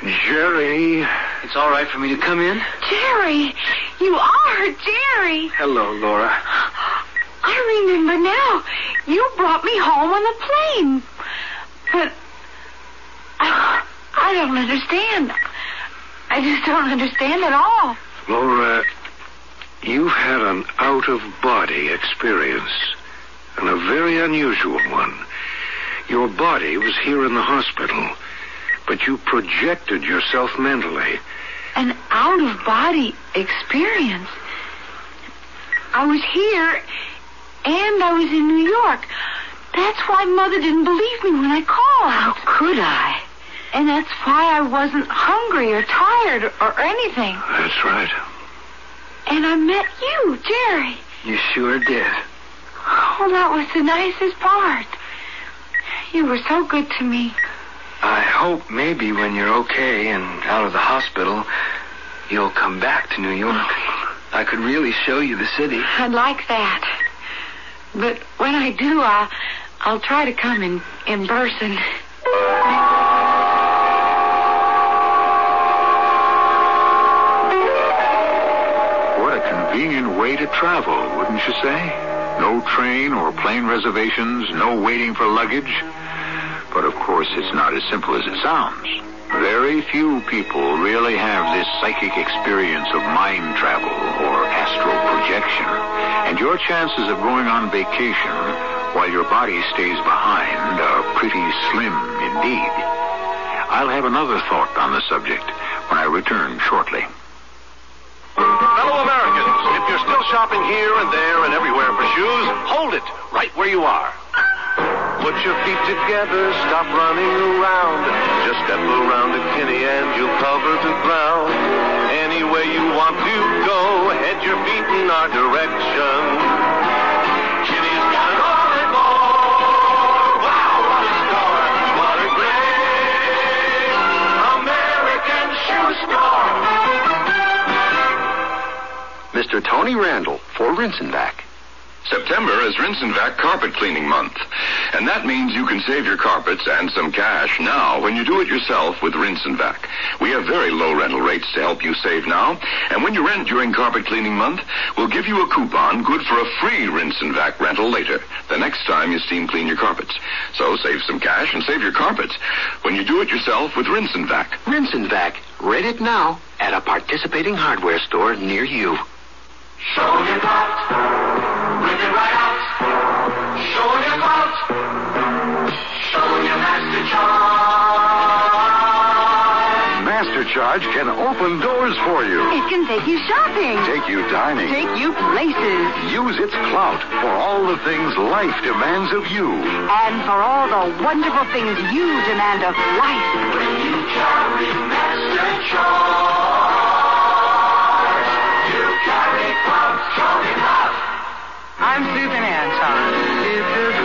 Jerry. 0.02 1.06
It's 1.44 1.54
all 1.54 1.70
right 1.70 1.86
for 1.88 1.98
me 1.98 2.08
to 2.14 2.20
come 2.20 2.40
in? 2.40 2.60
Jerry, 2.90 3.54
you 4.00 4.14
are 4.14 4.66
Jerry. 4.66 5.48
Hello, 5.48 5.92
Laura. 5.92 6.30
I 7.44 7.84
remember 7.86 8.18
now. 8.18 8.64
You 9.06 9.30
brought 9.36 9.64
me 9.64 9.78
home 9.78 10.12
on 10.12 10.22
the 10.22 10.34
plane. 10.46 11.02
But 11.92 12.12
I, 13.40 13.82
I 14.16 14.32
don't 14.34 14.56
understand. 14.56 15.32
I 16.30 16.40
just 16.40 16.64
don't 16.64 16.90
understand 16.90 17.44
at 17.44 17.52
all. 17.52 17.96
Laura, 18.28 18.84
you've 19.82 20.12
had 20.12 20.40
an 20.40 20.64
out 20.78 21.08
of 21.08 21.20
body 21.42 21.88
experience, 21.88 22.70
and 23.58 23.68
a 23.68 23.76
very 23.76 24.18
unusual 24.20 24.80
one. 24.90 25.14
Your 26.08 26.28
body 26.28 26.76
was 26.76 26.96
here 27.04 27.24
in 27.24 27.34
the 27.34 27.42
hospital, 27.42 28.16
but 28.86 29.06
you 29.06 29.18
projected 29.18 30.02
yourself 30.02 30.58
mentally. 30.58 31.18
An 31.76 31.96
out 32.10 32.40
of 32.40 32.64
body 32.64 33.14
experience. 33.34 34.28
I 35.94 36.06
was 36.06 36.22
here 36.32 36.82
and 37.64 38.02
I 38.02 38.12
was 38.12 38.30
in 38.30 38.48
New 38.48 38.68
York. 38.68 39.06
That's 39.74 40.00
why 40.00 40.24
Mother 40.24 40.60
didn't 40.60 40.84
believe 40.84 41.24
me 41.24 41.30
when 41.32 41.50
I 41.50 41.62
called. 41.62 42.12
How 42.12 42.34
could 42.44 42.78
I? 42.78 43.20
And 43.72 43.88
that's 43.88 44.10
why 44.24 44.58
I 44.58 44.60
wasn't 44.60 45.06
hungry 45.08 45.72
or 45.72 45.82
tired 45.82 46.52
or 46.60 46.78
anything. 46.78 47.34
That's 47.48 47.84
right. 47.84 48.10
And 49.28 49.46
I 49.46 49.56
met 49.56 49.86
you, 50.00 50.38
Jerry. 50.46 50.96
You 51.24 51.36
sure 51.54 51.78
did. 51.78 52.12
Oh, 52.84 53.28
that 53.30 53.50
was 53.50 53.66
the 53.72 53.82
nicest 53.82 54.38
part. 54.40 54.86
You 56.12 56.26
were 56.26 56.40
so 56.48 56.66
good 56.66 56.90
to 56.98 57.04
me. 57.04 57.32
I 58.02 58.20
hope 58.20 58.68
maybe 58.68 59.12
when 59.12 59.36
you're 59.36 59.54
okay 59.60 60.08
and 60.08 60.24
out 60.44 60.66
of 60.66 60.72
the 60.72 60.78
hospital, 60.78 61.44
you'll 62.30 62.50
come 62.50 62.80
back 62.80 63.10
to 63.10 63.20
New 63.20 63.30
York. 63.30 63.54
I 64.32 64.44
could 64.44 64.58
really 64.58 64.90
show 64.90 65.20
you 65.20 65.36
the 65.36 65.46
city. 65.56 65.80
I'd 65.98 66.10
like 66.10 66.48
that. 66.48 67.00
But 67.94 68.18
when 68.38 68.54
I 68.54 68.72
do, 68.72 69.00
I'll, 69.00 69.28
I'll 69.82 70.00
try 70.00 70.24
to 70.24 70.32
come 70.32 70.62
in, 70.62 70.82
in 71.06 71.28
person. 71.28 71.76
What 79.22 79.36
a 79.36 79.42
convenient 79.48 80.18
way 80.18 80.34
to 80.36 80.46
travel, 80.48 81.18
wouldn't 81.18 81.46
you 81.46 81.54
say? 81.62 82.08
No 82.40 82.62
train 82.66 83.12
or 83.12 83.30
plane 83.32 83.66
reservations, 83.66 84.50
no 84.50 84.80
waiting 84.80 85.14
for 85.14 85.26
luggage. 85.26 85.72
But 86.72 86.84
of 86.84 86.94
course, 86.94 87.28
it's 87.32 87.52
not 87.54 87.74
as 87.76 87.84
simple 87.90 88.16
as 88.16 88.24
it 88.26 88.40
sounds. 88.42 88.88
Very 89.28 89.80
few 89.92 90.20
people 90.28 90.76
really 90.76 91.16
have 91.16 91.56
this 91.56 91.68
psychic 91.80 92.16
experience 92.16 92.88
of 92.92 93.00
mind 93.16 93.56
travel 93.56 93.88
or 93.88 94.44
astral 94.44 94.96
projection. 95.08 95.68
And 96.28 96.40
your 96.40 96.56
chances 96.56 97.08
of 97.08 97.16
going 97.20 97.48
on 97.48 97.70
vacation 97.70 98.36
while 98.92 99.08
your 99.08 99.24
body 99.24 99.60
stays 99.72 99.96
behind 100.04 100.80
are 100.80 101.02
pretty 101.16 101.44
slim 101.72 101.92
indeed. 102.28 102.72
I'll 103.72 103.88
have 103.88 104.04
another 104.04 104.36
thought 104.52 104.72
on 104.76 104.92
the 104.92 105.00
subject 105.08 105.44
when 105.88 105.96
I 105.96 106.04
return 106.04 106.60
shortly. 106.68 107.04
Fellow 108.36 108.98
Americans, 109.00 109.60
if 109.76 109.82
you're 109.88 110.04
still 110.04 110.24
shopping 110.28 110.60
here 110.68 110.92
and 111.00 111.08
there 111.12 111.44
and 111.44 111.52
everywhere 111.52 111.88
for 111.96 112.04
shoes, 112.16 112.46
hold 112.68 112.92
it 112.92 113.04
right 113.32 113.52
where 113.56 113.68
you 113.68 113.84
are. 113.84 114.12
Your 115.42 115.58
feet 115.64 115.82
together, 115.90 116.52
stop 116.70 116.86
running 116.94 117.26
around. 117.26 118.06
Just 118.46 118.62
step 118.62 118.78
around 118.78 119.34
to 119.34 119.42
Kinney 119.58 119.82
and 119.82 120.14
you'll 120.14 120.38
cover 120.38 120.70
the 120.86 120.94
ground. 121.02 121.50
Any 122.14 122.44
way 122.44 122.62
you 122.70 122.84
want 122.94 123.18
to 123.18 123.66
go, 123.66 124.10
head 124.22 124.38
your 124.44 124.54
feet 124.62 124.86
in 125.02 125.10
our 125.10 125.26
direction. 125.34 126.62
A 139.32 139.38
a. 139.38 139.42
Mr. 139.42 139.64
Tony 139.64 139.96
Randall 139.96 140.38
for 140.56 140.72
Rinse 140.72 141.00
and 141.00 141.10
Vac. 141.10 141.41
September 142.12 142.60
is 142.60 142.78
Rinse 142.78 143.00
and 143.00 143.14
Vac 143.14 143.38
Carpet 143.38 143.72
Cleaning 143.72 144.06
Month. 144.06 144.36
And 144.92 145.08
that 145.08 145.24
means 145.24 145.54
you 145.54 145.64
can 145.64 145.80
save 145.80 146.04
your 146.04 146.18
carpets 146.18 146.62
and 146.68 146.90
some 146.90 147.10
cash 147.10 147.58
now 147.58 148.02
when 148.02 148.14
you 148.16 148.22
do 148.22 148.42
it 148.42 148.48
yourself 148.48 149.00
with 149.00 149.14
Rinse 149.14 149.42
and 149.46 149.56
Vac. 149.56 149.88
We 150.20 150.28
have 150.30 150.44
very 150.44 150.70
low 150.70 150.94
rental 150.94 151.22
rates 151.22 151.50
to 151.54 151.60
help 151.60 151.82
you 151.82 151.94
save 151.94 152.26
now. 152.26 152.60
And 152.90 153.02
when 153.02 153.14
you 153.14 153.26
rent 153.26 153.48
during 153.48 153.72
Carpet 153.72 154.04
Cleaning 154.04 154.34
Month, 154.34 154.60
we'll 154.98 155.08
give 155.08 155.26
you 155.26 155.42
a 155.42 155.48
coupon 155.48 156.02
good 156.02 156.20
for 156.26 156.38
a 156.38 156.50
free 156.60 156.86
Rinse 156.86 157.16
and 157.22 157.34
Vac 157.34 157.58
rental 157.58 157.88
later, 157.88 158.20
the 158.50 158.58
next 158.58 158.84
time 158.84 159.10
you 159.10 159.18
steam 159.18 159.48
clean 159.48 159.66
your 159.66 159.78
carpets. 159.78 160.12
So 160.52 160.76
save 160.76 161.00
some 161.06 161.18
cash 161.18 161.54
and 161.54 161.62
save 161.62 161.80
your 161.80 161.92
carpets 161.92 162.36
when 162.82 162.94
you 162.94 163.04
do 163.04 163.22
it 163.22 163.30
yourself 163.30 163.74
with 163.74 163.86
Rinse 163.86 164.14
and 164.14 164.28
Vac. 164.28 164.58
Rinse 164.66 164.92
and 164.92 165.08
Vac. 165.08 165.40
Rate 165.62 165.86
it 165.86 165.98
now 165.98 166.40
at 166.60 166.74
a 166.74 166.82
participating 166.82 167.54
hardware 167.54 168.00
store 168.00 168.36
near 168.36 168.64
you. 168.64 168.98
Show 169.94 170.24
your 170.24 170.40
clout. 170.40 171.61
Bring 171.92 172.08
it 172.08 172.14
right 172.16 172.36
out. 172.40 172.56
Show 173.68 173.90
your 174.00 174.16
clout. 174.16 174.54
Show 176.08 176.28
your 176.40 176.58
master 176.64 177.04
charge. 177.12 177.52
Charge 180.52 180.82
can 180.92 181.08
open 181.08 181.60
doors 181.60 181.96
for 182.04 182.24
you. 182.24 182.42
It 182.52 182.68
can 182.68 182.84
take 182.86 183.06
you 183.06 183.16
shopping. 183.24 183.78
Take 183.88 184.06
you 184.10 184.20
dining. 184.28 184.68
Take 184.68 184.98
you 185.00 185.14
places. 185.32 186.12
Use 186.12 186.36
its 186.40 186.52
clout 186.52 187.00
for 187.22 187.30
all 187.30 187.64
the 187.64 187.78
things 187.88 188.16
life 188.18 188.52
demands 188.62 189.12
of 189.14 189.24
you. 189.32 189.48
And 189.48 190.20
for 190.28 190.36
all 190.42 190.68
the 190.68 191.04
wonderful 191.04 191.46
things 191.52 191.78
you 191.94 192.04
demand 192.28 192.64
of 192.64 192.74
life. 193.00 193.28
When 193.54 193.72
you 193.86 193.96
carry 194.12 194.68
master 194.92 195.52
charge, 195.72 196.91
perfect 201.82 203.26
sleeper's 203.42 203.98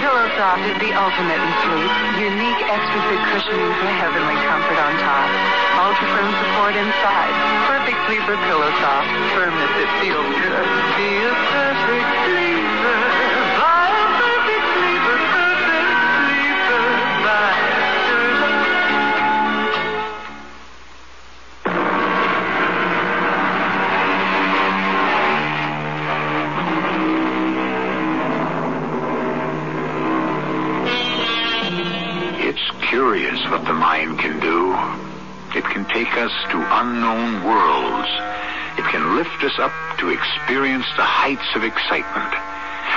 Pillow 0.00 0.24
Soft 0.40 0.64
is 0.64 0.78
the 0.80 0.92
ultimate 0.96 1.36
in 1.36 1.52
sleep. 1.68 1.92
Unique 2.16 2.62
extra 2.64 3.00
thick 3.12 3.20
cushioning 3.28 3.72
for 3.76 3.92
heavenly 3.92 4.40
comfort 4.48 4.80
on 4.80 4.96
top. 5.04 5.28
Ultra 5.84 6.16
firm 6.16 6.32
support 6.32 6.72
inside. 6.72 7.34
Perfect 7.68 8.00
sleeper 8.08 8.40
Pillow 8.48 8.72
Soft. 8.80 9.12
Firmness 9.36 9.72
that 9.76 9.90
feels 10.00 10.32
good. 10.48 10.64
Be 10.96 11.28
a 11.28 11.34
perfect 11.52 12.08
sleeper. 12.24 13.07
Unknown 36.20 37.44
worlds. 37.44 38.08
It 38.76 38.84
can 38.90 39.16
lift 39.16 39.42
us 39.44 39.56
up 39.58 39.72
to 39.98 40.10
experience 40.10 40.86
the 40.96 41.04
heights 41.04 41.46
of 41.54 41.62
excitement. 41.62 42.34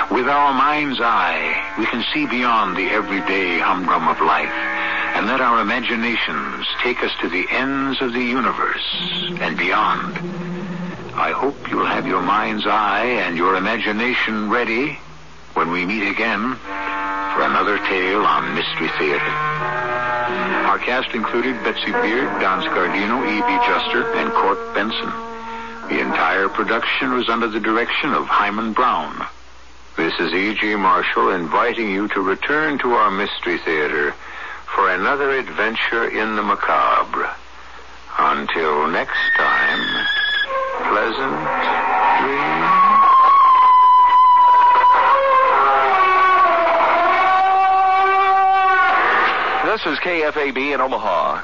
With 0.10 0.28
our 0.28 0.54
mind's 0.54 1.00
eye, 1.00 1.76
we 1.78 1.86
can 1.86 2.04
see 2.14 2.26
beyond 2.26 2.76
the 2.76 2.90
everyday 2.90 3.60
humdrum 3.60 4.08
of 4.08 4.20
life 4.22 4.50
and 5.14 5.28
let 5.28 5.40
our 5.40 5.62
imaginations 5.62 6.66
take 6.82 7.04
us 7.04 7.12
to 7.22 7.30
the 7.30 7.46
ends 7.52 8.02
of 8.02 8.14
the 8.14 8.24
universe 8.24 8.88
and 9.40 9.56
beyond. 9.56 10.18
I 11.14 11.32
hope 11.32 11.70
you'll 11.70 11.86
have 11.86 12.08
your 12.08 12.22
mind's 12.22 12.66
eye 12.66 13.22
and 13.26 13.38
your 13.38 13.56
imagination 13.56 14.50
ready 14.50 14.98
when 15.54 15.70
we 15.70 15.86
meet 15.86 16.10
again 16.10 16.56
for 16.56 17.44
another 17.44 17.78
tale 17.86 18.22
on 18.22 18.56
Mystery 18.56 18.90
Theater. 18.98 19.51
Our 20.72 20.80
cast 20.80 21.14
included 21.14 21.62
Betsy 21.66 21.92
Beard, 21.92 22.40
Don 22.40 22.64
Scardino, 22.64 23.28
Evie 23.28 23.66
Juster, 23.68 24.10
and 24.16 24.32
Court 24.32 24.74
Benson. 24.74 25.12
The 25.90 26.00
entire 26.00 26.48
production 26.48 27.12
was 27.12 27.28
under 27.28 27.50
the 27.50 27.60
direction 27.60 28.14
of 28.14 28.26
Himan 28.26 28.72
Brown. 28.72 29.28
This 29.98 30.14
is 30.18 30.34
E.G. 30.34 30.78
Marshall 30.78 31.32
inviting 31.32 31.92
you 31.92 32.08
to 32.08 32.22
return 32.22 32.80
to 32.80 32.94
our 32.94 33.12
Mystery 33.12 33.58
Theater 33.58 34.16
for 34.74 34.90
another 34.90 35.32
adventure 35.32 36.08
in 36.08 36.38
the 36.38 36.42
macabre. 36.42 37.36
Until 38.18 38.88
next 38.88 39.20
time, 39.36 40.06
pleasant 40.88 41.36
dreams. 42.24 42.81
This 49.72 49.86
is 49.86 50.00
KFAB 50.00 50.74
in 50.74 50.82
Omaha. 50.82 51.40